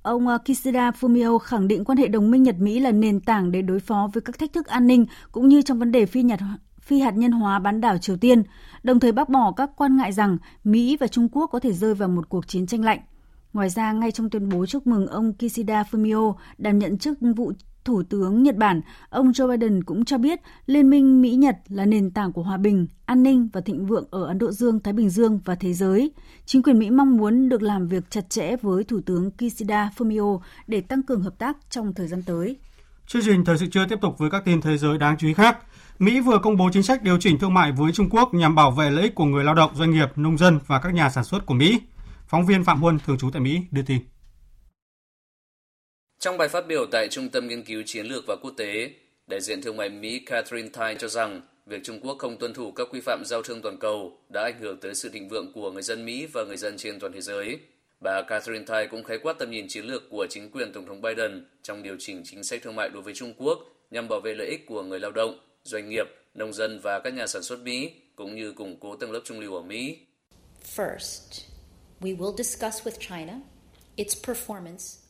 Ông 0.03 0.29
ờ, 0.29 0.39
Kishida 0.39 0.91
Fumio 0.91 1.39
khẳng 1.39 1.69
định 1.69 1.85
quan 1.85 1.99
hệ 1.99 2.09
đồng 2.09 2.31
minh 2.31 2.43
Nhật-Mỹ 2.43 2.81
là 2.81 2.93
nền 2.93 3.21
tảng 3.21 3.53
để 3.53 3.63
đối 3.63 3.81
phó 3.81 4.11
với 4.13 4.21
các 4.21 4.39
thách 4.39 4.53
thức 4.53 4.67
an 4.67 4.87
ninh 4.87 5.07
cũng 5.33 5.49
như 5.49 5.63
trong 5.63 5.79
vấn 5.79 5.93
đề 5.93 6.07
phi 6.07 6.23
Nhật 6.23 6.41
phi 6.81 7.01
hạt 7.01 7.11
nhân 7.11 7.33
hóa 7.33 7.59
bán 7.59 7.81
đảo 7.81 7.99
Triều 7.99 8.17
Tiên, 8.17 8.43
đồng 8.83 9.01
thời 9.01 9.13
bác 9.13 9.29
bỏ 9.29 9.53
các 9.53 9.71
quan 9.77 9.97
ngại 9.97 10.13
rằng 10.13 10.37
Mỹ 10.65 10.97
và 11.01 11.07
Trung 11.07 11.29
Quốc 11.29 11.47
có 11.47 11.59
thể 11.61 11.73
rơi 11.73 11.95
vào 11.95 12.09
một 12.09 12.29
cuộc 12.29 12.49
chiến 12.49 12.67
tranh 12.67 12.85
lạnh. 12.85 13.01
Ngoài 13.53 13.69
ra, 13.69 13.93
ngay 13.93 14.11
trong 14.11 14.31
tuyên 14.31 14.49
bố 14.49 14.67
chúc 14.67 14.87
mừng 14.87 15.07
ông 15.07 15.33
Kishida 15.35 15.83
Fumio 15.91 16.35
đảm 16.59 16.79
nhận 16.79 16.99
chức 16.99 17.19
vụ 17.37 17.53
Thủ 17.85 18.03
tướng 18.03 18.43
Nhật 18.43 18.57
Bản, 18.57 18.81
ông 19.11 19.31
Joe 19.31 19.51
Biden 19.51 19.85
cũng 19.85 20.05
cho 20.05 20.19
biết 20.19 20.41
Liên 20.67 20.91
minh 20.91 21.23
Mỹ-Nhật 21.23 21.57
là 21.69 21.85
nền 21.85 22.11
tảng 22.11 22.33
của 22.33 22.43
hòa 22.43 22.57
bình, 22.57 22.87
an 23.07 23.23
ninh 23.23 23.49
và 23.53 23.61
thịnh 23.61 23.87
vượng 23.87 24.05
ở 24.11 24.25
Ấn 24.25 24.39
Độ 24.39 24.53
Dương, 24.53 24.81
Thái 24.81 24.95
Bình 24.95 25.11
Dương 25.11 25.41
và 25.45 25.55
thế 25.55 25.73
giới. 25.73 26.13
Chính 26.47 26.63
quyền 26.63 26.79
Mỹ 26.79 26.91
mong 26.91 27.17
muốn 27.17 27.49
được 27.49 27.63
làm 27.63 27.89
việc 27.89 28.11
chặt 28.11 28.31
chẽ 28.31 28.57
với 28.63 28.85
Thủ 28.85 29.01
tướng 29.07 29.31
Kishida 29.31 29.91
Fumio 29.97 30.41
để 30.67 30.81
tăng 30.81 31.03
cường 31.03 31.23
hợp 31.23 31.39
tác 31.39 31.57
trong 31.71 31.95
thời 31.95 32.09
gian 32.09 32.23
tới. 32.27 32.57
Chương 33.07 33.23
trình 33.23 33.45
Thời 33.45 33.59
sự 33.59 33.67
trưa 33.67 33.87
tiếp 33.89 33.99
tục 34.01 34.19
với 34.19 34.31
các 34.31 34.43
tin 34.45 34.61
thế 34.61 34.79
giới 34.79 34.99
đáng 34.99 35.17
chú 35.19 35.27
ý 35.27 35.35
khác. 35.35 35.59
Mỹ 35.99 36.21
vừa 36.21 36.39
công 36.39 36.57
bố 36.57 36.71
chính 36.73 36.83
sách 36.83 37.03
điều 37.03 37.19
chỉnh 37.21 37.39
thương 37.39 37.55
mại 37.55 37.73
với 37.73 37.93
Trung 37.93 38.09
Quốc 38.11 38.35
nhằm 38.35 38.55
bảo 38.55 38.71
vệ 38.71 38.91
lợi 38.91 39.03
ích 39.03 39.15
của 39.15 39.25
người 39.25 39.45
lao 39.45 39.55
động, 39.55 39.71
doanh 39.75 39.91
nghiệp, 39.91 40.09
nông 40.17 40.39
dân 40.39 40.59
và 40.67 40.79
các 40.79 40.95
nhà 40.95 41.11
sản 41.11 41.25
xuất 41.25 41.47
của 41.47 41.55
Mỹ. 41.55 41.81
Phóng 42.27 42.47
viên 42.47 42.65
Phạm 42.65 42.81
Huân, 42.81 42.99
thường 43.07 43.19
trú 43.19 43.31
tại 43.31 43.43
Mỹ, 43.43 43.61
đưa 43.71 43.83
tin. 43.83 44.12
Trong 46.23 46.37
bài 46.37 46.49
phát 46.49 46.67
biểu 46.67 46.87
tại 46.93 47.09
Trung 47.09 47.29
tâm 47.29 47.49
Nghiên 47.49 47.63
cứu 47.63 47.83
Chiến 47.87 48.07
lược 48.07 48.25
và 48.27 48.37
Quốc 48.43 48.55
tế, 48.57 48.91
đại 49.27 49.41
diện 49.41 49.63
thương 49.63 49.77
mại 49.77 49.89
Mỹ 49.89 50.19
Catherine 50.19 50.69
Tai 50.73 50.97
cho 50.99 51.09
rằng 51.09 51.41
việc 51.67 51.81
Trung 51.85 52.01
Quốc 52.01 52.17
không 52.19 52.39
tuân 52.39 52.55
thủ 52.55 52.73
các 52.73 52.89
quy 52.91 53.01
phạm 53.01 53.23
giao 53.27 53.43
thương 53.43 53.63
toàn 53.63 53.77
cầu 53.81 54.19
đã 54.29 54.43
ảnh 54.43 54.61
hưởng 54.61 54.81
tới 54.81 54.95
sự 54.95 55.09
thịnh 55.09 55.29
vượng 55.29 55.53
của 55.55 55.71
người 55.71 55.83
dân 55.83 56.05
Mỹ 56.05 56.27
và 56.33 56.45
người 56.45 56.57
dân 56.57 56.77
trên 56.77 57.01
toàn 57.01 57.13
thế 57.13 57.21
giới. 57.21 57.59
Bà 58.01 58.23
Catherine 58.23 58.65
Tai 58.65 58.87
cũng 58.87 59.05
khái 59.05 59.19
quát 59.19 59.39
tầm 59.39 59.51
nhìn 59.51 59.67
chiến 59.69 59.85
lược 59.85 60.11
của 60.11 60.27
chính 60.31 60.51
quyền 60.51 60.73
Tổng 60.73 60.87
thống 60.87 61.01
Biden 61.01 61.47
trong 61.63 61.83
điều 61.83 61.97
chỉnh 61.99 62.23
chính 62.25 62.45
sách 62.45 62.63
thương 62.63 62.77
mại 62.77 62.89
đối 62.89 63.03
với 63.03 63.15
Trung 63.15 63.35
Quốc 63.37 63.59
nhằm 63.91 64.09
bảo 64.09 64.21
vệ 64.21 64.35
lợi 64.35 64.49
ích 64.49 64.67
của 64.67 64.83
người 64.83 65.01
lao 65.01 65.11
động, 65.11 65.41
doanh 65.63 65.89
nghiệp, 65.89 66.07
nông 66.35 66.53
dân 66.53 66.81
và 66.83 67.01
các 67.01 67.15
nhà 67.15 67.27
sản 67.27 67.43
xuất 67.43 67.61
Mỹ, 67.61 67.93
cũng 68.17 68.37
như 68.37 68.53
củng 68.53 68.77
cố 68.81 68.97
tầng 68.97 69.13
lớp 69.13 69.21
trung 69.25 69.41
lưu 69.41 69.55
ở 69.55 69.63
Mỹ. 69.63 69.99
First, 70.77 71.45
we 72.01 72.17
will 72.17 72.37
discuss 72.37 72.87
with 72.87 72.99
China 73.09 73.41
its 73.97 74.17
performance 74.27 75.02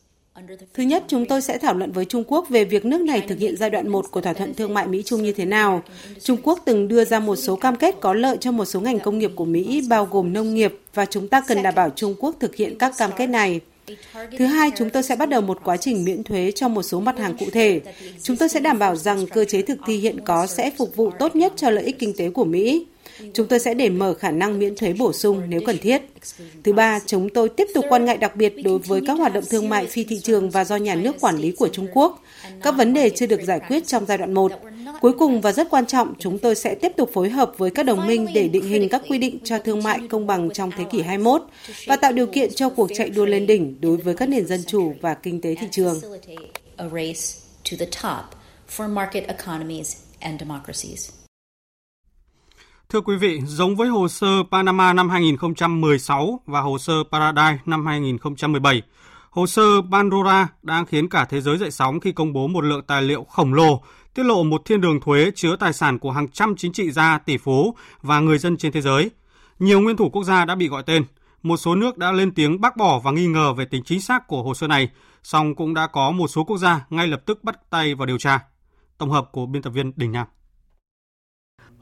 Thứ 0.73 0.83
nhất, 0.83 1.03
chúng 1.07 1.25
tôi 1.25 1.41
sẽ 1.41 1.57
thảo 1.57 1.73
luận 1.73 1.91
với 1.91 2.05
Trung 2.05 2.23
Quốc 2.27 2.49
về 2.49 2.65
việc 2.65 2.85
nước 2.85 3.01
này 3.01 3.21
thực 3.27 3.39
hiện 3.39 3.57
giai 3.57 3.69
đoạn 3.69 3.89
1 3.89 4.11
của 4.11 4.21
thỏa 4.21 4.33
thuận 4.33 4.53
thương 4.53 4.73
mại 4.73 4.87
Mỹ-Trung 4.87 5.23
như 5.23 5.31
thế 5.31 5.45
nào. 5.45 5.83
Trung 6.21 6.37
Quốc 6.43 6.59
từng 6.65 6.87
đưa 6.87 7.05
ra 7.05 7.19
một 7.19 7.35
số 7.35 7.55
cam 7.55 7.75
kết 7.75 7.95
có 7.99 8.13
lợi 8.13 8.37
cho 8.39 8.51
một 8.51 8.65
số 8.65 8.79
ngành 8.79 8.99
công 8.99 9.19
nghiệp 9.19 9.31
của 9.35 9.45
Mỹ, 9.45 9.81
bao 9.89 10.07
gồm 10.11 10.33
nông 10.33 10.53
nghiệp, 10.53 10.79
và 10.93 11.05
chúng 11.05 11.27
ta 11.27 11.43
cần 11.47 11.63
đảm 11.63 11.75
bảo 11.75 11.89
Trung 11.89 12.15
Quốc 12.19 12.35
thực 12.39 12.55
hiện 12.55 12.77
các 12.77 12.93
cam 12.97 13.11
kết 13.17 13.27
này. 13.27 13.59
Thứ 14.37 14.45
hai, 14.45 14.71
chúng 14.75 14.89
tôi 14.89 15.03
sẽ 15.03 15.15
bắt 15.15 15.29
đầu 15.29 15.41
một 15.41 15.59
quá 15.63 15.77
trình 15.77 16.03
miễn 16.03 16.23
thuế 16.23 16.51
cho 16.51 16.67
một 16.67 16.83
số 16.83 16.99
mặt 16.99 17.19
hàng 17.19 17.37
cụ 17.37 17.45
thể. 17.51 17.81
Chúng 18.21 18.37
tôi 18.37 18.49
sẽ 18.49 18.59
đảm 18.59 18.79
bảo 18.79 18.95
rằng 18.95 19.27
cơ 19.27 19.45
chế 19.45 19.61
thực 19.61 19.77
thi 19.85 19.97
hiện 19.97 20.19
có 20.25 20.47
sẽ 20.47 20.71
phục 20.77 20.95
vụ 20.95 21.11
tốt 21.19 21.35
nhất 21.35 21.53
cho 21.55 21.69
lợi 21.69 21.83
ích 21.83 21.99
kinh 21.99 22.13
tế 22.17 22.29
của 22.29 22.45
Mỹ. 22.45 22.85
Chúng 23.33 23.47
tôi 23.47 23.59
sẽ 23.59 23.73
để 23.73 23.89
mở 23.89 24.13
khả 24.13 24.31
năng 24.31 24.59
miễn 24.59 24.75
thuế 24.75 24.93
bổ 24.93 25.13
sung 25.13 25.41
nếu 25.47 25.61
cần 25.65 25.77
thiết. 25.77 26.01
Thứ 26.63 26.73
ba, 26.73 26.99
chúng 27.05 27.29
tôi 27.29 27.49
tiếp 27.49 27.67
tục 27.73 27.85
quan 27.89 28.05
ngại 28.05 28.17
đặc 28.17 28.35
biệt 28.35 28.53
đối 28.63 28.79
với 28.79 29.01
các 29.07 29.13
hoạt 29.13 29.33
động 29.33 29.43
thương 29.49 29.69
mại 29.69 29.85
phi 29.85 30.03
thị 30.03 30.19
trường 30.19 30.49
và 30.49 30.63
do 30.63 30.75
nhà 30.75 30.95
nước 30.95 31.15
quản 31.21 31.37
lý 31.37 31.51
của 31.51 31.67
Trung 31.67 31.87
Quốc. 31.93 32.23
Các 32.61 32.71
vấn 32.71 32.93
đề 32.93 33.09
chưa 33.09 33.25
được 33.25 33.41
giải 33.43 33.59
quyết 33.67 33.87
trong 33.87 34.05
giai 34.05 34.17
đoạn 34.17 34.33
1. 34.33 34.51
Cuối 35.01 35.13
cùng 35.19 35.41
và 35.41 35.51
rất 35.51 35.69
quan 35.69 35.85
trọng, 35.85 36.13
chúng 36.19 36.39
tôi 36.39 36.55
sẽ 36.55 36.75
tiếp 36.75 36.91
tục 36.97 37.09
phối 37.13 37.29
hợp 37.29 37.51
với 37.57 37.69
các 37.69 37.83
đồng 37.83 38.07
minh 38.07 38.27
để 38.33 38.47
định 38.47 38.63
hình 38.65 38.89
các 38.89 39.01
quy 39.09 39.17
định 39.17 39.39
cho 39.43 39.59
thương 39.59 39.83
mại 39.83 39.99
công 40.09 40.27
bằng 40.27 40.49
trong 40.49 40.71
thế 40.77 40.83
kỷ 40.91 41.01
21 41.01 41.41
và 41.87 41.95
tạo 41.95 42.11
điều 42.11 42.25
kiện 42.25 42.53
cho 42.53 42.69
cuộc 42.69 42.89
chạy 42.95 43.09
đua 43.09 43.25
lên 43.25 43.47
đỉnh 43.47 43.81
đối 43.81 43.97
với 43.97 44.15
các 44.15 44.29
nền 44.29 44.45
dân 44.45 44.63
chủ 44.67 44.93
và 45.01 45.13
kinh 45.13 45.41
tế 45.41 45.55
thị 45.55 45.67
trường. 45.71 46.01
Thưa 52.93 53.01
quý 53.01 53.15
vị, 53.15 53.41
giống 53.45 53.75
với 53.75 53.87
hồ 53.87 54.07
sơ 54.07 54.43
Panama 54.51 54.93
năm 54.93 55.09
2016 55.09 56.39
và 56.45 56.61
hồ 56.61 56.77
sơ 56.77 56.93
Paradise 57.11 57.61
năm 57.65 57.85
2017, 57.85 58.81
hồ 59.29 59.47
sơ 59.47 59.63
Pandora 59.91 60.47
đang 60.61 60.85
khiến 60.85 61.09
cả 61.09 61.25
thế 61.25 61.41
giới 61.41 61.57
dậy 61.57 61.71
sóng 61.71 61.99
khi 61.99 62.11
công 62.11 62.33
bố 62.33 62.47
một 62.47 62.63
lượng 62.63 62.81
tài 62.87 63.01
liệu 63.01 63.23
khổng 63.23 63.53
lồ 63.53 63.81
tiết 64.13 64.23
lộ 64.23 64.43
một 64.43 64.61
thiên 64.65 64.81
đường 64.81 64.99
thuế 65.01 65.31
chứa 65.35 65.55
tài 65.55 65.73
sản 65.73 65.99
của 65.99 66.11
hàng 66.11 66.27
trăm 66.27 66.55
chính 66.55 66.73
trị 66.73 66.91
gia, 66.91 67.17
tỷ 67.17 67.37
phú 67.37 67.75
và 68.01 68.19
người 68.19 68.37
dân 68.37 68.57
trên 68.57 68.71
thế 68.71 68.81
giới. 68.81 69.11
Nhiều 69.59 69.81
nguyên 69.81 69.97
thủ 69.97 70.09
quốc 70.09 70.23
gia 70.23 70.45
đã 70.45 70.55
bị 70.55 70.67
gọi 70.67 70.83
tên. 70.85 71.03
Một 71.43 71.57
số 71.57 71.75
nước 71.75 71.97
đã 71.97 72.11
lên 72.11 72.31
tiếng 72.31 72.61
bác 72.61 72.77
bỏ 72.77 72.99
và 72.99 73.11
nghi 73.11 73.27
ngờ 73.27 73.53
về 73.53 73.65
tính 73.65 73.83
chính 73.83 74.01
xác 74.01 74.27
của 74.27 74.43
hồ 74.43 74.53
sơ 74.53 74.67
này, 74.67 74.89
song 75.23 75.55
cũng 75.55 75.73
đã 75.73 75.87
có 75.87 76.11
một 76.11 76.27
số 76.27 76.43
quốc 76.43 76.57
gia 76.57 76.85
ngay 76.89 77.07
lập 77.07 77.21
tức 77.25 77.43
bắt 77.43 77.69
tay 77.69 77.95
vào 77.95 78.05
điều 78.05 78.17
tra. 78.17 78.39
Tổng 78.97 79.11
hợp 79.11 79.29
của 79.31 79.45
biên 79.45 79.61
tập 79.61 79.69
viên 79.69 79.91
Đình 79.95 80.11
Nam. 80.11 80.27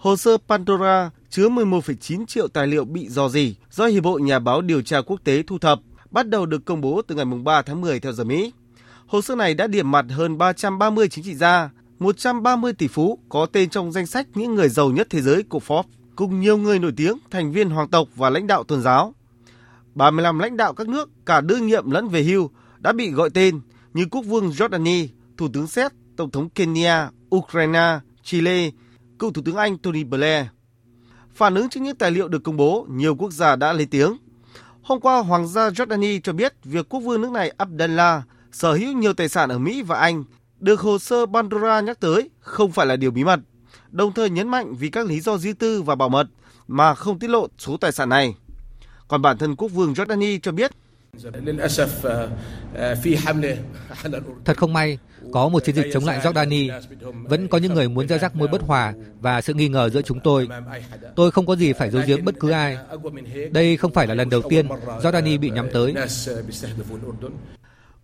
Hồ 0.02 0.18
sơ 0.18 0.38
Pandora 0.48 1.10
chứa 1.30 1.50
11,9 1.50 2.26
triệu 2.26 2.48
tài 2.48 2.68
liệu 2.68 2.86
bị 2.86 3.08
dò 3.10 3.30
dỉ 3.30 3.56
do 3.72 3.86
Hiệp 3.86 4.06
hội 4.06 4.22
Nhà 4.22 4.40
báo 4.40 4.62
Điều 4.62 4.82
tra 4.82 5.02
Quốc 5.02 5.22
tế 5.24 5.44
thu 5.48 5.58
thập, 5.58 5.80
bắt 6.12 6.30
đầu 6.30 6.46
được 6.46 6.66
công 6.66 6.82
bố 6.82 7.02
từ 7.08 7.16
ngày 7.16 7.26
3 7.26 7.62
tháng 7.62 7.82
10 7.82 8.00
theo 8.00 8.12
giờ 8.12 8.24
Mỹ. 8.24 8.54
Hồ 9.06 9.22
sơ 9.22 9.36
này 9.36 9.54
đã 9.54 9.68
điểm 9.68 9.92
mặt 9.92 10.06
hơn 10.10 10.38
330 10.38 11.10
chính 11.10 11.24
trị 11.24 11.36
gia, 11.36 11.70
130 12.00 12.74
tỷ 12.74 12.88
phú 12.88 13.20
có 13.30 13.46
tên 13.46 13.70
trong 13.70 13.92
danh 13.92 14.08
sách 14.08 14.28
những 14.36 14.56
người 14.56 14.70
giàu 14.70 14.92
nhất 14.92 15.08
thế 15.10 15.22
giới 15.22 15.44
của 15.44 15.60
Forbes, 15.68 15.84
cùng 16.16 16.42
nhiều 16.42 16.58
người 16.58 16.80
nổi 16.80 16.94
tiếng, 16.98 17.18
thành 17.32 17.52
viên 17.52 17.70
hoàng 17.70 17.90
tộc 17.90 18.08
và 18.16 18.30
lãnh 18.30 18.48
đạo 18.48 18.64
tôn 18.64 18.82
giáo. 18.82 19.14
35 19.96 20.40
lãnh 20.40 20.58
đạo 20.58 20.74
các 20.74 20.88
nước, 20.88 21.10
cả 21.26 21.42
đương 21.42 21.68
nhiệm 21.68 21.92
lẫn 21.92 22.08
về 22.08 22.24
hưu, 22.24 22.50
đã 22.80 22.94
bị 22.94 23.12
gọi 23.12 23.30
tên 23.30 23.62
như 23.94 24.06
quốc 24.12 24.22
vương 24.22 24.50
Jordani, 24.50 25.08
thủ 25.38 25.48
tướng 25.54 25.68
Séc, 25.68 25.92
tổng 26.16 26.32
thống 26.32 26.50
Kenya, 26.50 27.10
Ukraine, 27.36 28.00
Chile, 28.24 28.70
cựu 29.22 29.32
thủ 29.32 29.42
tướng 29.46 29.56
Anh 29.56 29.78
Tony 29.78 30.04
Blair. 30.04 30.46
Phản 31.34 31.56
ứng 31.56 31.70
trước 31.70 31.80
những 31.80 31.96
tài 31.96 32.12
liệu 32.12 32.28
được 32.28 32.44
công 32.44 32.58
bố, 32.58 32.88
nhiều 32.90 33.16
quốc 33.16 33.32
gia 33.32 33.56
đã 33.56 33.74
lên 33.74 33.90
tiếng. 33.90 34.18
Hôm 34.82 35.00
qua, 35.00 35.20
Hoàng 35.20 35.48
gia 35.48 35.70
Jordani 35.70 36.20
cho 36.24 36.34
biết 36.34 36.54
việc 36.64 36.90
quốc 36.90 37.00
vương 37.00 37.22
nước 37.22 37.32
này 37.32 37.54
Abdullah 37.58 38.24
sở 38.52 38.74
hữu 38.74 38.94
nhiều 38.94 39.14
tài 39.14 39.30
sản 39.30 39.50
ở 39.50 39.58
Mỹ 39.60 39.82
và 39.82 40.00
Anh 40.00 40.24
được 40.60 40.80
hồ 40.80 41.00
sơ 41.00 41.26
Pandora 41.34 41.82
nhắc 41.82 42.00
tới 42.00 42.30
không 42.40 42.72
phải 42.72 42.86
là 42.86 42.96
điều 42.96 43.12
bí 43.12 43.24
mật, 43.24 43.40
đồng 43.90 44.14
thời 44.14 44.30
nhấn 44.30 44.50
mạnh 44.50 44.76
vì 44.76 44.90
các 44.90 45.06
lý 45.06 45.20
do 45.20 45.38
riêng 45.38 45.56
tư 45.56 45.82
và 45.82 45.96
bảo 45.96 46.10
mật 46.10 46.28
mà 46.68 46.96
không 46.96 47.20
tiết 47.20 47.30
lộ 47.30 47.48
số 47.58 47.78
tài 47.78 47.92
sản 47.92 48.10
này. 48.10 48.36
Còn 49.08 49.22
bản 49.22 49.38
thân 49.38 49.56
quốc 49.56 49.68
vương 49.68 49.94
Jordani 49.94 50.40
cho 50.44 50.52
biết 50.52 50.72
Thật 54.46 54.58
không 54.58 54.74
may, 54.74 54.98
có 55.34 55.50
một 55.50 55.64
chiến 55.64 55.76
dịch 55.76 55.86
chống 55.94 56.06
lại 56.06 56.20
Jordani. 56.20 56.82
Vẫn 57.24 57.48
có 57.48 57.58
những 57.58 57.74
người 57.74 57.90
muốn 57.90 58.08
gieo 58.08 58.20
rắc 58.20 58.36
mối 58.36 58.48
bất 58.48 58.62
hòa 58.62 58.94
và 59.22 59.42
sự 59.42 59.54
nghi 59.54 59.68
ngờ 59.68 59.90
giữa 59.90 60.02
chúng 60.02 60.20
tôi. 60.20 60.48
Tôi 61.16 61.32
không 61.32 61.46
có 61.46 61.56
gì 61.56 61.74
phải 61.74 61.90
giấu 61.90 62.02
giếm 62.08 62.26
bất 62.26 62.36
cứ 62.40 62.50
ai. 62.50 62.78
Đây 63.52 63.78
không 63.78 63.94
phải 63.94 64.08
là 64.08 64.14
lần 64.14 64.30
đầu 64.30 64.42
tiên 64.50 64.68
Jordani 65.02 65.40
bị 65.40 65.50
nhắm 65.50 65.68
tới. 65.74 65.96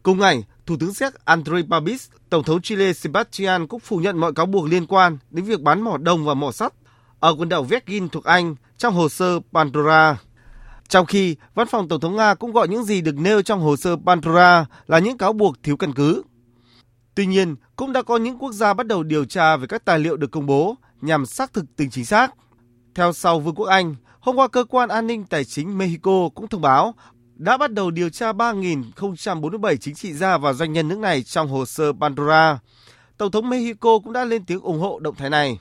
Cùng 0.04 0.20
ngày, 0.20 0.44
Thủ 0.66 0.78
tướng 0.80 0.94
Séc 0.94 1.26
Andrei 1.26 1.64
Babis, 1.64 2.08
Tổng 2.30 2.44
thống 2.44 2.62
Chile 2.62 2.94
Sebastián 2.94 3.68
cũng 3.68 3.80
phủ 3.80 3.98
nhận 3.98 4.18
mọi 4.18 4.34
cáo 4.34 4.46
buộc 4.46 4.70
liên 4.70 4.86
quan 4.88 5.18
đến 5.32 5.46
việc 5.46 5.62
bán 5.62 5.82
mỏ 5.82 5.98
đồng 5.98 6.26
và 6.26 6.34
mỏ 6.34 6.52
sắt 6.52 6.74
ở 7.20 7.36
quần 7.38 7.50
đảo 7.50 7.64
Virgin 7.64 8.10
thuộc 8.10 8.24
Anh 8.24 8.56
trong 8.78 8.94
hồ 8.94 9.10
sơ 9.10 9.40
Pandora. 9.54 10.18
Trong 10.88 11.06
khi, 11.06 11.36
văn 11.54 11.68
phòng 11.68 11.88
Tổng 11.88 12.00
thống 12.00 12.16
Nga 12.16 12.36
cũng 12.36 12.52
gọi 12.52 12.68
những 12.68 12.84
gì 12.84 13.02
được 13.02 13.16
nêu 13.18 13.42
trong 13.42 13.60
hồ 13.60 13.76
sơ 13.76 13.96
Pandora 14.06 14.66
là 14.88 15.00
những 15.00 15.18
cáo 15.18 15.34
buộc 15.34 15.64
thiếu 15.64 15.78
căn 15.78 15.94
cứ. 15.94 16.24
Tuy 17.16 17.26
nhiên, 17.26 17.56
cũng 17.76 17.94
đã 17.94 18.02
có 18.02 18.18
những 18.18 18.38
quốc 18.38 18.52
gia 18.52 18.74
bắt 18.74 18.88
đầu 18.88 19.04
điều 19.04 19.26
tra 19.26 19.58
về 19.58 19.68
các 19.68 19.86
tài 19.86 20.00
liệu 20.00 20.18
được 20.18 20.32
công 20.32 20.46
bố 20.46 20.76
nhằm 21.02 21.26
xác 21.26 21.54
thực 21.54 21.66
tính 21.76 21.90
chính 21.90 22.06
xác. 22.06 22.34
Theo 22.96 23.14
sau 23.14 23.40
Vương 23.40 23.56
quốc 23.56 23.66
Anh, 23.66 23.96
hôm 24.20 24.36
qua 24.36 24.48
cơ 24.48 24.64
quan 24.64 24.90
an 24.90 25.08
ninh 25.08 25.24
tài 25.24 25.46
chính 25.46 25.78
Mexico 25.78 26.30
cũng 26.36 26.48
thông 26.48 26.62
báo 26.62 26.96
đã 27.36 27.58
bắt 27.58 27.74
đầu 27.74 27.92
điều 27.92 28.10
tra 28.10 28.32
3.047 28.32 29.76
chính 29.76 29.96
trị 29.96 30.14
gia 30.14 30.38
và 30.38 30.54
doanh 30.54 30.74
nhân 30.74 30.88
nước 30.88 31.00
này 31.00 31.24
trong 31.24 31.48
hồ 31.48 31.66
sơ 31.66 31.94
Pandora. 32.02 32.60
Tổng 33.18 33.32
thống 33.32 33.50
Mexico 33.50 34.00
cũng 34.00 34.14
đã 34.14 34.26
lên 34.26 34.46
tiếng 34.46 34.62
ủng 34.62 34.80
hộ 34.80 35.00
động 35.00 35.16
thái 35.16 35.30
này. 35.30 35.60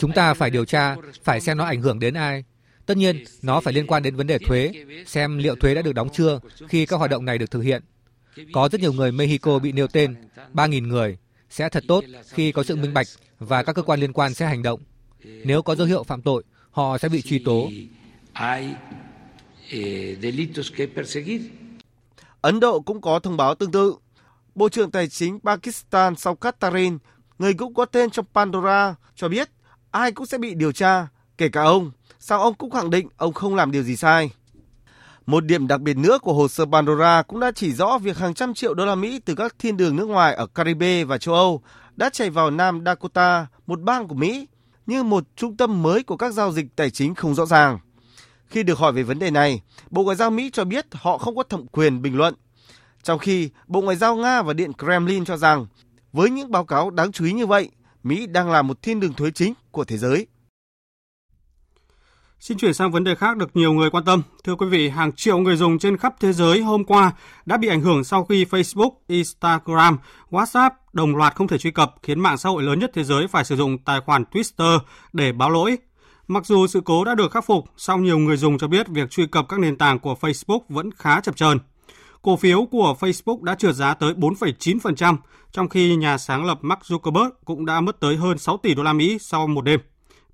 Chúng 0.00 0.12
ta 0.12 0.34
phải 0.34 0.50
điều 0.50 0.64
tra, 0.64 0.96
phải 1.24 1.40
xem 1.40 1.58
nó 1.58 1.64
ảnh 1.64 1.82
hưởng 1.82 1.98
đến 1.98 2.14
ai. 2.14 2.44
Tất 2.86 2.96
nhiên, 2.96 3.24
nó 3.42 3.60
phải 3.60 3.72
liên 3.72 3.86
quan 3.86 4.02
đến 4.02 4.16
vấn 4.16 4.26
đề 4.26 4.38
thuế, 4.38 4.72
xem 5.06 5.38
liệu 5.38 5.54
thuế 5.54 5.74
đã 5.74 5.82
được 5.82 5.92
đóng 5.92 6.08
chưa 6.12 6.40
khi 6.68 6.86
các 6.86 6.96
hoạt 6.96 7.10
động 7.10 7.24
này 7.24 7.38
được 7.38 7.50
thực 7.50 7.60
hiện. 7.60 7.82
Có 8.52 8.68
rất 8.72 8.80
nhiều 8.80 8.92
người 8.92 9.12
Mexico 9.12 9.58
bị 9.58 9.72
nêu 9.72 9.86
tên, 9.86 10.14
3.000 10.54 10.86
người. 10.86 11.18
Sẽ 11.50 11.68
thật 11.68 11.84
tốt 11.88 12.04
khi 12.28 12.52
có 12.52 12.62
sự 12.62 12.76
minh 12.76 12.94
bạch 12.94 13.06
và 13.38 13.62
các 13.62 13.72
cơ 13.72 13.82
quan 13.82 14.00
liên 14.00 14.12
quan 14.12 14.34
sẽ 14.34 14.46
hành 14.46 14.62
động. 14.62 14.80
Nếu 15.24 15.62
có 15.62 15.74
dấu 15.74 15.86
hiệu 15.86 16.02
phạm 16.02 16.22
tội, 16.22 16.42
họ 16.70 16.98
sẽ 16.98 17.08
bị 17.08 17.22
truy 17.22 17.38
tố. 17.44 17.70
Ấn 22.40 22.60
Độ 22.60 22.80
cũng 22.80 23.00
có 23.00 23.18
thông 23.18 23.36
báo 23.36 23.54
tương 23.54 23.72
tự. 23.72 23.94
Bộ 24.54 24.68
trưởng 24.68 24.90
Tài 24.90 25.08
chính 25.08 25.40
Pakistan 25.40 26.16
Saukat 26.16 26.60
Tarin, 26.60 26.98
người 27.38 27.54
cũng 27.54 27.74
có 27.74 27.84
tên 27.84 28.10
trong 28.10 28.26
Pandora, 28.34 28.94
cho 29.16 29.28
biết 29.28 29.50
ai 29.90 30.12
cũng 30.12 30.26
sẽ 30.26 30.38
bị 30.38 30.54
điều 30.54 30.72
tra, 30.72 31.06
kể 31.38 31.48
cả 31.48 31.62
ông. 31.62 31.90
Sao 32.18 32.40
ông 32.40 32.54
cũng 32.54 32.70
khẳng 32.70 32.90
định 32.90 33.08
ông 33.16 33.32
không 33.32 33.54
làm 33.54 33.70
điều 33.70 33.82
gì 33.82 33.96
sai. 33.96 34.30
Một 35.26 35.44
điểm 35.44 35.66
đặc 35.66 35.80
biệt 35.80 35.96
nữa 35.96 36.18
của 36.22 36.32
hồ 36.32 36.48
sơ 36.48 36.64
Pandora 36.72 37.22
cũng 37.22 37.40
đã 37.40 37.52
chỉ 37.54 37.72
rõ 37.72 37.98
việc 37.98 38.18
hàng 38.18 38.34
trăm 38.34 38.54
triệu 38.54 38.74
đô 38.74 38.86
la 38.86 38.94
Mỹ 38.94 39.20
từ 39.24 39.34
các 39.34 39.54
thiên 39.58 39.76
đường 39.76 39.96
nước 39.96 40.08
ngoài 40.08 40.34
ở 40.34 40.46
Caribe 40.46 41.04
và 41.04 41.18
châu 41.18 41.34
Âu 41.34 41.62
đã 41.96 42.10
chảy 42.10 42.30
vào 42.30 42.50
Nam 42.50 42.82
Dakota, 42.86 43.46
một 43.66 43.80
bang 43.80 44.08
của 44.08 44.14
Mỹ, 44.14 44.46
như 44.86 45.02
một 45.02 45.24
trung 45.36 45.56
tâm 45.56 45.82
mới 45.82 46.02
của 46.02 46.16
các 46.16 46.32
giao 46.32 46.52
dịch 46.52 46.66
tài 46.76 46.90
chính 46.90 47.14
không 47.14 47.34
rõ 47.34 47.46
ràng. 47.46 47.78
Khi 48.46 48.62
được 48.62 48.78
hỏi 48.78 48.92
về 48.92 49.02
vấn 49.02 49.18
đề 49.18 49.30
này, 49.30 49.62
Bộ 49.90 50.02
Ngoại 50.02 50.16
giao 50.16 50.30
Mỹ 50.30 50.50
cho 50.52 50.64
biết 50.64 50.86
họ 50.92 51.18
không 51.18 51.36
có 51.36 51.42
thẩm 51.42 51.66
quyền 51.66 52.02
bình 52.02 52.16
luận. 52.16 52.34
Trong 53.02 53.18
khi 53.18 53.50
Bộ 53.66 53.80
Ngoại 53.80 53.96
giao 53.96 54.16
Nga 54.16 54.42
và 54.42 54.52
Điện 54.52 54.72
Kremlin 54.72 55.24
cho 55.24 55.36
rằng, 55.36 55.66
với 56.12 56.30
những 56.30 56.50
báo 56.50 56.64
cáo 56.64 56.90
đáng 56.90 57.12
chú 57.12 57.24
ý 57.24 57.32
như 57.32 57.46
vậy, 57.46 57.70
Mỹ 58.02 58.26
đang 58.26 58.50
là 58.50 58.62
một 58.62 58.82
thiên 58.82 59.00
đường 59.00 59.12
thuế 59.12 59.30
chính 59.30 59.54
của 59.70 59.84
thế 59.84 59.96
giới. 59.96 60.26
Xin 62.40 62.58
chuyển 62.58 62.74
sang 62.74 62.90
vấn 62.90 63.04
đề 63.04 63.14
khác 63.14 63.36
được 63.36 63.56
nhiều 63.56 63.72
người 63.72 63.90
quan 63.90 64.04
tâm. 64.04 64.22
Thưa 64.44 64.54
quý 64.54 64.66
vị, 64.66 64.88
hàng 64.88 65.12
triệu 65.12 65.38
người 65.38 65.56
dùng 65.56 65.78
trên 65.78 65.96
khắp 65.96 66.14
thế 66.20 66.32
giới 66.32 66.62
hôm 66.62 66.84
qua 66.84 67.12
đã 67.46 67.56
bị 67.56 67.68
ảnh 67.68 67.80
hưởng 67.80 68.04
sau 68.04 68.24
khi 68.24 68.44
Facebook, 68.44 68.90
Instagram, 69.06 69.98
WhatsApp 70.30 70.70
đồng 70.92 71.16
loạt 71.16 71.34
không 71.34 71.48
thể 71.48 71.58
truy 71.58 71.70
cập, 71.70 71.94
khiến 72.02 72.20
mạng 72.20 72.38
xã 72.38 72.48
hội 72.48 72.62
lớn 72.62 72.78
nhất 72.78 72.90
thế 72.94 73.04
giới 73.04 73.28
phải 73.28 73.44
sử 73.44 73.56
dụng 73.56 73.78
tài 73.78 74.00
khoản 74.00 74.24
Twitter 74.32 74.78
để 75.12 75.32
báo 75.32 75.50
lỗi. 75.50 75.78
Mặc 76.28 76.46
dù 76.46 76.66
sự 76.66 76.80
cố 76.84 77.04
đã 77.04 77.14
được 77.14 77.32
khắc 77.32 77.44
phục, 77.46 77.64
song 77.76 78.02
nhiều 78.02 78.18
người 78.18 78.36
dùng 78.36 78.58
cho 78.58 78.68
biết 78.68 78.88
việc 78.88 79.10
truy 79.10 79.26
cập 79.26 79.48
các 79.48 79.60
nền 79.60 79.78
tảng 79.78 79.98
của 79.98 80.16
Facebook 80.20 80.60
vẫn 80.68 80.90
khá 80.96 81.20
chập 81.20 81.36
chờn. 81.36 81.58
Cổ 82.22 82.36
phiếu 82.36 82.66
của 82.70 82.94
Facebook 83.00 83.42
đã 83.42 83.54
trượt 83.54 83.74
giá 83.74 83.94
tới 83.94 84.14
4,9%, 84.14 85.16
trong 85.52 85.68
khi 85.68 85.96
nhà 85.96 86.18
sáng 86.18 86.44
lập 86.44 86.58
Mark 86.62 86.80
Zuckerberg 86.80 87.30
cũng 87.44 87.66
đã 87.66 87.80
mất 87.80 88.00
tới 88.00 88.16
hơn 88.16 88.38
6 88.38 88.56
tỷ 88.56 88.74
đô 88.74 88.82
la 88.82 88.92
Mỹ 88.92 89.18
sau 89.20 89.46
một 89.46 89.60
đêm. 89.60 89.80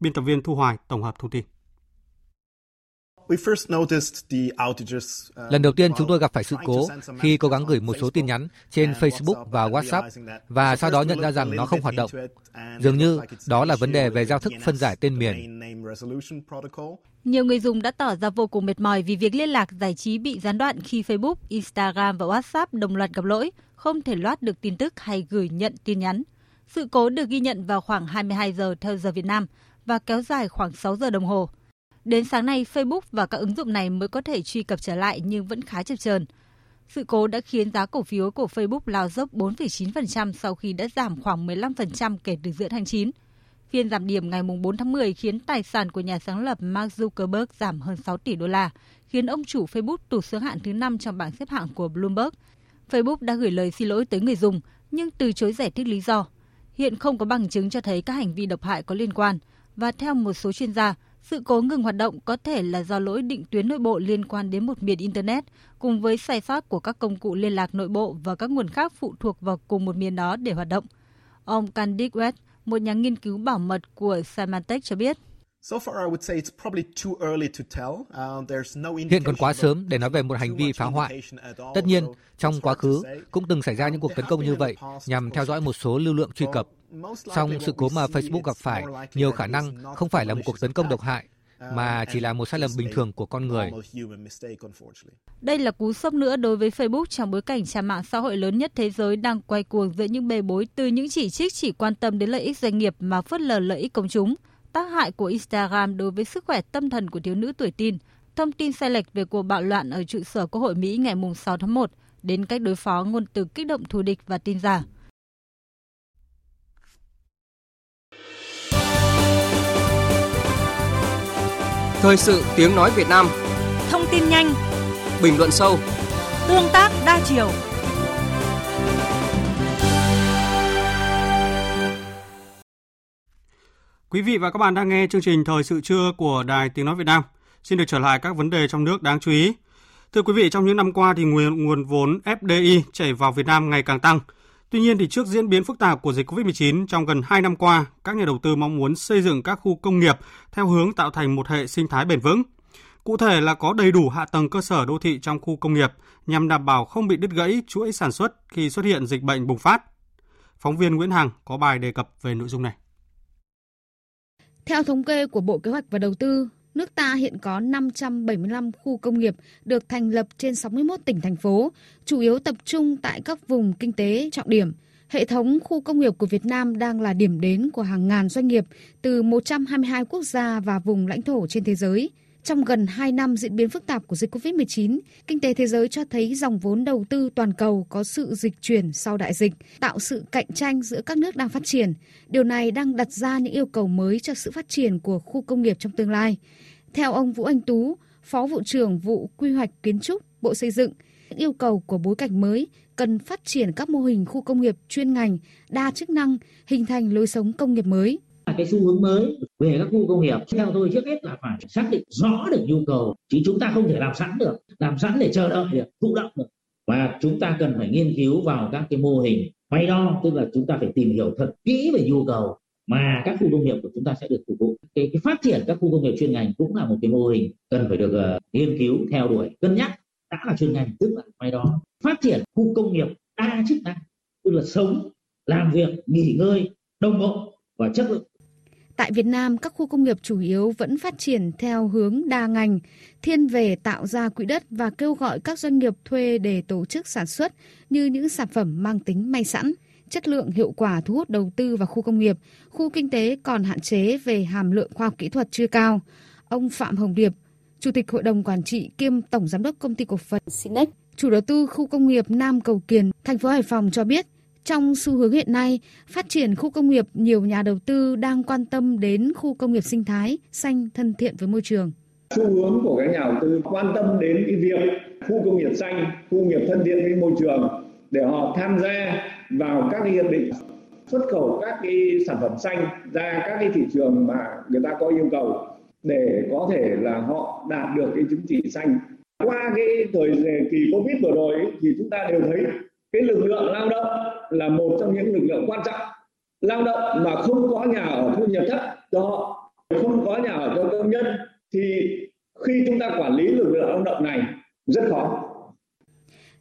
Biên 0.00 0.12
tập 0.12 0.20
viên 0.20 0.42
Thu 0.42 0.54
Hoài 0.54 0.76
tổng 0.88 1.02
hợp 1.02 1.14
thông 1.18 1.30
tin. 1.30 1.44
Uh, 3.32 3.38
Lần 5.52 5.62
đầu 5.62 5.72
tiên 5.72 5.92
chúng 5.98 6.08
tôi 6.08 6.18
gặp 6.18 6.32
phải 6.32 6.44
sự 6.44 6.56
cố 6.64 6.88
khi 7.18 7.36
cố 7.36 7.48
gắng 7.48 7.64
gửi 7.66 7.80
một 7.80 7.96
số 8.00 8.10
tin 8.10 8.26
nhắn 8.26 8.48
trên 8.70 8.92
Facebook 8.92 9.44
và 9.44 9.68
WhatsApp 9.68 10.10
và 10.48 10.76
sau 10.76 10.90
đó 10.90 11.02
nhận 11.02 11.20
ra 11.20 11.32
rằng 11.32 11.56
nó 11.56 11.66
không 11.66 11.80
hoạt 11.80 11.94
động. 11.94 12.10
Dường 12.80 12.98
như 12.98 13.20
đó 13.46 13.64
là 13.64 13.76
vấn 13.76 13.92
đề 13.92 14.10
về 14.10 14.24
giao 14.24 14.38
thức 14.38 14.52
phân 14.62 14.76
giải 14.76 14.96
tên 14.96 15.18
miền. 15.18 15.60
Nhiều 17.24 17.44
người 17.44 17.60
dùng 17.60 17.82
đã 17.82 17.90
tỏ 17.90 18.14
ra 18.14 18.30
vô 18.30 18.46
cùng 18.46 18.66
mệt 18.66 18.80
mỏi 18.80 19.02
vì 19.02 19.16
việc 19.16 19.34
liên 19.34 19.48
lạc 19.48 19.68
giải 19.80 19.94
trí 19.94 20.18
bị 20.18 20.40
gián 20.40 20.58
đoạn 20.58 20.80
khi 20.80 21.02
Facebook, 21.02 21.34
Instagram 21.48 22.18
và 22.18 22.26
WhatsApp 22.26 22.66
đồng 22.72 22.96
loạt 22.96 23.10
gặp 23.14 23.24
lỗi, 23.24 23.50
không 23.74 24.02
thể 24.02 24.14
loát 24.16 24.42
được 24.42 24.60
tin 24.60 24.76
tức 24.76 25.00
hay 25.00 25.26
gửi 25.30 25.48
nhận 25.48 25.74
tin 25.84 25.98
nhắn. 25.98 26.22
Sự 26.68 26.88
cố 26.90 27.08
được 27.08 27.28
ghi 27.28 27.40
nhận 27.40 27.66
vào 27.66 27.80
khoảng 27.80 28.06
22 28.06 28.52
giờ 28.52 28.74
theo 28.80 28.96
giờ 28.96 29.12
Việt 29.12 29.24
Nam 29.24 29.46
và 29.86 29.98
kéo 29.98 30.22
dài 30.22 30.48
khoảng 30.48 30.72
6 30.72 30.96
giờ 30.96 31.10
đồng 31.10 31.24
hồ. 31.24 31.50
Đến 32.06 32.24
sáng 32.24 32.46
nay, 32.46 32.66
Facebook 32.74 33.00
và 33.12 33.26
các 33.26 33.38
ứng 33.38 33.54
dụng 33.54 33.72
này 33.72 33.90
mới 33.90 34.08
có 34.08 34.20
thể 34.20 34.42
truy 34.42 34.62
cập 34.62 34.82
trở 34.82 34.94
lại 34.94 35.20
nhưng 35.24 35.46
vẫn 35.46 35.62
khá 35.62 35.82
chập 35.82 35.96
chờn. 35.96 36.26
Sự 36.88 37.04
cố 37.04 37.26
đã 37.26 37.40
khiến 37.40 37.70
giá 37.70 37.86
cổ 37.86 38.02
phiếu 38.02 38.30
của 38.30 38.46
Facebook 38.54 38.80
lao 38.86 39.08
dốc 39.08 39.34
4,9% 39.34 40.32
sau 40.32 40.54
khi 40.54 40.72
đã 40.72 40.86
giảm 40.96 41.22
khoảng 41.22 41.46
15% 41.46 42.16
kể 42.24 42.36
từ 42.42 42.52
giữa 42.52 42.68
tháng 42.68 42.84
9. 42.84 43.10
Phiên 43.70 43.90
giảm 43.90 44.06
điểm 44.06 44.30
ngày 44.30 44.42
4 44.42 44.76
tháng 44.76 44.92
10 44.92 45.14
khiến 45.14 45.40
tài 45.40 45.62
sản 45.62 45.90
của 45.90 46.00
nhà 46.00 46.18
sáng 46.18 46.44
lập 46.44 46.58
Mark 46.60 47.00
Zuckerberg 47.00 47.46
giảm 47.58 47.80
hơn 47.80 47.96
6 47.96 48.16
tỷ 48.16 48.36
đô 48.36 48.46
la, 48.46 48.70
khiến 49.06 49.26
ông 49.26 49.44
chủ 49.44 49.66
Facebook 49.66 49.96
tụt 50.08 50.24
xuống 50.24 50.42
hạng 50.42 50.60
thứ 50.60 50.72
5 50.72 50.98
trong 50.98 51.18
bảng 51.18 51.30
xếp 51.30 51.48
hạng 51.48 51.68
của 51.74 51.88
Bloomberg. 51.88 52.30
Facebook 52.90 53.16
đã 53.20 53.34
gửi 53.34 53.50
lời 53.50 53.70
xin 53.70 53.88
lỗi 53.88 54.04
tới 54.04 54.20
người 54.20 54.36
dùng, 54.36 54.60
nhưng 54.90 55.10
từ 55.10 55.32
chối 55.32 55.52
giải 55.52 55.70
thích 55.70 55.86
lý 55.86 56.00
do. 56.00 56.26
Hiện 56.74 56.96
không 56.96 57.18
có 57.18 57.24
bằng 57.24 57.48
chứng 57.48 57.70
cho 57.70 57.80
thấy 57.80 58.02
các 58.02 58.12
hành 58.12 58.34
vi 58.34 58.46
độc 58.46 58.62
hại 58.62 58.82
có 58.82 58.94
liên 58.94 59.12
quan, 59.12 59.38
và 59.76 59.92
theo 59.92 60.14
một 60.14 60.32
số 60.32 60.52
chuyên 60.52 60.72
gia, 60.72 60.94
sự 61.30 61.40
cố 61.44 61.62
ngừng 61.62 61.82
hoạt 61.82 61.96
động 61.96 62.20
có 62.24 62.36
thể 62.36 62.62
là 62.62 62.82
do 62.82 62.98
lỗi 62.98 63.22
định 63.22 63.44
tuyến 63.50 63.68
nội 63.68 63.78
bộ 63.78 63.98
liên 63.98 64.24
quan 64.24 64.50
đến 64.50 64.66
một 64.66 64.82
miền 64.82 64.98
Internet, 64.98 65.44
cùng 65.78 66.00
với 66.00 66.16
sai 66.16 66.40
sót 66.40 66.68
của 66.68 66.80
các 66.80 66.98
công 66.98 67.16
cụ 67.16 67.34
liên 67.34 67.52
lạc 67.52 67.74
nội 67.74 67.88
bộ 67.88 68.16
và 68.24 68.34
các 68.34 68.50
nguồn 68.50 68.68
khác 68.68 68.92
phụ 68.92 69.14
thuộc 69.20 69.40
vào 69.40 69.60
cùng 69.68 69.84
một 69.84 69.96
miền 69.96 70.16
đó 70.16 70.36
để 70.36 70.52
hoạt 70.52 70.68
động. 70.68 70.84
Ông 71.44 71.66
Candice 71.66 72.20
West, 72.20 72.32
một 72.64 72.76
nhà 72.76 72.92
nghiên 72.92 73.16
cứu 73.16 73.38
bảo 73.38 73.58
mật 73.58 73.94
của 73.94 74.22
Symantec 74.22 74.84
cho 74.84 74.96
biết. 74.96 75.18
Hiện 79.10 79.22
còn 79.24 79.36
quá 79.38 79.52
sớm 79.52 79.88
để 79.88 79.98
nói 79.98 80.10
về 80.10 80.22
một 80.22 80.38
hành 80.38 80.56
vi 80.56 80.72
phá 80.72 80.84
hoại. 80.84 81.22
Tất 81.74 81.86
nhiên, 81.86 82.06
trong 82.38 82.60
quá 82.60 82.74
khứ 82.74 83.02
cũng 83.30 83.48
từng 83.48 83.62
xảy 83.62 83.74
ra 83.74 83.88
những 83.88 84.00
cuộc 84.00 84.14
tấn 84.16 84.24
công 84.28 84.44
như 84.44 84.54
vậy 84.54 84.76
nhằm 85.06 85.30
theo 85.30 85.44
dõi 85.44 85.60
một 85.60 85.72
số 85.72 85.98
lưu 85.98 86.14
lượng 86.14 86.30
truy 86.34 86.46
cập. 86.52 86.68
Song 87.34 87.50
sự 87.60 87.72
cố 87.76 87.88
mà 87.88 88.06
Facebook 88.06 88.42
gặp 88.42 88.56
phải 88.56 88.84
nhiều 89.14 89.32
khả 89.32 89.46
năng 89.46 89.94
không 89.94 90.08
phải 90.08 90.26
là 90.26 90.34
một 90.34 90.42
cuộc 90.44 90.60
tấn 90.60 90.72
công 90.72 90.88
độc 90.88 91.00
hại, 91.00 91.26
mà 91.74 92.04
chỉ 92.12 92.20
là 92.20 92.32
một 92.32 92.48
sai 92.48 92.60
lầm 92.60 92.70
bình 92.78 92.88
thường 92.92 93.12
của 93.12 93.26
con 93.26 93.48
người. 93.48 93.70
Đây 95.40 95.58
là 95.58 95.70
cú 95.70 95.92
sốc 95.92 96.14
nữa 96.14 96.36
đối 96.36 96.56
với 96.56 96.70
Facebook 96.70 97.04
trong 97.04 97.30
bối 97.30 97.42
cảnh 97.42 97.64
trang 97.64 97.88
mạng 97.88 98.02
xã 98.04 98.18
hội 98.18 98.36
lớn 98.36 98.58
nhất 98.58 98.72
thế 98.74 98.90
giới 98.90 99.16
đang 99.16 99.40
quay 99.40 99.62
cuồng 99.62 99.92
giữa 99.92 100.04
những 100.04 100.28
bê 100.28 100.42
bối 100.42 100.68
từ 100.74 100.86
những 100.86 101.08
chỉ 101.08 101.30
trích 101.30 101.54
chỉ 101.54 101.72
quan 101.72 101.94
tâm 101.94 102.18
đến 102.18 102.30
lợi 102.30 102.40
ích 102.40 102.58
doanh 102.58 102.78
nghiệp 102.78 102.94
mà 103.00 103.22
phớt 103.22 103.40
lờ 103.40 103.58
lợi 103.58 103.78
ích 103.78 103.92
công 103.92 104.08
chúng, 104.08 104.34
tác 104.76 104.90
hại 104.90 105.12
của 105.12 105.26
Instagram 105.26 105.96
đối 105.96 106.10
với 106.10 106.24
sức 106.24 106.44
khỏe 106.44 106.60
tâm 106.60 106.90
thần 106.90 107.10
của 107.10 107.20
thiếu 107.20 107.34
nữ 107.34 107.52
tuổi 107.58 107.70
tin, 107.70 107.98
thông 108.36 108.52
tin 108.52 108.72
sai 108.72 108.90
lệch 108.90 109.12
về 109.12 109.24
cuộc 109.24 109.42
bạo 109.42 109.62
loạn 109.62 109.90
ở 109.90 110.04
trụ 110.04 110.22
sở 110.22 110.46
Quốc 110.46 110.60
hội 110.60 110.74
Mỹ 110.74 110.96
ngày 110.96 111.14
6 111.36 111.56
tháng 111.56 111.74
1, 111.74 111.90
đến 112.22 112.46
cách 112.46 112.60
đối 112.60 112.76
phó 112.76 113.04
ngôn 113.04 113.26
từ 113.32 113.44
kích 113.44 113.66
động 113.66 113.84
thù 113.84 114.02
địch 114.02 114.18
và 114.26 114.38
tin 114.38 114.60
giả. 114.60 114.82
Thời 122.00 122.16
sự 122.16 122.42
tiếng 122.56 122.76
nói 122.76 122.90
Việt 122.96 123.08
Nam. 123.08 123.26
Thông 123.90 124.04
tin 124.10 124.28
nhanh. 124.28 124.54
Bình 125.22 125.38
luận 125.38 125.50
sâu. 125.50 125.78
Tương 126.48 126.68
tác 126.72 126.90
đa 127.06 127.20
chiều 127.24 127.50
Quý 134.16 134.22
vị 134.22 134.38
và 134.38 134.50
các 134.50 134.58
bạn 134.58 134.74
đang 134.74 134.88
nghe 134.88 135.06
chương 135.06 135.20
trình 135.20 135.44
Thời 135.44 135.62
sự 135.62 135.80
trưa 135.80 136.12
của 136.16 136.42
Đài 136.42 136.68
Tiếng 136.68 136.86
Nói 136.86 136.94
Việt 136.94 137.04
Nam. 137.04 137.22
Xin 137.62 137.78
được 137.78 137.84
trở 137.86 137.98
lại 137.98 138.18
các 138.18 138.36
vấn 138.36 138.50
đề 138.50 138.68
trong 138.68 138.84
nước 138.84 139.02
đáng 139.02 139.20
chú 139.20 139.30
ý. 139.30 139.52
Thưa 140.12 140.22
quý 140.22 140.32
vị, 140.32 140.50
trong 140.50 140.64
những 140.64 140.76
năm 140.76 140.92
qua 140.92 141.14
thì 141.16 141.24
nguồn 141.24 141.64
nguồn 141.64 141.84
vốn 141.84 142.18
FDI 142.24 142.82
chảy 142.92 143.12
vào 143.12 143.32
Việt 143.32 143.46
Nam 143.46 143.70
ngày 143.70 143.82
càng 143.82 144.00
tăng. 144.00 144.20
Tuy 144.70 144.80
nhiên 144.80 144.98
thì 144.98 145.08
trước 145.08 145.26
diễn 145.26 145.48
biến 145.48 145.64
phức 145.64 145.78
tạp 145.78 146.02
của 146.02 146.12
dịch 146.12 146.30
Covid-19 146.30 146.86
trong 146.86 147.06
gần 147.06 147.22
2 147.24 147.42
năm 147.42 147.56
qua, 147.56 147.86
các 148.04 148.16
nhà 148.16 148.24
đầu 148.24 148.38
tư 148.42 148.56
mong 148.56 148.76
muốn 148.76 148.96
xây 148.96 149.22
dựng 149.22 149.42
các 149.42 149.54
khu 149.62 149.76
công 149.76 149.98
nghiệp 149.98 150.16
theo 150.52 150.66
hướng 150.66 150.92
tạo 150.92 151.10
thành 151.10 151.34
một 151.34 151.48
hệ 151.48 151.66
sinh 151.66 151.88
thái 151.88 152.04
bền 152.04 152.20
vững. 152.20 152.42
Cụ 153.04 153.16
thể 153.16 153.40
là 153.40 153.54
có 153.54 153.72
đầy 153.72 153.92
đủ 153.92 154.08
hạ 154.08 154.24
tầng 154.24 154.50
cơ 154.50 154.60
sở 154.60 154.84
đô 154.84 154.98
thị 154.98 155.18
trong 155.22 155.40
khu 155.40 155.56
công 155.56 155.74
nghiệp 155.74 155.92
nhằm 156.26 156.48
đảm 156.48 156.64
bảo 156.64 156.84
không 156.84 157.08
bị 157.08 157.16
đứt 157.16 157.30
gãy 157.30 157.62
chuỗi 157.66 157.92
sản 157.92 158.12
xuất 158.12 158.32
khi 158.48 158.70
xuất 158.70 158.84
hiện 158.84 159.06
dịch 159.06 159.22
bệnh 159.22 159.46
bùng 159.46 159.58
phát. 159.58 159.82
Phóng 160.58 160.76
viên 160.76 160.96
Nguyễn 160.96 161.10
Hằng 161.10 161.30
có 161.44 161.56
bài 161.56 161.78
đề 161.78 161.92
cập 161.92 162.08
về 162.22 162.34
nội 162.34 162.48
dung 162.48 162.62
này. 162.62 162.74
Theo 164.66 164.82
thống 164.82 165.04
kê 165.04 165.26
của 165.26 165.40
Bộ 165.40 165.58
Kế 165.58 165.70
hoạch 165.70 165.84
và 165.90 165.98
Đầu 165.98 166.14
tư, 166.14 166.48
nước 166.74 166.94
ta 166.94 167.14
hiện 167.14 167.38
có 167.38 167.60
575 167.60 168.72
khu 168.72 168.96
công 168.96 169.18
nghiệp 169.18 169.34
được 169.64 169.88
thành 169.88 170.10
lập 170.10 170.26
trên 170.38 170.54
61 170.54 171.00
tỉnh 171.04 171.20
thành 171.20 171.36
phố, 171.36 171.72
chủ 172.04 172.20
yếu 172.20 172.38
tập 172.38 172.56
trung 172.64 172.96
tại 172.96 173.20
các 173.20 173.48
vùng 173.48 173.72
kinh 173.72 173.92
tế 173.92 174.30
trọng 174.32 174.48
điểm. 174.48 174.72
Hệ 175.08 175.24
thống 175.24 175.58
khu 175.64 175.80
công 175.80 176.00
nghiệp 176.00 176.12
của 176.18 176.26
Việt 176.26 176.44
Nam 176.44 176.78
đang 176.78 177.00
là 177.00 177.12
điểm 177.12 177.40
đến 177.40 177.70
của 177.72 177.82
hàng 177.82 178.08
ngàn 178.08 178.28
doanh 178.28 178.48
nghiệp 178.48 178.64
từ 179.02 179.22
122 179.22 180.04
quốc 180.04 180.22
gia 180.22 180.60
và 180.60 180.78
vùng 180.78 181.06
lãnh 181.06 181.22
thổ 181.22 181.46
trên 181.46 181.64
thế 181.64 181.74
giới. 181.74 182.10
Trong 182.46 182.64
gần 182.64 182.86
2 182.86 183.12
năm 183.12 183.36
diễn 183.36 183.56
biến 183.56 183.68
phức 183.68 183.86
tạp 183.86 184.06
của 184.06 184.16
dịch 184.16 184.34
COVID-19, 184.34 184.98
kinh 185.26 185.40
tế 185.40 185.54
thế 185.54 185.66
giới 185.66 185.88
cho 185.88 186.04
thấy 186.10 186.34
dòng 186.34 186.58
vốn 186.58 186.84
đầu 186.84 187.04
tư 187.10 187.30
toàn 187.34 187.52
cầu 187.52 187.86
có 187.88 188.04
sự 188.04 188.34
dịch 188.34 188.52
chuyển 188.60 188.92
sau 188.92 189.16
đại 189.16 189.32
dịch, 189.34 189.52
tạo 189.80 189.98
sự 189.98 190.24
cạnh 190.32 190.46
tranh 190.54 190.82
giữa 190.82 191.00
các 191.06 191.18
nước 191.18 191.36
đang 191.36 191.48
phát 191.48 191.62
triển. 191.64 191.94
Điều 192.28 192.44
này 192.44 192.70
đang 192.70 192.96
đặt 192.96 193.12
ra 193.12 193.38
những 193.38 193.52
yêu 193.52 193.66
cầu 193.66 193.88
mới 193.88 194.20
cho 194.20 194.34
sự 194.34 194.50
phát 194.50 194.68
triển 194.68 194.98
của 194.98 195.18
khu 195.18 195.42
công 195.42 195.62
nghiệp 195.62 195.76
trong 195.78 195.92
tương 195.92 196.10
lai. 196.10 196.36
Theo 196.94 197.12
ông 197.12 197.32
Vũ 197.32 197.44
Anh 197.44 197.60
Tú, 197.60 197.96
Phó 198.22 198.46
vụ 198.46 198.62
trưởng 198.64 198.98
vụ 198.98 199.30
Quy 199.36 199.52
hoạch 199.52 199.70
Kiến 199.82 200.00
trúc, 200.00 200.22
Bộ 200.42 200.54
Xây 200.54 200.70
dựng, 200.70 200.92
yêu 201.36 201.52
cầu 201.52 201.82
của 201.86 201.98
bối 201.98 202.14
cảnh 202.16 202.40
mới 202.40 202.66
cần 202.96 203.18
phát 203.18 203.40
triển 203.44 203.72
các 203.72 203.88
mô 203.88 204.00
hình 204.00 204.26
khu 204.26 204.42
công 204.42 204.60
nghiệp 204.60 204.76
chuyên 204.88 205.14
ngành, 205.14 205.38
đa 205.70 205.90
chức 205.90 206.10
năng, 206.10 206.36
hình 206.66 206.86
thành 206.86 207.14
lối 207.14 207.26
sống 207.26 207.52
công 207.52 207.74
nghiệp 207.74 207.86
mới 207.86 208.18
cái 208.56 208.66
xu 208.66 208.86
hướng 208.86 209.00
mới 209.00 209.38
về 209.58 209.76
các 209.78 209.88
khu 209.92 210.06
công 210.06 210.20
nghiệp. 210.20 210.38
Theo 210.52 210.70
tôi 210.74 210.90
trước 210.92 211.06
hết 211.06 211.24
là 211.24 211.36
phải 211.42 211.58
xác 211.68 211.88
định 211.90 212.02
rõ 212.08 212.44
được 212.50 212.64
nhu 212.66 212.84
cầu 212.86 213.14
chứ 213.28 213.38
chúng 213.44 213.58
ta 213.58 213.70
không 213.74 213.88
thể 213.88 213.98
làm 213.98 214.14
sẵn 214.14 214.30
được 214.38 214.56
làm 214.78 214.98
sẵn 214.98 215.18
để 215.18 215.30
chờ 215.32 215.48
đợi 215.48 215.66
được 215.72 215.84
thụ 216.00 216.14
động 216.14 216.30
được. 216.36 216.46
Và 216.86 217.18
chúng 217.20 217.40
ta 217.40 217.56
cần 217.58 217.74
phải 217.78 217.88
nghiên 217.88 218.12
cứu 218.16 218.40
vào 218.40 218.68
các 218.72 218.86
cái 218.90 218.98
mô 218.98 219.20
hình 219.20 219.50
quay 219.70 219.86
đo 219.86 220.20
tức 220.24 220.34
là 220.34 220.46
chúng 220.54 220.66
ta 220.66 220.76
phải 220.80 220.88
tìm 220.94 221.10
hiểu 221.10 221.34
thật 221.38 221.52
kỹ 221.64 221.90
về 221.94 222.08
nhu 222.08 222.24
cầu 222.24 222.58
mà 222.86 223.22
các 223.24 223.36
khu 223.40 223.48
công 223.52 223.64
nghiệp 223.64 223.76
của 223.82 223.90
chúng 223.94 224.04
ta 224.04 224.14
sẽ 224.20 224.28
được 224.28 224.42
phục 224.48 224.58
vụ. 224.58 224.76
Cái, 224.94 225.10
cái 225.12 225.20
phát 225.24 225.42
triển 225.42 225.64
các 225.66 225.78
khu 225.80 225.92
công 225.92 226.02
nghiệp 226.02 226.14
chuyên 226.18 226.32
ngành 226.32 226.52
cũng 226.58 226.76
là 226.76 226.84
một 226.84 226.96
cái 227.02 227.10
mô 227.10 227.28
hình 227.28 227.52
cần 227.70 227.84
phải 227.88 227.96
được 227.96 228.36
uh, 228.36 228.42
nghiên 228.52 228.78
cứu 228.78 228.98
theo 229.10 229.28
đuổi 229.28 229.50
cân 229.60 229.74
nhắc 229.74 230.00
đã 230.30 230.38
là 230.46 230.56
chuyên 230.56 230.72
ngành 230.72 230.90
tức 231.00 231.14
là 231.16 231.22
quay 231.38 231.50
đo. 231.50 231.80
Phát 232.04 232.20
triển 232.20 232.42
khu 232.54 232.74
công 232.74 232.92
nghiệp 232.92 233.06
đa 233.36 233.64
chức 233.68 233.78
năng 233.84 233.98
tức 234.44 234.50
là 234.50 234.62
sống 234.62 235.08
làm 235.46 235.72
việc 235.72 235.88
nghỉ 236.06 236.36
ngơi 236.38 236.70
đồng 237.00 237.18
bộ 237.18 237.52
và 237.78 237.88
chất 237.94 238.10
lượng 238.10 238.24
Tại 238.96 239.12
Việt 239.12 239.26
Nam, 239.26 239.58
các 239.58 239.72
khu 239.74 239.86
công 239.86 240.04
nghiệp 240.04 240.16
chủ 240.22 240.38
yếu 240.38 240.74
vẫn 240.78 240.98
phát 240.98 241.18
triển 241.18 241.52
theo 241.58 241.88
hướng 241.88 242.28
đa 242.28 242.46
ngành, 242.46 242.78
thiên 243.22 243.46
về 243.46 243.76
tạo 243.76 244.06
ra 244.06 244.28
quỹ 244.28 244.44
đất 244.44 244.64
và 244.70 244.90
kêu 244.90 245.14
gọi 245.14 245.40
các 245.40 245.58
doanh 245.58 245.78
nghiệp 245.78 245.94
thuê 246.04 246.38
để 246.38 246.62
tổ 246.62 246.84
chức 246.84 247.08
sản 247.08 247.26
xuất 247.26 247.52
như 247.90 248.06
những 248.06 248.28
sản 248.28 248.48
phẩm 248.48 248.82
mang 248.82 249.00
tính 249.00 249.32
may 249.32 249.44
sẵn. 249.44 249.72
Chất 250.08 250.28
lượng 250.28 250.50
hiệu 250.50 250.72
quả 250.76 251.00
thu 251.00 251.14
hút 251.14 251.30
đầu 251.30 251.52
tư 251.56 251.76
vào 251.76 251.86
khu 251.86 252.02
công 252.02 252.18
nghiệp, 252.18 252.36
khu 252.68 252.90
kinh 252.90 253.10
tế 253.10 253.36
còn 253.42 253.64
hạn 253.64 253.80
chế 253.80 254.18
về 254.18 254.44
hàm 254.44 254.70
lượng 254.70 254.90
khoa 254.94 255.06
học 255.06 255.14
kỹ 255.18 255.28
thuật 255.28 255.48
chưa 255.50 255.66
cao. 255.66 256.00
Ông 256.48 256.68
Phạm 256.68 256.96
Hồng 256.96 257.14
Điệp, 257.14 257.32
Chủ 257.80 257.90
tịch 257.92 258.10
Hội 258.10 258.22
đồng 258.22 258.44
Quản 258.44 258.62
trị 258.62 258.90
kiêm 258.98 259.22
Tổng 259.22 259.48
Giám 259.48 259.62
đốc 259.62 259.76
Công 259.78 259.94
ty 259.94 260.04
Cổ 260.04 260.16
phần 260.16 260.42
Sinex, 260.46 260.88
chủ 261.16 261.30
đầu 261.30 261.40
tư 261.40 261.66
khu 261.66 261.86
công 261.86 262.06
nghiệp 262.06 262.30
Nam 262.30 262.60
Cầu 262.60 262.82
Kiền, 262.88 263.10
thành 263.24 263.38
phố 263.38 263.48
Hải 263.48 263.62
Phòng 263.62 263.90
cho 263.92 264.04
biết, 264.04 264.26
trong 264.66 264.94
xu 264.94 265.16
hướng 265.16 265.32
hiện 265.32 265.52
nay, 265.52 265.80
phát 266.06 266.28
triển 266.28 266.54
khu 266.54 266.70
công 266.70 266.88
nghiệp, 266.88 267.06
nhiều 267.14 267.40
nhà 267.40 267.62
đầu 267.62 267.78
tư 267.86 268.16
đang 268.16 268.42
quan 268.42 268.64
tâm 268.64 269.00
đến 269.00 269.32
khu 269.36 269.54
công 269.54 269.72
nghiệp 269.72 269.80
sinh 269.80 270.04
thái, 270.04 270.38
xanh, 270.52 270.88
thân 270.94 271.14
thiện 271.18 271.34
với 271.38 271.48
môi 271.48 271.60
trường. 271.64 271.92
Xu 272.36 272.44
hướng 272.44 272.80
của 272.82 272.96
các 272.96 273.12
nhà 273.12 273.18
đầu 273.18 273.34
tư 273.40 273.60
quan 273.64 273.92
tâm 273.94 274.20
đến 274.20 274.44
cái 274.46 274.56
việc 274.56 274.80
khu 275.28 275.42
công 275.44 275.56
nghiệp 275.56 275.74
xanh, 275.74 276.04
khu 276.30 276.38
công 276.38 276.48
nghiệp 276.48 276.60
thân 276.68 276.82
thiện 276.84 277.02
với 277.02 277.14
môi 277.14 277.32
trường 277.38 277.84
để 278.10 278.24
họ 278.24 278.56
tham 278.56 278.78
gia 278.78 279.22
vào 279.50 279.88
các 279.92 280.00
cái 280.02 280.12
hiệp 280.12 280.30
định 280.30 280.50
xuất 281.06 281.22
khẩu 281.30 281.58
các 281.62 281.78
cái 281.82 282.18
sản 282.26 282.36
phẩm 282.40 282.52
xanh 282.58 282.86
ra 283.12 283.42
các 283.46 283.56
cái 283.60 283.70
thị 283.74 283.82
trường 283.92 284.26
mà 284.26 284.36
người 284.68 284.80
ta 284.84 284.90
có 285.00 285.08
yêu 285.08 285.28
cầu 285.30 285.66
để 286.02 286.42
có 286.50 286.68
thể 286.72 286.96
là 287.00 287.18
họ 287.18 287.66
đạt 287.70 287.96
được 287.96 288.12
cái 288.14 288.24
chứng 288.30 288.42
chỉ 288.48 288.62
xanh. 288.70 288.98
Qua 289.44 289.72
cái 289.76 289.86
thời 290.12 290.30
kỳ 290.70 290.90
Covid 290.92 291.16
vừa 291.22 291.32
rồi 291.34 291.54
thì 291.80 291.88
chúng 291.98 292.10
ta 292.10 292.26
đều 292.30 292.40
thấy 292.40 292.64
cái 293.16 293.22
lực 293.22 293.44
lượng 293.44 293.72
lao 293.72 293.88
động 293.88 294.06
là 294.50 294.68
một 294.68 294.96
trong 295.00 295.14
những 295.14 295.34
lực 295.34 295.46
lượng 295.48 295.64
quan 295.66 295.80
trọng 295.84 296.00
lao 296.60 296.84
động 296.84 297.24
mà 297.24 297.42
không 297.42 297.70
có 297.70 297.84
nhà 297.84 298.04
ở 298.04 298.34
thu 298.36 298.46
nhập 298.46 298.64
thấp 298.70 298.80
cho 299.12 299.20
họ 299.20 299.72
không 300.02 300.24
có 300.26 300.36
nhà 300.36 300.52
ở 300.52 300.72
cho 300.76 300.88
công 300.90 301.10
nhân 301.10 301.24
thì 301.74 302.10
khi 302.66 302.84
chúng 302.86 302.98
ta 302.98 303.10
quản 303.18 303.36
lý 303.36 303.48
lực 303.48 303.68
lượng 303.72 303.88
lao 303.88 304.02
động 304.02 304.24
này 304.24 304.40
rất 304.86 305.02
khó 305.10 305.42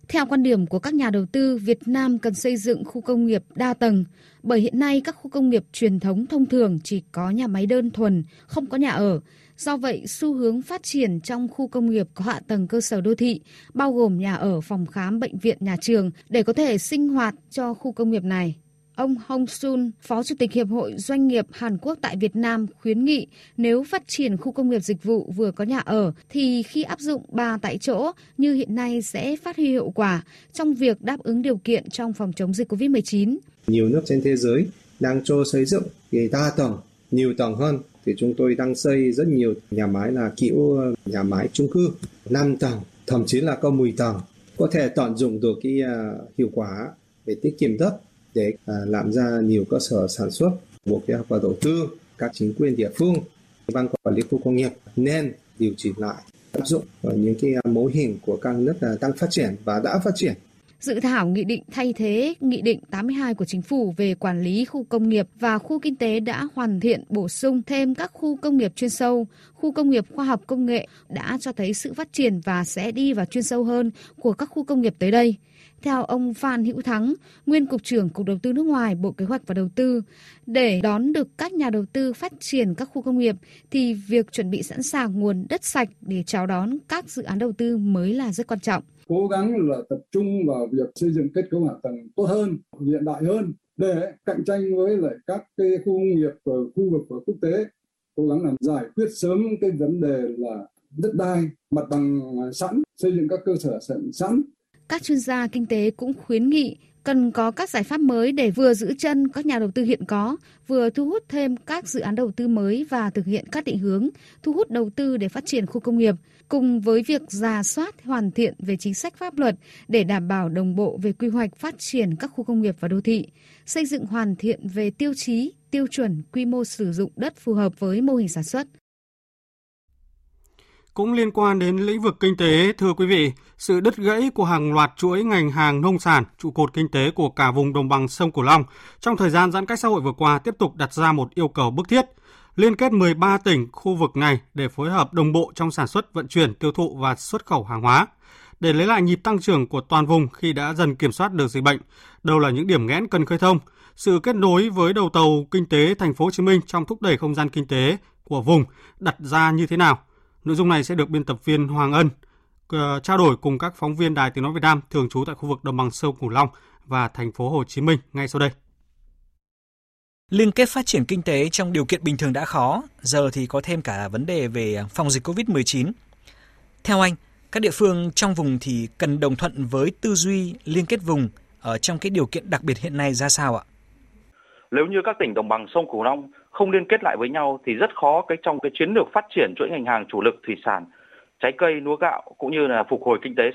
theo 0.09 0.25
quan 0.25 0.43
điểm 0.43 0.67
của 0.67 0.79
các 0.79 0.93
nhà 0.93 1.09
đầu 1.09 1.25
tư, 1.31 1.57
Việt 1.57 1.87
Nam 1.87 2.19
cần 2.19 2.33
xây 2.33 2.57
dựng 2.57 2.85
khu 2.85 3.01
công 3.01 3.25
nghiệp 3.25 3.43
đa 3.55 3.73
tầng, 3.73 4.05
bởi 4.43 4.59
hiện 4.59 4.79
nay 4.79 5.01
các 5.05 5.15
khu 5.15 5.29
công 5.29 5.49
nghiệp 5.49 5.63
truyền 5.71 5.99
thống 5.99 6.25
thông 6.25 6.45
thường 6.45 6.79
chỉ 6.83 7.03
có 7.11 7.29
nhà 7.29 7.47
máy 7.47 7.65
đơn 7.65 7.91
thuần, 7.91 8.23
không 8.47 8.65
có 8.65 8.77
nhà 8.77 8.89
ở. 8.89 9.19
Do 9.57 9.77
vậy, 9.77 10.03
xu 10.07 10.33
hướng 10.33 10.61
phát 10.61 10.83
triển 10.83 11.19
trong 11.19 11.47
khu 11.47 11.67
công 11.67 11.89
nghiệp 11.89 12.07
có 12.13 12.25
hạ 12.25 12.39
tầng 12.47 12.67
cơ 12.67 12.81
sở 12.81 13.01
đô 13.01 13.15
thị, 13.15 13.41
bao 13.73 13.93
gồm 13.93 14.17
nhà 14.17 14.35
ở, 14.35 14.61
phòng 14.61 14.85
khám, 14.85 15.19
bệnh 15.19 15.37
viện, 15.37 15.57
nhà 15.59 15.77
trường 15.81 16.11
để 16.29 16.43
có 16.43 16.53
thể 16.53 16.77
sinh 16.77 17.07
hoạt 17.07 17.35
cho 17.49 17.73
khu 17.73 17.91
công 17.91 18.11
nghiệp 18.11 18.23
này. 18.23 18.55
Ông 18.95 19.15
Hong 19.25 19.47
Sun, 19.47 19.91
Phó 20.01 20.23
Chủ 20.23 20.35
tịch 20.39 20.51
Hiệp 20.51 20.67
hội 20.67 20.93
Doanh 20.97 21.27
nghiệp 21.27 21.45
Hàn 21.51 21.77
Quốc 21.77 21.97
tại 22.01 22.17
Việt 22.17 22.35
Nam 22.35 22.65
khuyến 22.81 23.05
nghị 23.05 23.27
nếu 23.57 23.83
phát 23.83 24.03
triển 24.07 24.37
khu 24.37 24.51
công 24.51 24.69
nghiệp 24.69 24.79
dịch 24.79 25.03
vụ 25.03 25.31
vừa 25.35 25.51
có 25.51 25.63
nhà 25.63 25.79
ở 25.79 26.13
thì 26.29 26.63
khi 26.63 26.83
áp 26.83 26.99
dụng 26.99 27.25
ba 27.31 27.57
tại 27.61 27.77
chỗ 27.77 28.11
như 28.37 28.53
hiện 28.53 28.75
nay 28.75 29.01
sẽ 29.01 29.35
phát 29.43 29.57
huy 29.57 29.67
hiệu 29.67 29.91
quả 29.95 30.23
trong 30.53 30.73
việc 30.73 31.01
đáp 31.01 31.17
ứng 31.23 31.41
điều 31.41 31.57
kiện 31.57 31.89
trong 31.89 32.13
phòng 32.13 32.33
chống 32.33 32.53
dịch 32.53 32.71
COVID-19. 32.71 33.37
Nhiều 33.67 33.89
nước 33.89 34.01
trên 34.05 34.21
thế 34.23 34.35
giới 34.35 34.67
đang 34.99 35.21
cho 35.23 35.43
xây 35.51 35.65
dựng 35.65 35.83
cái 36.11 36.29
đa 36.31 36.51
tầng, 36.57 36.77
nhiều 37.11 37.33
tầng 37.37 37.55
hơn 37.55 37.79
thì 38.05 38.13
chúng 38.17 38.33
tôi 38.37 38.55
đang 38.55 38.75
xây 38.75 39.11
rất 39.11 39.27
nhiều 39.27 39.53
nhà 39.71 39.87
máy 39.87 40.11
là 40.11 40.31
kiểu 40.37 40.77
ờ, 40.77 40.93
nhà 41.05 41.23
máy 41.23 41.49
chung 41.53 41.67
cư 41.71 41.89
5 42.29 42.57
tầng, 42.57 42.79
thậm 43.07 43.23
chí 43.27 43.41
là 43.41 43.55
có 43.55 43.69
10 43.69 43.93
tầng 43.97 44.19
có 44.57 44.67
thể 44.71 44.89
tận 44.89 45.17
dụng 45.17 45.41
được 45.41 45.59
cái 45.63 45.81
uh, 45.81 46.37
hiệu 46.37 46.49
quả 46.53 46.87
về 47.25 47.35
tiết 47.41 47.55
kiệm 47.57 47.77
đất 47.77 47.97
để 48.33 48.53
uh, 48.53 48.89
làm 48.89 49.11
ra 49.11 49.39
nhiều 49.43 49.65
cơ 49.69 49.77
sở 49.79 50.07
sản 50.07 50.31
xuất. 50.31 50.49
Bộ 50.85 51.01
Kế 51.07 51.13
hoạch 51.13 51.29
và 51.29 51.39
Đầu 51.43 51.55
tư, 51.61 51.87
các 52.17 52.31
chính 52.33 52.53
quyền 52.53 52.75
địa 52.75 52.89
phương, 52.95 53.15
ban 53.73 53.87
quản 54.03 54.15
lý 54.15 54.21
khu 54.29 54.39
công 54.43 54.55
nghiệp 54.55 54.71
nên 54.95 55.33
điều 55.59 55.73
chỉnh 55.77 55.93
lại 55.97 56.15
áp 56.51 56.67
dụng 56.67 56.83
vào 57.01 57.15
những 57.15 57.35
cái 57.41 57.51
mô 57.63 57.85
hình 57.85 58.17
của 58.25 58.37
các 58.37 58.55
nước 58.55 58.73
đang 59.01 59.13
phát 59.17 59.27
triển 59.29 59.55
và 59.63 59.81
đã 59.83 59.99
phát 60.03 60.11
triển 60.15 60.33
Dự 60.86 60.99
thảo 60.99 61.27
nghị 61.27 61.43
định 61.43 61.63
thay 61.71 61.93
thế 61.93 62.33
Nghị 62.39 62.61
định 62.61 62.79
82 62.91 63.33
của 63.33 63.45
Chính 63.45 63.61
phủ 63.61 63.93
về 63.97 64.15
quản 64.15 64.41
lý 64.41 64.65
khu 64.65 64.83
công 64.83 65.09
nghiệp 65.09 65.27
và 65.39 65.57
khu 65.57 65.79
kinh 65.79 65.95
tế 65.95 66.19
đã 66.19 66.47
hoàn 66.55 66.79
thiện 66.79 67.03
bổ 67.09 67.29
sung 67.29 67.61
thêm 67.63 67.95
các 67.95 68.11
khu 68.13 68.36
công 68.36 68.57
nghiệp 68.57 68.75
chuyên 68.75 68.89
sâu, 68.89 69.27
khu 69.53 69.71
công 69.71 69.89
nghiệp 69.89 70.05
khoa 70.15 70.25
học 70.25 70.41
công 70.47 70.65
nghệ 70.65 70.88
đã 71.09 71.38
cho 71.41 71.51
thấy 71.51 71.73
sự 71.73 71.93
phát 71.93 72.13
triển 72.13 72.39
và 72.39 72.63
sẽ 72.63 72.91
đi 72.91 73.13
vào 73.13 73.25
chuyên 73.25 73.43
sâu 73.43 73.63
hơn 73.63 73.91
của 74.19 74.33
các 74.33 74.45
khu 74.45 74.63
công 74.63 74.81
nghiệp 74.81 74.95
tới 74.99 75.11
đây. 75.11 75.36
Theo 75.81 76.03
ông 76.03 76.33
Phan 76.33 76.65
Hữu 76.65 76.81
Thắng, 76.81 77.13
nguyên 77.45 77.65
Cục 77.65 77.83
trưởng 77.83 78.09
Cục 78.09 78.25
Đầu 78.25 78.38
tư 78.43 78.53
nước 78.53 78.65
ngoài 78.65 78.95
Bộ 78.95 79.11
Kế 79.11 79.25
hoạch 79.25 79.41
và 79.47 79.53
Đầu 79.53 79.69
tư, 79.75 80.01
để 80.45 80.81
đón 80.83 81.13
được 81.13 81.38
các 81.38 81.53
nhà 81.53 81.69
đầu 81.69 81.86
tư 81.93 82.13
phát 82.13 82.33
triển 82.39 82.75
các 82.75 82.89
khu 82.93 83.01
công 83.01 83.17
nghiệp 83.17 83.36
thì 83.71 83.93
việc 83.93 84.31
chuẩn 84.31 84.49
bị 84.49 84.63
sẵn 84.63 84.83
sàng 84.83 85.19
nguồn 85.19 85.45
đất 85.49 85.63
sạch 85.63 85.89
để 86.01 86.23
chào 86.23 86.45
đón 86.45 86.77
các 86.88 87.09
dự 87.09 87.23
án 87.23 87.39
đầu 87.39 87.51
tư 87.51 87.77
mới 87.77 88.13
là 88.13 88.33
rất 88.33 88.47
quan 88.47 88.59
trọng 88.59 88.83
cố 89.09 89.27
gắng 89.27 89.69
là 89.69 89.77
tập 89.89 89.99
trung 90.11 90.47
vào 90.47 90.67
việc 90.71 90.89
xây 90.95 91.11
dựng 91.11 91.27
kết 91.33 91.45
cấu 91.49 91.65
hạ 91.65 91.73
tầng 91.83 92.07
tốt 92.15 92.23
hơn, 92.23 92.57
hiện 92.85 93.05
đại 93.05 93.23
hơn 93.23 93.53
để 93.77 94.11
cạnh 94.25 94.43
tranh 94.45 94.75
với 94.75 94.97
lại 94.97 95.13
các 95.27 95.43
cái 95.57 95.67
khu 95.85 95.93
công 95.93 96.15
nghiệp 96.15 96.31
ở 96.43 96.69
khu 96.75 96.91
vực 96.91 97.01
và 97.09 97.17
quốc 97.25 97.35
tế. 97.41 97.65
Cố 98.15 98.27
gắng 98.27 98.43
làm 98.43 98.55
giải 98.59 98.85
quyết 98.95 99.07
sớm 99.15 99.43
cái 99.61 99.71
vấn 99.71 100.01
đề 100.01 100.21
là 100.37 100.65
đất 100.97 101.11
đai, 101.13 101.43
mặt 101.71 101.85
bằng 101.89 102.21
sẵn, 102.53 102.81
xây 102.97 103.11
dựng 103.11 103.27
các 103.27 103.39
cơ 103.45 103.55
sở 103.59 103.79
sẵn. 104.13 104.41
Các 104.87 105.03
chuyên 105.03 105.19
gia 105.19 105.47
kinh 105.47 105.65
tế 105.65 105.91
cũng 105.91 106.13
khuyến 106.13 106.49
nghị 106.49 106.77
cần 107.05 107.31
có 107.31 107.51
các 107.51 107.69
giải 107.69 107.83
pháp 107.83 107.99
mới 107.99 108.31
để 108.31 108.51
vừa 108.51 108.73
giữ 108.73 108.93
chân 108.97 109.27
các 109.27 109.45
nhà 109.45 109.59
đầu 109.59 109.71
tư 109.71 109.83
hiện 109.83 110.05
có, 110.05 110.37
vừa 110.67 110.89
thu 110.89 111.05
hút 111.05 111.23
thêm 111.29 111.57
các 111.57 111.87
dự 111.87 111.99
án 111.99 112.15
đầu 112.15 112.31
tư 112.31 112.47
mới 112.47 112.85
và 112.89 113.09
thực 113.09 113.25
hiện 113.25 113.45
các 113.51 113.63
định 113.63 113.77
hướng 113.77 114.09
thu 114.43 114.53
hút 114.53 114.69
đầu 114.69 114.89
tư 114.95 115.17
để 115.17 115.29
phát 115.29 115.45
triển 115.45 115.65
khu 115.65 115.79
công 115.79 115.97
nghiệp, 115.97 116.15
cùng 116.49 116.79
với 116.79 117.03
việc 117.03 117.21
ra 117.31 117.63
soát 117.63 118.03
hoàn 118.03 118.31
thiện 118.31 118.53
về 118.59 118.77
chính 118.77 118.93
sách 118.93 119.17
pháp 119.17 119.37
luật 119.37 119.55
để 119.87 120.03
đảm 120.03 120.27
bảo 120.27 120.49
đồng 120.49 120.75
bộ 120.75 120.99
về 121.01 121.13
quy 121.13 121.27
hoạch 121.27 121.55
phát 121.55 121.75
triển 121.77 122.15
các 122.15 122.27
khu 122.27 122.43
công 122.43 122.61
nghiệp 122.61 122.75
và 122.79 122.87
đô 122.87 123.01
thị, 123.01 123.27
xây 123.65 123.85
dựng 123.85 124.05
hoàn 124.05 124.35
thiện 124.35 124.67
về 124.67 124.89
tiêu 124.89 125.13
chí, 125.13 125.53
tiêu 125.71 125.87
chuẩn, 125.87 126.23
quy 126.31 126.45
mô 126.45 126.63
sử 126.63 126.91
dụng 126.91 127.11
đất 127.15 127.33
phù 127.37 127.53
hợp 127.53 127.79
với 127.79 128.01
mô 128.01 128.15
hình 128.15 128.29
sản 128.29 128.43
xuất. 128.43 128.67
Cũng 130.95 131.13
liên 131.13 131.31
quan 131.31 131.59
đến 131.59 131.77
lĩnh 131.77 132.01
vực 132.01 132.19
kinh 132.19 132.37
tế, 132.37 132.73
thưa 132.77 132.93
quý 132.93 133.05
vị, 133.05 133.31
sự 133.57 133.79
đứt 133.79 133.97
gãy 133.97 134.29
của 134.33 134.45
hàng 134.45 134.73
loạt 134.73 134.91
chuỗi 134.97 135.23
ngành 135.23 135.51
hàng 135.51 135.81
nông 135.81 135.99
sản, 135.99 136.23
trụ 136.37 136.51
cột 136.51 136.73
kinh 136.73 136.87
tế 136.87 137.11
của 137.11 137.29
cả 137.29 137.51
vùng 137.51 137.73
đồng 137.73 137.89
bằng 137.89 138.07
sông 138.07 138.31
Cửu 138.31 138.43
Long 138.43 138.63
trong 138.99 139.17
thời 139.17 139.29
gian 139.29 139.51
giãn 139.51 139.65
cách 139.65 139.79
xã 139.79 139.87
hội 139.87 140.01
vừa 140.01 140.11
qua 140.11 140.39
tiếp 140.39 140.55
tục 140.59 140.75
đặt 140.75 140.93
ra 140.93 141.11
một 141.11 141.33
yêu 141.33 141.47
cầu 141.47 141.71
bức 141.71 141.89
thiết, 141.89 142.05
liên 142.55 142.75
kết 142.75 142.91
13 142.91 143.37
tỉnh, 143.37 143.67
khu 143.71 143.95
vực 143.95 144.15
này 144.15 144.39
để 144.53 144.67
phối 144.67 144.91
hợp 144.91 145.13
đồng 145.13 145.31
bộ 145.31 145.51
trong 145.55 145.71
sản 145.71 145.87
xuất, 145.87 146.13
vận 146.13 146.27
chuyển, 146.27 146.53
tiêu 146.53 146.71
thụ 146.71 146.97
và 146.97 147.15
xuất 147.15 147.45
khẩu 147.45 147.63
hàng 147.63 147.81
hóa. 147.81 148.07
Để 148.59 148.73
lấy 148.73 148.87
lại 148.87 149.01
nhịp 149.01 149.19
tăng 149.23 149.39
trưởng 149.39 149.67
của 149.67 149.81
toàn 149.81 150.05
vùng 150.05 150.27
khi 150.29 150.53
đã 150.53 150.73
dần 150.73 150.95
kiểm 150.95 151.11
soát 151.11 151.33
được 151.33 151.47
dịch 151.47 151.63
bệnh, 151.63 151.79
đâu 152.23 152.39
là 152.39 152.49
những 152.49 152.67
điểm 152.67 152.87
nghẽn 152.87 153.07
cần 153.07 153.25
khơi 153.25 153.37
thông, 153.37 153.59
sự 153.95 154.19
kết 154.23 154.35
nối 154.35 154.69
với 154.69 154.93
đầu 154.93 155.09
tàu 155.09 155.47
kinh 155.51 155.65
tế 155.65 155.95
thành 155.95 156.13
phố 156.13 156.25
Hồ 156.25 156.31
Chí 156.31 156.43
Minh 156.43 156.61
trong 156.65 156.85
thúc 156.85 157.01
đẩy 157.01 157.17
không 157.17 157.35
gian 157.35 157.49
kinh 157.49 157.67
tế 157.67 157.97
của 158.23 158.41
vùng 158.41 158.65
đặt 158.99 159.15
ra 159.19 159.51
như 159.51 159.67
thế 159.67 159.77
nào? 159.77 159.99
Nội 160.45 160.55
dung 160.55 160.69
này 160.69 160.83
sẽ 160.83 160.95
được 160.95 161.09
biên 161.09 161.23
tập 161.23 161.45
viên 161.45 161.67
Hoàng 161.67 161.93
Ân 161.93 162.09
ờ, 162.67 162.99
trao 162.99 163.17
đổi 163.17 163.37
cùng 163.37 163.57
các 163.57 163.73
phóng 163.75 163.95
viên 163.95 164.13
Đài 164.13 164.31
Tiếng 164.31 164.43
nói 164.43 164.53
Việt 164.53 164.63
Nam 164.63 164.81
thường 164.91 165.09
trú 165.09 165.25
tại 165.25 165.35
khu 165.35 165.49
vực 165.49 165.63
đồng 165.63 165.77
bằng 165.77 165.91
sông 165.91 166.15
Cửu 166.15 166.29
Long 166.29 166.49
và 166.85 167.07
thành 167.07 167.31
phố 167.31 167.49
Hồ 167.49 167.63
Chí 167.63 167.81
Minh 167.81 167.99
ngay 168.13 168.27
sau 168.27 168.39
đây. 168.39 168.49
Liên 170.31 170.51
kết 170.51 170.69
phát 170.69 170.85
triển 170.85 171.05
kinh 171.05 171.21
tế 171.21 171.49
trong 171.49 171.73
điều 171.73 171.85
kiện 171.85 172.03
bình 172.03 172.17
thường 172.17 172.33
đã 172.33 172.45
khó, 172.45 172.83
giờ 173.01 173.29
thì 173.33 173.45
có 173.45 173.61
thêm 173.63 173.81
cả 173.81 174.07
vấn 174.07 174.25
đề 174.25 174.47
về 174.47 174.83
phòng 174.89 175.09
dịch 175.09 175.27
COVID-19. 175.27 175.91
Theo 176.83 177.01
anh, 177.01 177.15
các 177.51 177.59
địa 177.59 177.71
phương 177.73 178.11
trong 178.15 178.33
vùng 178.33 178.57
thì 178.61 178.87
cần 178.97 179.19
đồng 179.19 179.35
thuận 179.35 179.65
với 179.65 179.91
tư 180.01 180.15
duy 180.15 180.53
liên 180.65 180.85
kết 180.85 180.99
vùng 181.03 181.29
ở 181.61 181.77
trong 181.77 181.97
cái 181.97 182.09
điều 182.09 182.25
kiện 182.25 182.49
đặc 182.49 182.63
biệt 182.63 182.77
hiện 182.77 182.97
nay 182.97 183.13
ra 183.13 183.29
sao 183.29 183.55
ạ? 183.57 183.63
Nếu 184.71 184.85
như 184.85 184.97
các 185.05 185.15
tỉnh 185.19 185.33
đồng 185.33 185.49
bằng 185.49 185.65
sông 185.73 185.85
Cửu 185.91 186.03
Long 186.03 186.31
không 186.55 186.71
liên 186.71 186.85
kết 186.85 187.03
lại 187.03 187.17
với 187.17 187.29
nhau 187.29 187.59
thì 187.65 187.73
rất 187.73 187.95
khó 187.95 188.21
cái 188.21 188.37
trong 188.41 188.59
cái 188.59 188.71
chiến 188.73 188.93
lược 188.93 189.07
phát 189.13 189.25
triển 189.29 189.53
chuỗi 189.55 189.69
ngành 189.69 189.85
hàng 189.85 190.05
chủ 190.05 190.21
lực 190.21 190.35
thủy 190.47 190.55
sản, 190.65 190.85
trái 191.39 191.51
cây, 191.51 191.73
lúa 191.73 191.95
gạo 191.95 192.23
cũng 192.37 192.51
như 192.51 192.67
là 192.67 192.83
phục 192.83 193.03
hồi 193.03 193.19
kinh 193.21 193.35
tế 193.35 193.51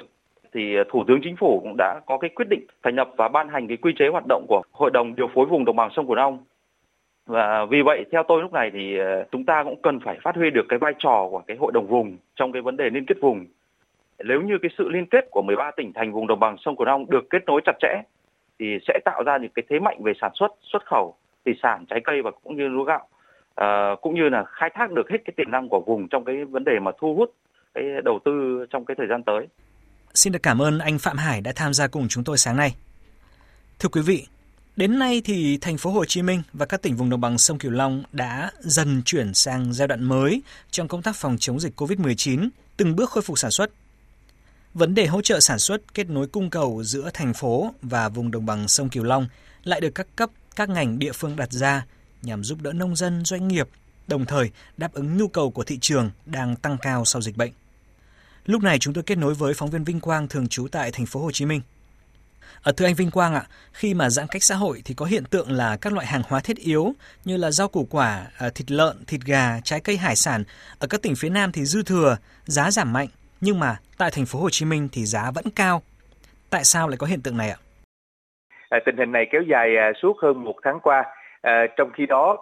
thì 0.54 0.76
à, 0.76 0.84
Thủ 0.88 1.04
tướng 1.08 1.20
Chính 1.22 1.36
phủ 1.36 1.60
cũng 1.60 1.74
đã 1.78 2.00
có 2.06 2.18
cái 2.18 2.30
quyết 2.30 2.48
định 2.48 2.66
thành 2.82 2.96
lập 2.96 3.10
và 3.16 3.28
ban 3.28 3.48
hành 3.48 3.68
cái 3.68 3.76
quy 3.76 3.92
chế 3.98 4.08
hoạt 4.08 4.24
động 4.28 4.44
của 4.48 4.62
Hội 4.72 4.90
đồng 4.90 5.14
điều 5.14 5.28
phối 5.34 5.46
vùng 5.46 5.64
đồng 5.64 5.76
bằng 5.76 5.90
sông 5.96 6.06
Cửu 6.06 6.14
Long. 6.14 6.38
Và 7.26 7.64
vì 7.64 7.82
vậy 7.82 8.04
theo 8.12 8.22
tôi 8.28 8.42
lúc 8.42 8.52
này 8.52 8.70
thì 8.74 8.98
à, 8.98 9.24
chúng 9.32 9.44
ta 9.44 9.64
cũng 9.64 9.82
cần 9.82 10.00
phải 10.00 10.18
phát 10.22 10.36
huy 10.36 10.50
được 10.50 10.66
cái 10.68 10.78
vai 10.78 10.92
trò 10.98 11.28
của 11.30 11.42
cái 11.46 11.56
hội 11.60 11.72
đồng 11.74 11.86
vùng 11.86 12.16
trong 12.36 12.52
cái 12.52 12.62
vấn 12.62 12.76
đề 12.76 12.90
liên 12.90 13.06
kết 13.06 13.16
vùng. 13.20 13.46
Nếu 14.24 14.42
như 14.42 14.58
cái 14.62 14.70
sự 14.78 14.88
liên 14.88 15.06
kết 15.06 15.30
của 15.30 15.42
13 15.42 15.70
tỉnh 15.70 15.92
thành 15.92 16.12
vùng 16.12 16.26
đồng 16.26 16.40
bằng 16.40 16.56
sông 16.58 16.76
Cửu 16.76 16.86
Long 16.86 17.10
được 17.10 17.30
kết 17.30 17.44
nối 17.46 17.60
chặt 17.64 17.76
chẽ 17.80 18.02
thì 18.58 18.78
sẽ 18.88 18.98
tạo 19.04 19.22
ra 19.26 19.38
những 19.38 19.52
cái 19.54 19.62
thế 19.68 19.78
mạnh 19.78 20.02
về 20.02 20.12
sản 20.20 20.30
xuất, 20.34 20.50
xuất 20.60 20.86
khẩu, 20.86 21.14
thủy 21.44 21.54
sản, 21.62 21.84
trái 21.90 22.00
cây 22.04 22.22
và 22.24 22.30
cũng 22.44 22.56
như 22.56 22.68
lúa 22.68 22.84
gạo. 22.84 23.08
À, 23.54 23.90
cũng 24.02 24.14
như 24.14 24.28
là 24.28 24.44
khai 24.44 24.70
thác 24.74 24.90
được 24.90 25.10
hết 25.10 25.18
cái 25.24 25.34
tiềm 25.36 25.50
năng 25.50 25.68
của 25.68 25.82
vùng 25.86 26.08
trong 26.08 26.24
cái 26.24 26.44
vấn 26.44 26.64
đề 26.64 26.72
mà 26.82 26.90
thu 27.00 27.14
hút 27.14 27.34
cái 27.74 27.84
đầu 28.04 28.18
tư 28.24 28.66
trong 28.70 28.84
cái 28.84 28.94
thời 28.98 29.06
gian 29.10 29.22
tới. 29.26 29.46
Xin 30.14 30.32
được 30.32 30.42
cảm 30.42 30.62
ơn 30.62 30.78
anh 30.78 30.98
Phạm 30.98 31.16
Hải 31.16 31.40
đã 31.40 31.52
tham 31.56 31.74
gia 31.74 31.86
cùng 31.86 32.08
chúng 32.08 32.24
tôi 32.24 32.38
sáng 32.38 32.56
nay. 32.56 32.74
Thưa 33.78 33.88
quý 33.88 34.00
vị, 34.00 34.26
đến 34.76 34.98
nay 34.98 35.22
thì 35.24 35.58
thành 35.60 35.76
phố 35.78 35.90
Hồ 35.90 36.04
Chí 36.04 36.22
Minh 36.22 36.42
và 36.52 36.66
các 36.66 36.82
tỉnh 36.82 36.96
vùng 36.96 37.10
đồng 37.10 37.20
bằng 37.20 37.38
sông 37.38 37.58
Cửu 37.58 37.70
Long 37.70 38.02
đã 38.12 38.50
dần 38.58 39.02
chuyển 39.04 39.34
sang 39.34 39.72
giai 39.72 39.88
đoạn 39.88 40.04
mới 40.04 40.42
trong 40.70 40.88
công 40.88 41.02
tác 41.02 41.16
phòng 41.16 41.36
chống 41.40 41.60
dịch 41.60 41.80
COVID-19, 41.80 42.48
từng 42.76 42.96
bước 42.96 43.10
khôi 43.10 43.22
phục 43.22 43.38
sản 43.38 43.50
xuất. 43.50 43.70
Vấn 44.74 44.94
đề 44.94 45.06
hỗ 45.06 45.22
trợ 45.22 45.40
sản 45.40 45.58
xuất 45.58 45.94
kết 45.94 46.10
nối 46.10 46.26
cung 46.26 46.50
cầu 46.50 46.82
giữa 46.82 47.10
thành 47.14 47.34
phố 47.34 47.74
và 47.82 48.08
vùng 48.08 48.30
đồng 48.30 48.46
bằng 48.46 48.68
sông 48.68 48.88
Cửu 48.88 49.04
Long 49.04 49.26
lại 49.64 49.80
được 49.80 49.90
các 49.94 50.06
cấp, 50.16 50.30
các 50.60 50.68
ngành 50.68 50.98
địa 50.98 51.12
phương 51.12 51.36
đặt 51.36 51.52
ra 51.52 51.84
nhằm 52.22 52.44
giúp 52.44 52.58
đỡ 52.62 52.72
nông 52.72 52.96
dân, 52.96 53.24
doanh 53.24 53.48
nghiệp, 53.48 53.68
đồng 54.06 54.26
thời 54.26 54.50
đáp 54.76 54.92
ứng 54.92 55.16
nhu 55.16 55.28
cầu 55.28 55.50
của 55.50 55.64
thị 55.64 55.78
trường 55.80 56.10
đang 56.26 56.56
tăng 56.56 56.78
cao 56.78 57.04
sau 57.04 57.22
dịch 57.22 57.36
bệnh. 57.36 57.52
Lúc 58.46 58.62
này 58.62 58.78
chúng 58.78 58.94
tôi 58.94 59.04
kết 59.04 59.18
nối 59.18 59.34
với 59.34 59.54
phóng 59.54 59.70
viên 59.70 59.84
Vinh 59.84 60.00
Quang 60.00 60.28
thường 60.28 60.48
trú 60.48 60.68
tại 60.68 60.92
thành 60.92 61.06
phố 61.06 61.20
Hồ 61.20 61.30
Chí 61.32 61.44
Minh. 61.44 61.60
Ở 62.62 62.72
thưa 62.72 62.84
anh 62.84 62.94
Vinh 62.94 63.10
Quang 63.10 63.34
ạ, 63.34 63.46
khi 63.72 63.94
mà 63.94 64.10
giãn 64.10 64.26
cách 64.28 64.44
xã 64.44 64.54
hội 64.54 64.82
thì 64.84 64.94
có 64.94 65.06
hiện 65.06 65.24
tượng 65.24 65.52
là 65.52 65.76
các 65.76 65.92
loại 65.92 66.06
hàng 66.06 66.22
hóa 66.28 66.40
thiết 66.40 66.56
yếu 66.56 66.94
như 67.24 67.36
là 67.36 67.50
rau 67.50 67.68
củ 67.68 67.86
quả, 67.90 68.26
à, 68.38 68.50
thịt 68.50 68.70
lợn, 68.70 69.04
thịt 69.04 69.20
gà, 69.20 69.60
trái 69.64 69.80
cây 69.80 69.96
hải 69.96 70.16
sản 70.16 70.44
ở 70.78 70.86
các 70.86 71.02
tỉnh 71.02 71.16
phía 71.16 71.28
Nam 71.28 71.52
thì 71.52 71.64
dư 71.64 71.82
thừa, 71.82 72.16
giá 72.46 72.70
giảm 72.70 72.92
mạnh, 72.92 73.08
nhưng 73.40 73.58
mà 73.58 73.80
tại 73.96 74.10
thành 74.10 74.26
phố 74.26 74.40
Hồ 74.40 74.50
Chí 74.50 74.64
Minh 74.64 74.88
thì 74.92 75.06
giá 75.06 75.30
vẫn 75.30 75.50
cao. 75.50 75.82
Tại 76.50 76.64
sao 76.64 76.88
lại 76.88 76.96
có 76.96 77.06
hiện 77.06 77.22
tượng 77.22 77.36
này 77.36 77.50
ạ? 77.50 77.58
À, 78.70 78.78
tình 78.84 78.96
hình 78.96 79.12
này 79.12 79.26
kéo 79.30 79.42
dài 79.42 79.76
à, 79.76 79.92
suốt 79.92 80.18
hơn 80.18 80.44
một 80.44 80.54
tháng 80.62 80.80
qua. 80.80 81.04
À, 81.42 81.66
trong 81.76 81.90
khi 81.90 82.06
đó, 82.06 82.36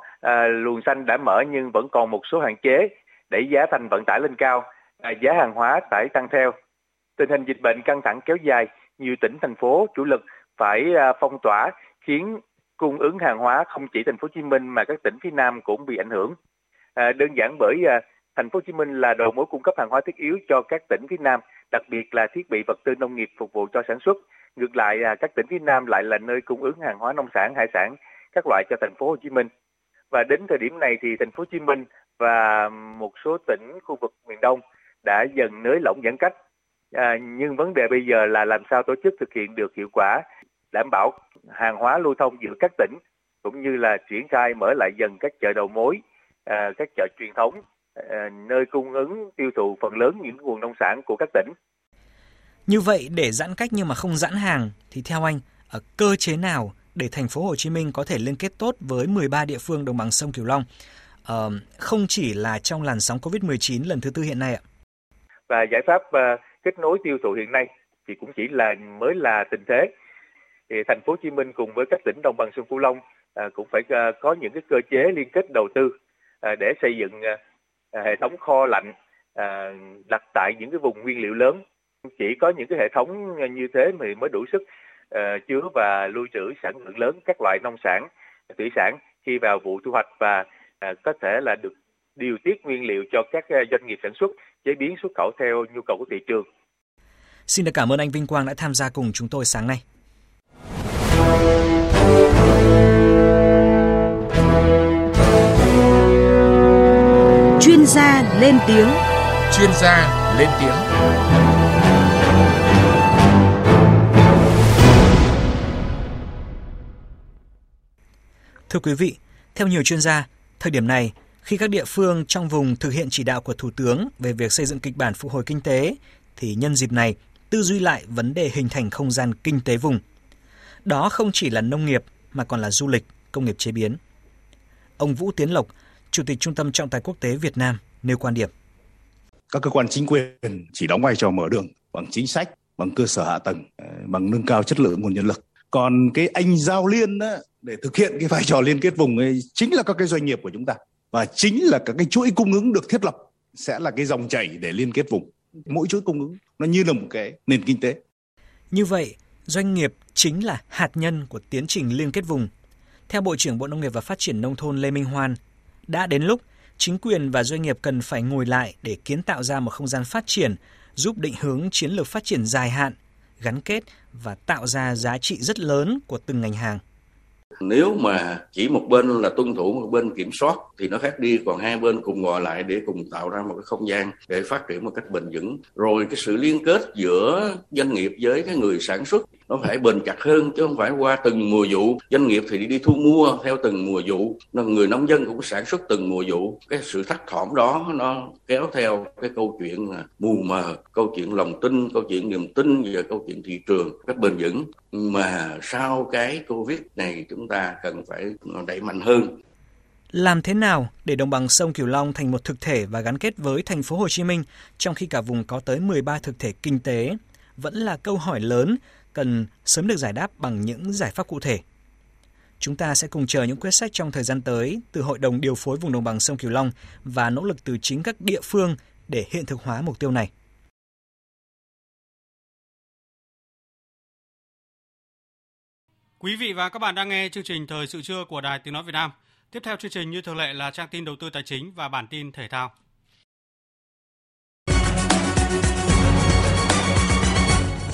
luồng 0.49 0.81
xanh 0.87 1.07
đã 1.07 1.17
mở 1.17 1.43
nhưng 1.51 1.71
vẫn 1.71 1.89
còn 1.93 2.11
một 2.11 2.21
số 2.33 2.41
hạn 2.41 2.57
chế, 2.57 2.89
đẩy 3.31 3.49
giá 3.49 3.67
thành 3.71 3.89
vận 3.91 4.05
tải 4.05 4.21
lên 4.21 4.35
cao 4.35 4.65
giá 5.21 5.33
hàng 5.33 5.53
hóa 5.53 5.81
tải 5.91 6.09
tăng 6.09 6.29
theo. 6.29 6.53
Tình 7.17 7.31
hình 7.31 7.45
dịch 7.45 7.61
bệnh 7.63 7.83
căng 7.83 8.03
thẳng 8.03 8.21
kéo 8.25 8.37
dài, 8.37 8.67
nhiều 8.99 9.17
tỉnh 9.21 9.37
thành 9.43 9.55
phố 9.55 9.87
chủ 9.95 10.05
lực 10.05 10.25
phải 10.57 10.95
phong 11.21 11.39
tỏa 11.43 11.71
khiến 12.01 12.41
cung 12.77 12.99
ứng 12.99 13.19
hàng 13.19 13.39
hóa 13.39 13.65
không 13.65 13.89
chỉ 13.89 14.03
thành 14.07 14.17
phố 14.17 14.25
Hồ 14.25 14.29
Chí 14.35 14.43
Minh 14.43 14.69
mà 14.69 14.85
các 14.85 15.03
tỉnh 15.03 15.19
phía 15.23 15.31
Nam 15.31 15.61
cũng 15.61 15.87
bị 15.87 15.97
ảnh 15.97 16.11
hưởng. 16.11 16.35
Đơn 16.97 17.31
giản 17.35 17.57
bởi 17.59 17.77
thành 18.39 18.51
phố 18.51 18.57
Hồ 18.57 18.61
Chí 18.67 18.73
Minh 18.73 19.01
là 19.01 19.15
đầu 19.15 19.31
mối 19.31 19.47
cung 19.47 19.63
cấp 19.63 19.75
hàng 19.79 19.89
hóa 19.91 20.01
thiết 20.01 20.17
yếu 20.17 20.39
cho 20.49 20.63
các 20.63 20.83
tỉnh 20.89 21.07
phía 21.11 21.17
Nam, 21.21 21.41
đặc 21.73 21.83
biệt 21.89 22.15
là 22.15 22.27
thiết 22.33 22.51
bị 22.51 22.63
vật 22.67 22.79
tư 22.85 22.95
nông 22.99 23.15
nghiệp 23.15 23.31
phục 23.39 23.53
vụ 23.53 23.67
cho 23.73 23.83
sản 23.89 23.99
xuất. 24.01 24.17
Ngược 24.57 24.77
lại, 24.77 25.03
à, 25.05 25.15
các 25.15 25.35
tỉnh 25.35 25.47
phía 25.51 25.59
Nam 25.59 25.87
lại 25.87 26.03
là 26.03 26.19
nơi 26.19 26.41
cung 26.41 26.63
ứng 26.63 26.81
hàng 26.81 26.99
hóa 26.99 27.13
nông 27.13 27.29
sản, 27.35 27.55
hải 27.57 27.67
sản 27.75 27.97
các 28.33 28.45
loại 28.47 28.65
cho 28.71 28.77
thành 28.81 28.95
phố 28.99 29.09
Hồ 29.09 29.17
Chí 29.17 29.31
Minh. 29.31 29.49
Và 30.11 30.25
đến 30.29 30.41
thời 30.49 30.59
điểm 30.59 30.79
này 30.79 30.99
thì 31.01 31.17
thành 31.19 31.31
phố 31.31 31.41
Hồ 31.41 31.45
Chí 31.45 31.61
Minh 31.61 31.85
và 32.19 32.69
một 32.69 33.13
số 33.25 33.39
tỉnh 33.47 33.79
khu 33.83 33.97
vực 34.01 34.13
miền 34.29 34.41
Đông 34.41 34.61
đã 35.05 35.27
dần 35.35 35.63
nới 35.63 35.79
lỏng 35.81 36.01
giãn 36.05 36.17
cách. 36.17 36.35
À, 36.95 37.19
nhưng 37.23 37.57
vấn 37.57 37.75
đề 37.75 37.89
bây 37.91 38.07
giờ 38.07 38.27
là 38.27 38.45
làm 38.45 38.63
sao 38.71 38.83
tổ 38.83 38.95
chức 39.05 39.15
thực 39.21 39.33
hiện 39.33 39.55
được 39.55 39.75
hiệu 39.75 39.89
quả, 39.93 40.23
đảm 40.73 40.91
bảo 40.91 41.13
hàng 41.51 41.77
hóa 41.77 41.99
lưu 41.99 42.15
thông 42.15 42.37
giữa 42.41 42.55
các 42.61 42.73
tỉnh 42.79 42.93
cũng 43.43 43.63
như 43.63 43.77
là 43.77 43.97
triển 44.11 44.29
khai 44.29 44.55
mở 44.55 44.75
lại 44.77 44.91
dần 44.99 45.17
các 45.21 45.33
chợ 45.41 45.53
đầu 45.53 45.69
mối, 45.69 46.01
à, 46.45 46.71
các 46.77 46.89
chợ 46.97 47.07
truyền 47.19 47.33
thống, 47.35 47.55
nơi 48.49 48.65
cung 48.71 48.93
ứng 48.93 49.31
tiêu 49.37 49.51
thụ 49.57 49.79
phần 49.81 49.93
lớn 49.97 50.19
những 50.23 50.37
nguồn 50.37 50.61
nông 50.61 50.73
sản 50.81 51.01
của 51.07 51.17
các 51.19 51.29
tỉnh. 51.35 51.53
Như 52.67 52.81
vậy 52.81 53.09
để 53.15 53.31
giãn 53.33 53.51
cách 53.57 53.69
nhưng 53.73 53.89
mà 53.89 53.95
không 53.95 54.17
giãn 54.17 54.33
hàng 54.33 54.71
thì 54.91 55.03
theo 55.05 55.25
anh 55.25 55.41
ở 55.71 55.81
cơ 55.97 56.17
chế 56.17 56.37
nào 56.37 56.73
để 56.95 57.09
thành 57.13 57.29
phố 57.29 57.43
Hồ 57.43 57.57
Chí 57.57 57.71
Minh 57.71 57.91
có 57.95 58.05
thể 58.09 58.19
liên 58.19 58.37
kết 58.37 58.53
tốt 58.59 58.75
với 58.81 59.07
13 59.07 59.45
địa 59.45 59.59
phương 59.61 59.85
đồng 59.85 59.97
bằng 59.97 60.11
sông 60.11 60.33
Cửu 60.33 60.45
Long? 60.45 60.65
Uh, 61.33 61.53
không 61.79 62.07
chỉ 62.09 62.35
là 62.35 62.59
trong 62.59 62.83
làn 62.83 63.01
sóng 63.01 63.19
Covid-19 63.19 63.89
lần 63.89 64.01
thứ 64.01 64.11
tư 64.15 64.23
hiện 64.23 64.39
nay 64.39 64.55
ạ 64.55 64.63
và 65.49 65.63
giải 65.73 65.83
pháp 65.87 66.03
uh, 66.09 66.41
kết 66.63 66.79
nối 66.79 66.99
tiêu 67.05 67.19
thụ 67.23 67.33
hiện 67.33 67.53
nay 67.53 67.67
thì 68.09 68.15
cũng 68.21 68.33
chỉ 68.37 68.43
là 68.51 68.75
mới 69.01 69.15
là 69.15 69.45
tình 69.51 69.65
thế 69.69 69.91
thì 70.71 70.77
thành 70.89 71.01
phố 71.07 71.13
Hồ 71.13 71.17
Chí 71.23 71.31
Minh 71.31 71.53
cùng 71.53 71.71
với 71.75 71.87
các 71.91 72.01
tỉnh 72.05 72.21
đồng 72.23 72.37
bằng 72.39 72.51
sông 72.57 72.67
Cửu 72.71 72.79
Long 72.79 72.99
uh, 72.99 73.53
cũng 73.55 73.69
phải 73.73 73.83
uh, 73.83 74.15
có 74.21 74.37
những 74.41 74.53
cái 74.53 74.63
cơ 74.69 74.77
chế 74.91 75.03
liên 75.17 75.29
kết 75.33 75.51
đầu 75.55 75.69
tư 75.75 75.87
uh, 75.87 76.59
để 76.61 76.73
xây 76.83 76.97
dựng 76.99 77.21
uh, 77.21 77.41
À, 77.93 78.03
hệ 78.05 78.17
thống 78.21 78.37
kho 78.37 78.67
lạnh 78.67 78.93
à, 79.35 79.73
đặt 80.09 80.23
tại 80.35 80.53
những 80.59 80.71
cái 80.71 80.79
vùng 80.79 81.03
nguyên 81.03 81.23
liệu 81.23 81.35
lớn 81.35 81.63
chỉ 82.19 82.25
có 82.41 82.53
những 82.57 82.67
cái 82.69 82.79
hệ 82.79 82.89
thống 82.95 83.37
như 83.55 83.69
thế 83.75 83.91
thì 84.01 84.15
mới 84.15 84.31
đủ 84.33 84.45
sức 84.53 84.63
uh, 84.63 85.19
chứa 85.49 85.61
và 85.75 86.07
lưu 86.07 86.27
trữ 86.35 86.53
sản 86.63 86.77
lượng 86.77 86.99
lớn 86.99 87.21
các 87.25 87.41
loại 87.41 87.59
nông 87.63 87.77
sản 87.85 88.09
thủy 88.59 88.71
sản 88.77 88.99
khi 89.27 89.39
vào 89.39 89.59
vụ 89.65 89.81
thu 89.85 89.91
hoạch 89.91 90.07
và 90.19 90.45
uh, 90.91 90.99
có 91.03 91.13
thể 91.23 91.41
là 91.43 91.57
được 91.63 91.73
điều 92.17 92.37
tiết 92.45 92.65
nguyên 92.65 92.87
liệu 92.87 93.05
cho 93.13 93.23
các 93.33 93.45
doanh 93.71 93.87
nghiệp 93.87 93.99
sản 94.03 94.13
xuất 94.15 94.31
chế 94.65 94.75
biến 94.79 94.95
xuất 95.03 95.13
khẩu 95.15 95.31
theo 95.39 95.65
nhu 95.75 95.81
cầu 95.87 95.97
của 95.99 96.07
thị 96.11 96.17
trường. 96.27 96.45
Xin 97.47 97.65
được 97.65 97.73
cảm 97.75 97.93
ơn 97.93 97.99
anh 97.99 98.11
Vinh 98.11 98.27
Quang 98.27 98.47
đã 98.47 98.55
tham 98.57 98.75
gia 98.75 98.91
cùng 98.95 99.11
chúng 99.15 99.29
tôi 99.29 99.45
sáng 99.45 99.67
nay. 99.67 99.79
Chuyên 107.79 107.87
gia 107.87 108.41
lên 108.41 108.59
tiếng. 108.67 108.89
Chuyên 109.57 109.71
gia 109.81 110.35
lên 110.39 110.49
tiếng. 110.61 110.75
Thưa 118.71 118.79
quý 118.79 118.95
vị, 118.95 119.17
theo 119.55 119.69
nhiều 119.69 119.83
chuyên 119.83 120.01
gia, 120.01 120.27
thời 120.61 120.71
điểm 120.71 120.87
này 120.87 121.13
khi 121.43 121.57
các 121.57 121.71
địa 121.71 121.85
phương 121.85 122.25
trong 122.27 122.49
vùng 122.49 122.77
thực 122.77 122.91
hiện 122.91 123.11
chỉ 123.11 123.25
đạo 123.25 123.41
của 123.41 123.55
Thủ 123.55 123.71
tướng 123.71 124.09
về 124.19 124.33
việc 124.33 124.53
xây 124.53 124.67
dựng 124.67 124.81
kịch 124.81 124.97
bản 124.97 125.15
phục 125.15 125.33
hồi 125.33 125.43
kinh 125.47 125.61
tế, 125.61 125.95
thì 126.37 126.55
nhân 126.55 126.77
dịp 126.77 126.93
này 126.93 127.15
tư 127.51 127.63
duy 127.63 127.79
lại 127.79 128.05
vấn 128.09 128.35
đề 128.35 128.51
hình 128.55 128.69
thành 128.69 128.91
không 128.91 129.11
gian 129.11 129.35
kinh 129.35 129.61
tế 129.61 129.77
vùng. 129.77 129.99
Đó 130.85 131.09
không 131.09 131.31
chỉ 131.33 131.51
là 131.51 131.61
nông 131.61 131.87
nghiệp 131.87 132.05
mà 132.33 132.45
còn 132.45 132.61
là 132.61 132.71
du 132.71 132.89
lịch, 132.89 133.05
công 133.33 133.45
nghiệp 133.45 133.57
chế 133.59 133.73
biến. 133.73 133.97
Ông 134.97 135.15
Vũ 135.15 135.33
Tiến 135.33 135.51
Lộc, 135.51 135.67
Chủ 136.11 136.23
tịch 136.27 136.41
Trung 136.41 136.55
tâm 136.55 136.73
Trọng 136.73 136.89
tài 136.89 137.01
Quốc 137.01 137.17
tế 137.21 137.37
Việt 137.37 137.57
Nam 137.57 137.79
nêu 138.03 138.19
quan 138.19 138.35
điểm. 138.35 138.51
Các 139.53 139.63
cơ 139.63 139.71
quan 139.71 139.89
chính 139.89 140.07
quyền 140.07 140.67
chỉ 140.73 140.87
đóng 140.87 141.03
vai 141.03 141.17
trò 141.17 141.31
mở 141.31 141.49
đường 141.51 141.67
bằng 141.93 142.07
chính 142.11 142.27
sách, 142.27 142.51
bằng 142.77 142.91
cơ 142.95 143.07
sở 143.07 143.25
hạ 143.25 143.39
tầng, 143.39 143.65
bằng 144.07 144.31
nâng 144.31 144.47
cao 144.47 144.63
chất 144.63 144.81
lượng 144.81 145.01
nguồn 145.01 145.15
nhân 145.15 145.27
lực. 145.27 145.45
Còn 145.71 146.11
cái 146.15 146.29
anh 146.29 146.57
giao 146.59 146.87
liên 146.87 147.19
đó, 147.19 147.37
để 147.63 147.77
thực 147.83 147.97
hiện 147.97 148.13
cái 148.21 148.29
vai 148.29 148.45
trò 148.45 148.61
liên 148.61 148.81
kết 148.81 148.97
vùng 148.97 149.19
ấy 149.19 149.41
chính 149.55 149.75
là 149.75 149.83
các 149.83 149.97
cái 149.99 150.09
doanh 150.09 150.25
nghiệp 150.25 150.41
của 150.43 150.51
chúng 150.51 150.67
ta 150.67 150.75
và 151.11 151.27
chính 151.35 151.65
là 151.65 151.79
các 151.79 151.95
cái 151.99 152.07
chuỗi 152.11 152.31
cung 152.31 152.53
ứng 152.53 152.73
được 152.73 152.89
thiết 152.89 153.05
lập 153.05 153.17
sẽ 153.55 153.79
là 153.79 153.91
cái 153.91 154.07
dòng 154.07 154.29
chảy 154.29 154.47
để 154.47 154.73
liên 154.73 154.93
kết 154.93 155.11
vùng 155.11 155.31
mỗi 155.67 155.89
chuỗi 155.89 156.01
cung 156.01 156.21
ứng 156.21 156.37
nó 156.59 156.67
như 156.67 156.85
là 156.85 156.93
một 156.93 157.07
cái 157.11 157.33
nền 157.47 157.65
kinh 157.65 157.81
tế 157.81 157.95
như 158.71 158.85
vậy 158.85 159.17
doanh 159.47 159.75
nghiệp 159.75 159.95
chính 160.15 160.45
là 160.45 160.63
hạt 160.69 160.91
nhân 160.95 161.27
của 161.27 161.41
tiến 161.51 161.67
trình 161.67 161.97
liên 161.97 162.13
kết 162.13 162.27
vùng 162.27 162.49
theo 163.09 163.21
bộ 163.21 163.37
trưởng 163.37 163.59
bộ 163.59 163.67
nông 163.67 163.81
nghiệp 163.81 163.93
và 163.93 164.01
phát 164.01 164.19
triển 164.19 164.41
nông 164.41 164.57
thôn 164.57 164.79
lê 164.79 164.91
minh 164.91 165.05
hoan 165.05 165.35
đã 165.89 166.07
đến 166.07 166.23
lúc, 166.23 166.41
chính 166.79 166.99
quyền 166.99 167.31
và 167.31 167.45
doanh 167.45 167.63
nghiệp 167.63 167.79
cần 167.83 168.01
phải 168.01 168.23
ngồi 168.23 168.47
lại 168.47 168.75
để 168.83 168.97
kiến 169.05 169.23
tạo 169.23 169.43
ra 169.43 169.61
một 169.61 169.71
không 169.71 169.87
gian 169.87 170.05
phát 170.05 170.27
triển, 170.27 170.55
giúp 170.95 171.19
định 171.19 171.35
hướng 171.41 171.69
chiến 171.71 171.91
lược 171.91 172.07
phát 172.07 172.25
triển 172.25 172.45
dài 172.45 172.71
hạn, 172.71 172.93
gắn 173.41 173.61
kết 173.61 173.85
và 174.13 174.35
tạo 174.35 174.67
ra 174.67 174.95
giá 174.95 175.19
trị 175.19 175.37
rất 175.41 175.59
lớn 175.59 175.99
của 176.07 176.19
từng 176.27 176.41
ngành 176.41 176.53
hàng. 176.53 176.79
Nếu 177.61 177.95
mà 177.95 178.41
chỉ 178.53 178.69
một 178.69 178.87
bên 178.89 179.09
là 179.09 179.31
tuân 179.37 179.55
thủ, 179.55 179.73
một 179.73 179.87
bên 179.87 180.15
kiểm 180.17 180.31
soát 180.33 180.57
thì 180.79 180.89
nó 180.89 180.99
khác 180.99 181.21
đi, 181.21 181.39
còn 181.47 181.59
hai 181.59 181.77
bên 181.77 182.01
cùng 182.03 182.23
ngồi 182.23 182.41
lại 182.41 182.63
để 182.63 182.81
cùng 182.87 183.11
tạo 183.11 183.29
ra 183.29 183.43
một 183.43 183.55
cái 183.55 183.63
không 183.65 183.89
gian 183.89 184.11
để 184.29 184.43
phát 184.49 184.63
triển 184.69 184.85
một 184.85 184.91
cách 184.95 185.11
bền 185.11 185.31
vững, 185.33 185.59
rồi 185.75 186.07
cái 186.11 186.17
sự 186.17 186.37
liên 186.37 186.65
kết 186.65 186.83
giữa 186.95 187.57
doanh 187.71 187.95
nghiệp 187.95 188.13
với 188.21 188.43
cái 188.43 188.57
người 188.57 188.79
sản 188.81 189.05
xuất 189.05 189.27
nó 189.49 189.59
phải 189.63 189.79
bền 189.79 190.01
chặt 190.05 190.17
hơn 190.21 190.51
chứ 190.57 190.67
không 190.67 190.77
phải 190.77 190.91
qua 190.91 191.17
từng 191.25 191.51
mùa 191.51 191.67
vụ. 191.71 191.99
Doanh 192.11 192.27
nghiệp 192.29 192.45
thì 192.51 192.59
đi, 192.59 192.67
đi 192.67 192.79
thu 192.79 192.95
mua 192.95 193.39
theo 193.45 193.57
từng 193.63 193.87
mùa 193.87 194.03
vụ. 194.07 194.39
Người 194.53 194.87
nông 194.87 195.09
dân 195.09 195.25
cũng 195.27 195.43
sản 195.43 195.65
xuất 195.67 195.81
từng 195.89 196.11
mùa 196.11 196.25
vụ. 196.29 196.61
Cái 196.69 196.81
sự 196.83 197.03
thất 197.03 197.23
thỏm 197.27 197.55
đó 197.55 197.93
nó 197.95 198.29
kéo 198.47 198.71
theo 198.73 199.07
cái 199.21 199.31
câu 199.37 199.57
chuyện 199.59 199.89
mù 200.19 200.37
mờ 200.43 200.77
câu 200.93 201.13
chuyện 201.17 201.35
lòng 201.35 201.61
tin 201.61 201.93
câu 201.93 202.03
chuyện 202.09 202.29
niềm 202.29 202.53
tin 202.55 202.83
và 202.83 203.03
câu 203.09 203.25
chuyện 203.27 203.43
thị 203.43 203.61
trường 203.67 203.91
cách 204.07 204.17
bền 204.17 204.37
vững. 204.39 204.65
Mà 204.93 205.59
sau 205.63 206.09
cái 206.13 206.45
covid 206.49 206.79
này 206.97 207.25
chúng 207.31 207.49
ta 207.49 207.75
cần 207.83 208.03
phải 208.09 208.25
đẩy 208.67 208.81
mạnh 208.81 209.01
hơn. 209.01 209.41
Làm 210.11 210.43
thế 210.43 210.55
nào 210.55 210.89
để 211.05 211.17
đồng 211.17 211.31
bằng 211.31 211.49
sông 211.49 211.73
Cửu 211.73 211.87
Long 211.87 212.13
thành 212.13 212.31
một 212.31 212.45
thực 212.45 212.61
thể 212.61 212.87
và 212.87 213.01
gắn 213.01 213.19
kết 213.19 213.35
với 213.37 213.63
thành 213.63 213.83
phố 213.83 213.97
Hồ 213.97 214.09
Chí 214.09 214.25
Minh 214.25 214.43
trong 214.79 214.95
khi 214.95 215.07
cả 215.07 215.21
vùng 215.21 215.45
có 215.45 215.61
tới 215.61 215.81
13 215.81 216.19
thực 216.19 216.39
thể 216.39 216.53
kinh 216.63 216.79
tế? 216.79 217.17
Vẫn 217.57 217.75
là 217.75 217.97
câu 217.97 218.17
hỏi 218.17 218.41
lớn 218.41 218.77
cần 219.19 219.47
sớm 219.65 219.87
được 219.87 219.97
giải 219.97 220.13
đáp 220.13 220.31
bằng 220.37 220.61
những 220.61 220.93
giải 220.93 221.11
pháp 221.11 221.27
cụ 221.27 221.41
thể. 221.41 221.61
Chúng 222.59 222.77
ta 222.77 222.95
sẽ 222.95 223.09
cùng 223.09 223.27
chờ 223.27 223.43
những 223.43 223.57
quyết 223.57 223.71
sách 223.71 223.91
trong 223.93 224.13
thời 224.13 224.23
gian 224.23 224.43
tới 224.43 224.81
từ 224.93 225.03
Hội 225.03 225.19
đồng 225.19 225.41
điều 225.41 225.55
phối 225.55 225.77
vùng 225.79 225.93
đồng 225.93 226.05
bằng 226.05 226.21
sông 226.21 226.37
Cửu 226.37 226.51
Long 226.51 226.71
và 227.05 227.31
nỗ 227.31 227.45
lực 227.45 227.65
từ 227.65 227.79
chính 227.83 228.03
các 228.03 228.21
địa 228.21 228.41
phương 228.43 228.77
để 229.09 229.27
hiện 229.31 229.47
thực 229.47 229.63
hóa 229.63 229.83
mục 229.83 229.99
tiêu 229.99 230.11
này. 230.11 230.31
Quý 236.19 236.37
vị 236.37 236.53
và 236.53 236.69
các 236.69 236.79
bạn 236.79 236.95
đang 236.95 237.09
nghe 237.09 237.29
chương 237.29 237.45
trình 237.45 237.67
Thời 237.67 237.87
sự 237.87 238.03
trưa 238.03 238.25
của 238.29 238.41
Đài 238.41 238.59
Tiếng 238.59 238.75
Nói 238.75 238.83
Việt 238.83 238.93
Nam. 238.93 239.11
Tiếp 239.51 239.61
theo 239.63 239.77
chương 239.77 239.91
trình 239.91 240.11
như 240.11 240.23
thường 240.23 240.37
lệ 240.37 240.53
là 240.53 240.71
trang 240.71 240.89
tin 240.91 241.05
đầu 241.05 241.17
tư 241.21 241.31
tài 241.31 241.43
chính 241.43 241.73
và 241.73 241.89
bản 241.89 242.07
tin 242.07 242.33
thể 242.33 242.49
thao. 242.49 242.75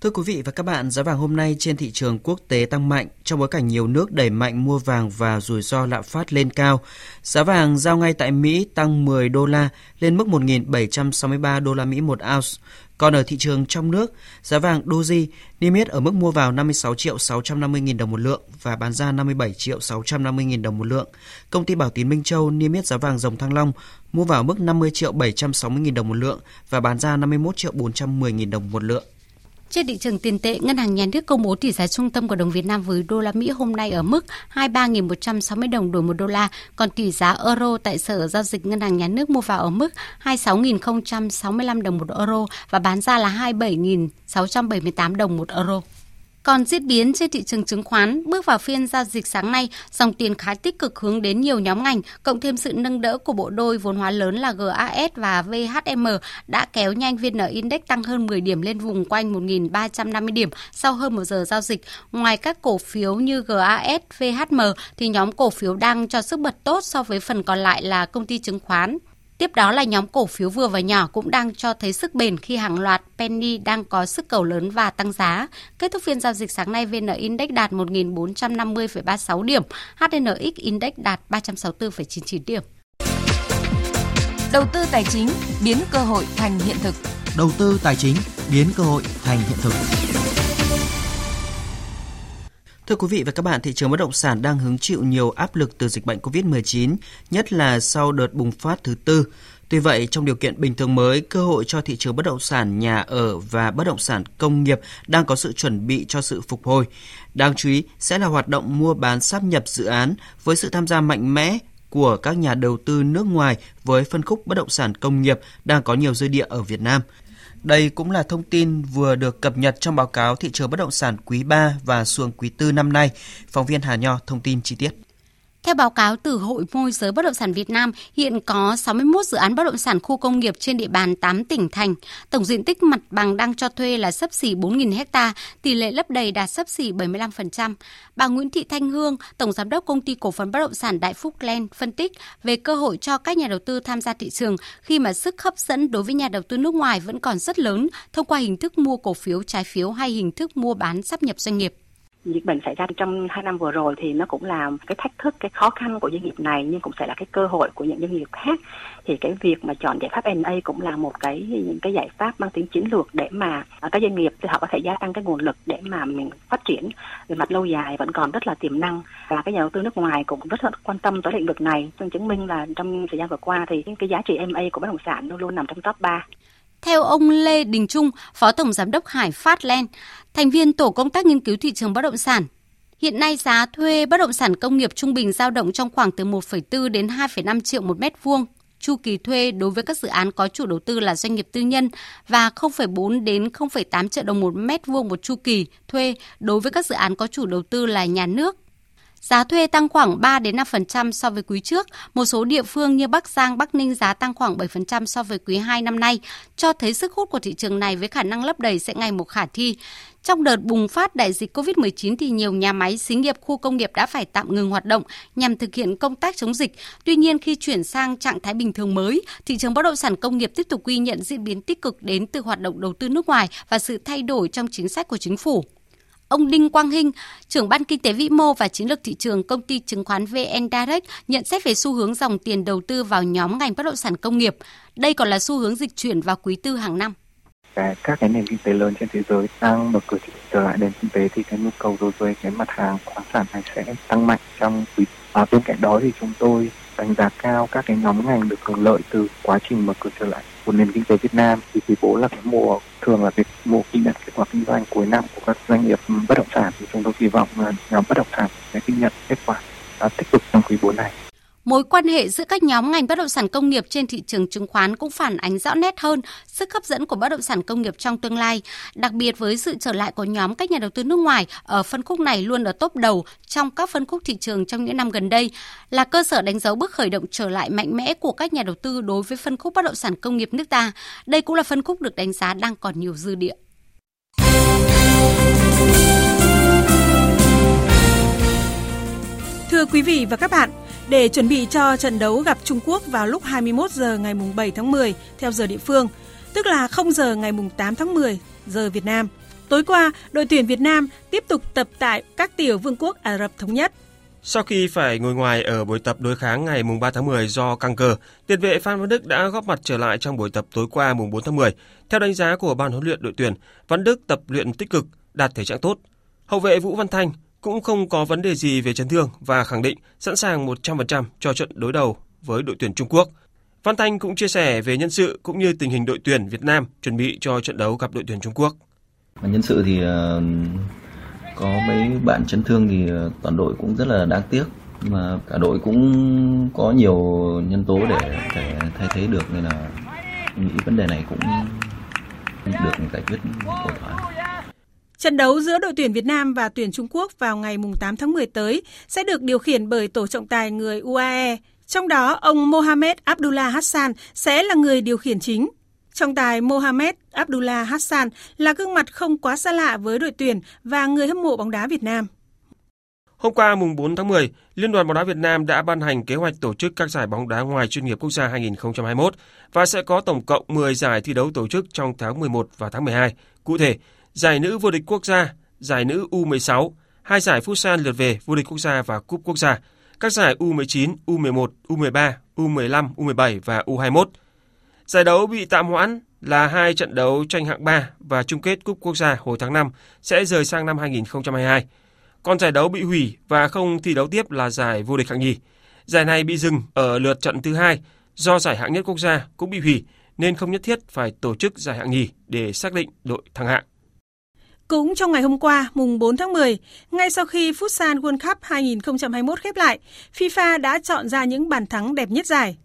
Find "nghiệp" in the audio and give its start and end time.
104.64-104.80, 115.22-115.40, 130.40-130.54, 151.58-151.74, 156.22-156.34, 158.12-158.28, 164.14-164.34, 184.76-184.94, 191.34-191.48, 213.14-213.36, 213.76-213.90, 220.38-220.52, 234.38-234.56, 255.86-256.00, 263.70-263.86, 267.82-267.94, 280.36-280.54, 368.04-368.18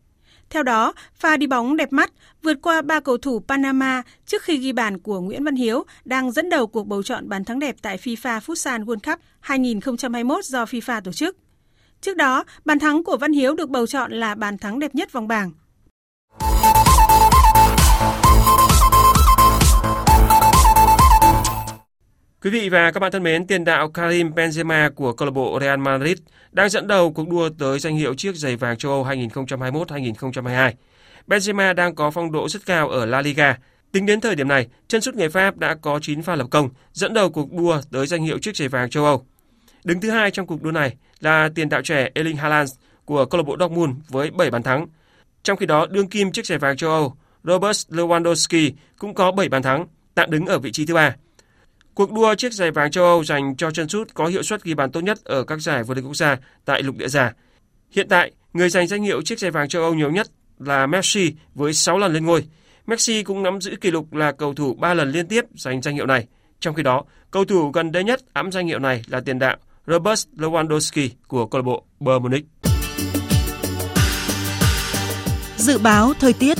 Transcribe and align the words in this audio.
Theo 0.49 0.64
đó, 0.64 0.93
pha 1.16 1.38
đi 1.38 1.47
bóng 1.47 1.78
đẹp 1.78 1.93
mắt 1.93 2.12
vượt 2.43 2.58
qua 2.62 2.82
ba 2.82 2.99
cầu 2.99 3.18
thủ 3.18 3.41
Panama 3.47 4.01
trước 4.26 4.41
khi 4.41 4.58
ghi 4.58 4.72
bàn 4.72 4.99
của 4.99 5.22
Nguyễn 5.22 5.43
Văn 5.43 5.56
Hiếu 5.56 5.84
đang 6.06 6.32
dẫn 6.32 6.49
đầu 6.49 6.68
cuộc 6.68 6.88
bầu 6.88 7.03
chọn 7.03 7.30
bàn 7.30 7.45
thắng 7.45 7.60
đẹp 7.60 7.76
tại 7.82 7.97
FIFA 7.97 8.39
Futsal 8.39 8.86
World 8.86 9.12
Cup 9.12 9.20
2021 9.39 10.45
do 10.45 10.64
FIFA 10.64 11.01
tổ 11.01 11.12
chức. 11.12 11.38
Trước 12.01 12.18
đó, 12.18 12.43
bàn 12.66 12.80
thắng 12.80 13.03
của 13.03 13.18
Văn 13.18 13.34
Hiếu 13.34 13.56
được 13.56 13.70
bầu 13.70 13.88
chọn 13.88 14.12
là 14.12 14.36
bàn 14.36 14.58
thắng 14.58 14.80
đẹp 14.80 14.95
nhất 14.95 15.12
vòng 15.12 15.28
bảng. 15.28 15.51
Quý 22.46 22.52
vị 22.52 22.70
và 22.70 22.91
các 22.91 23.00
bạn 23.00 23.12
thân 23.12 23.24
mến, 23.24 23.48
tiền 23.48 23.64
đạo 23.64 23.89
Karim 23.89 24.32
Benzema 24.32 24.91
của 24.91 25.14
câu 25.14 25.26
lạc 25.26 25.32
bộ 25.32 25.60
Real 25.62 25.80
Madrid 25.80 26.18
đang 26.52 26.70
dẫn 26.70 26.88
đầu 26.88 27.14
cuộc 27.14 27.30
đua 27.30 27.50
tới 27.50 27.80
danh 27.80 27.96
hiệu 27.96 28.14
chiếc 28.14 28.36
giày 28.36 28.56
vàng 28.56 28.78
châu 28.78 28.91
Âu 28.91 29.06
2021-2022. 29.06 30.72
Benzema 31.28 31.74
đang 31.74 31.96
có 31.96 32.12
phong 32.12 32.32
độ 32.32 32.50
rất 32.50 32.66
cao 32.66 32.89
ở 32.89 33.06
La 33.06 33.22
Liga. 33.22 33.58
Tính 33.91 34.06
đến 34.06 34.22
thời 34.22 34.36
điểm 34.36 34.48
này, 34.48 34.68
chân 34.88 35.02
sút 35.02 35.16
người 35.16 35.30
Pháp 35.30 35.58
đã 35.58 35.76
có 35.76 36.00
9 36.02 36.22
pha 36.22 36.36
lập 36.36 36.48
công, 36.52 36.70
dẫn 36.93 37.14
đầu 37.14 37.30
cuộc 37.30 37.54
đua 37.54 37.82
tới 37.91 38.08
danh 38.08 38.24
hiệu 38.24 38.38
chiếc 38.38 38.56
giày 38.56 38.68
vàng 38.68 38.89
châu 38.89 39.06
Âu. 39.06 39.26
Đứng 39.84 40.02
thứ 40.02 40.10
hai 40.10 40.32
trong 40.32 40.48
cuộc 40.48 40.62
đua 40.62 40.72
này 40.72 40.96
là 41.20 41.50
tiền 41.56 41.70
đạo 41.70 41.82
trẻ 41.82 42.10
Erling 42.16 42.38
Haaland 42.38 42.72
của 43.06 43.26
câu 43.26 43.38
lạc 43.41 43.48
bộ 43.48 43.58
Dortmund 43.60 43.93
với 44.10 44.32
7 44.32 44.52
bàn 44.52 44.64
thắng. 44.64 44.88
Trong 45.43 45.58
khi 45.58 45.66
đó, 45.66 45.86
đương 45.86 46.10
kim 46.10 46.32
chiếc 46.32 46.46
giày 46.46 46.58
vàng 46.58 46.78
châu 46.78 46.89
Âu 46.89 47.16
Robert 47.43 47.88
Lewandowski 47.89 48.72
cũng 48.98 49.14
có 49.14 49.32
7 49.32 49.50
bàn 49.50 49.64
thắng, 49.64 49.86
tạm 50.16 50.32
đứng 50.32 50.46
ở 50.46 50.60
vị 50.60 50.72
trí 50.72 50.86
thứ 50.86 50.93
ba. 50.93 51.16
Cuộc 51.96 52.12
đua 52.12 52.36
chiếc 52.36 52.54
giày 52.54 52.72
vàng 52.72 52.91
châu 52.91 53.04
Âu 53.06 53.24
dành 53.24 53.56
cho 53.56 53.72
chân 53.72 53.89
sút 53.89 54.14
có 54.14 54.26
hiệu 54.28 54.43
suất 54.43 54.64
ghi 54.64 54.74
bàn 54.74 54.91
tốt 54.91 55.02
nhất 55.02 55.18
ở 55.24 55.43
các 55.43 55.62
giải 55.62 55.84
vô 55.84 55.93
địch 55.93 56.06
quốc 56.06 56.14
gia 56.14 56.38
tại 56.66 56.84
lục 56.84 56.98
địa 56.98 57.08
già. 57.08 57.34
Hiện 57.91 58.08
tại, 58.10 58.32
người 58.54 58.70
giành 58.70 58.88
danh 58.88 59.04
hiệu 59.04 59.22
chiếc 59.22 59.39
giày 59.39 59.52
vàng 59.52 59.70
châu 59.70 59.84
Âu 59.84 59.93
nhiều 59.93 60.12
nhất 60.12 60.28
là 60.60 60.88
Messi 60.88 61.34
với 61.56 61.74
6 61.74 61.98
lần 61.98 62.14
lên 62.14 62.26
ngôi. 62.26 62.46
Messi 62.88 63.24
cũng 63.24 63.43
nắm 63.43 63.62
giữ 63.62 63.76
kỷ 63.82 63.91
lục 63.91 64.14
là 64.14 64.32
cầu 64.32 64.54
thủ 64.54 64.74
3 64.74 64.93
lần 64.93 65.12
liên 65.12 65.28
tiếp 65.28 65.46
giành 65.56 65.82
danh 65.82 65.96
hiệu 65.96 66.06
này. 66.06 66.28
Trong 66.60 66.76
khi 66.76 66.84
đó, 66.84 67.04
cầu 67.32 67.46
thủ 67.46 67.72
gần 67.72 67.91
đây 67.91 68.04
nhất 68.04 68.22
ẵm 68.34 68.52
danh 68.52 68.68
hiệu 68.68 68.80
này 68.80 69.04
là 69.08 69.20
tiền 69.20 69.39
đạo 69.39 69.58
Robert 69.88 70.28
Lewandowski 70.38 71.10
của 71.28 71.46
câu 71.46 71.62
lạc 71.62 71.66
bộ 71.66 71.84
Bayern 72.00 72.24
Munich. 72.24 72.46
Dự 75.58 75.78
báo 75.78 76.14
thời 76.20 76.34
tiết 76.34 76.58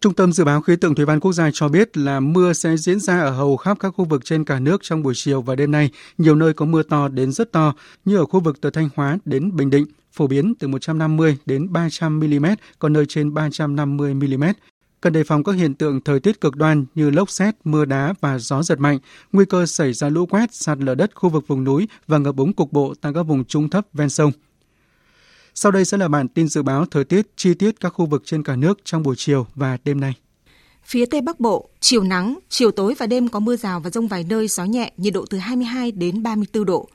Trung 0.00 0.14
tâm 0.14 0.32
Dự 0.32 0.44
báo 0.44 0.60
Khí 0.60 0.76
tượng 0.76 0.94
Thủy 0.94 1.04
văn 1.04 1.20
Quốc 1.20 1.32
gia 1.32 1.50
cho 1.52 1.68
biết 1.68 1.96
là 1.96 2.20
mưa 2.20 2.52
sẽ 2.52 2.76
diễn 2.76 3.00
ra 3.00 3.20
ở 3.20 3.30
hầu 3.30 3.56
khắp 3.56 3.76
các 3.80 3.90
khu 3.90 4.04
vực 4.04 4.24
trên 4.24 4.44
cả 4.44 4.60
nước 4.60 4.82
trong 4.82 5.02
buổi 5.02 5.14
chiều 5.16 5.42
và 5.42 5.54
đêm 5.54 5.70
nay. 5.70 5.90
Nhiều 6.18 6.34
nơi 6.34 6.52
có 6.52 6.64
mưa 6.64 6.82
to 6.82 7.08
đến 7.08 7.32
rất 7.32 7.52
to, 7.52 7.74
như 8.04 8.16
ở 8.16 8.26
khu 8.26 8.40
vực 8.40 8.60
từ 8.60 8.70
Thanh 8.70 8.88
Hóa 8.96 9.18
đến 9.24 9.56
Bình 9.56 9.70
Định, 9.70 9.86
phổ 10.12 10.26
biến 10.26 10.54
từ 10.58 10.68
150 10.68 11.36
đến 11.46 11.72
300 11.72 12.20
mm, 12.20 12.46
còn 12.78 12.92
nơi 12.92 13.06
trên 13.06 13.34
350 13.34 14.14
mm. 14.14 14.44
Cần 15.00 15.12
đề 15.12 15.24
phòng 15.24 15.44
các 15.44 15.52
hiện 15.52 15.74
tượng 15.74 16.00
thời 16.00 16.20
tiết 16.20 16.40
cực 16.40 16.56
đoan 16.56 16.84
như 16.94 17.10
lốc 17.10 17.30
xét, 17.30 17.54
mưa 17.64 17.84
đá 17.84 18.14
và 18.20 18.38
gió 18.38 18.62
giật 18.62 18.80
mạnh, 18.80 18.98
nguy 19.32 19.44
cơ 19.44 19.66
xảy 19.66 19.92
ra 19.92 20.08
lũ 20.08 20.26
quét, 20.26 20.54
sạt 20.54 20.78
lở 20.78 20.94
đất 20.94 21.14
khu 21.14 21.28
vực 21.28 21.48
vùng 21.48 21.64
núi 21.64 21.88
và 22.06 22.18
ngập 22.18 22.36
úng 22.36 22.52
cục 22.52 22.72
bộ 22.72 22.94
tại 23.00 23.12
các 23.14 23.22
vùng 23.22 23.44
trung 23.44 23.68
thấp 23.68 23.86
ven 23.92 24.08
sông. 24.08 24.32
Sau 25.54 25.72
đây 25.72 25.84
sẽ 25.84 25.96
là 25.96 26.08
bản 26.08 26.28
tin 26.28 26.48
dự 26.48 26.62
báo 26.62 26.86
thời 26.86 27.04
tiết 27.04 27.26
chi 27.36 27.54
tiết 27.54 27.80
các 27.80 27.88
khu 27.88 28.06
vực 28.06 28.22
trên 28.24 28.42
cả 28.42 28.56
nước 28.56 28.78
trong 28.84 29.02
buổi 29.02 29.14
chiều 29.18 29.46
và 29.54 29.78
đêm 29.84 30.00
nay. 30.00 30.14
Phía 30.84 31.06
Tây 31.06 31.20
Bắc 31.20 31.40
Bộ, 31.40 31.68
chiều 31.80 32.02
nắng, 32.02 32.38
chiều 32.48 32.70
tối 32.70 32.94
và 32.98 33.06
đêm 33.06 33.28
có 33.28 33.40
mưa 33.40 33.56
rào 33.56 33.80
và 33.80 33.90
rông 33.90 34.08
vài 34.08 34.24
nơi, 34.28 34.48
gió 34.48 34.64
nhẹ, 34.64 34.92
nhiệt 34.96 35.14
độ 35.14 35.24
từ 35.30 35.38
22 35.38 35.92
đến 35.92 36.22
34 36.22 36.64
độ. 36.64 36.88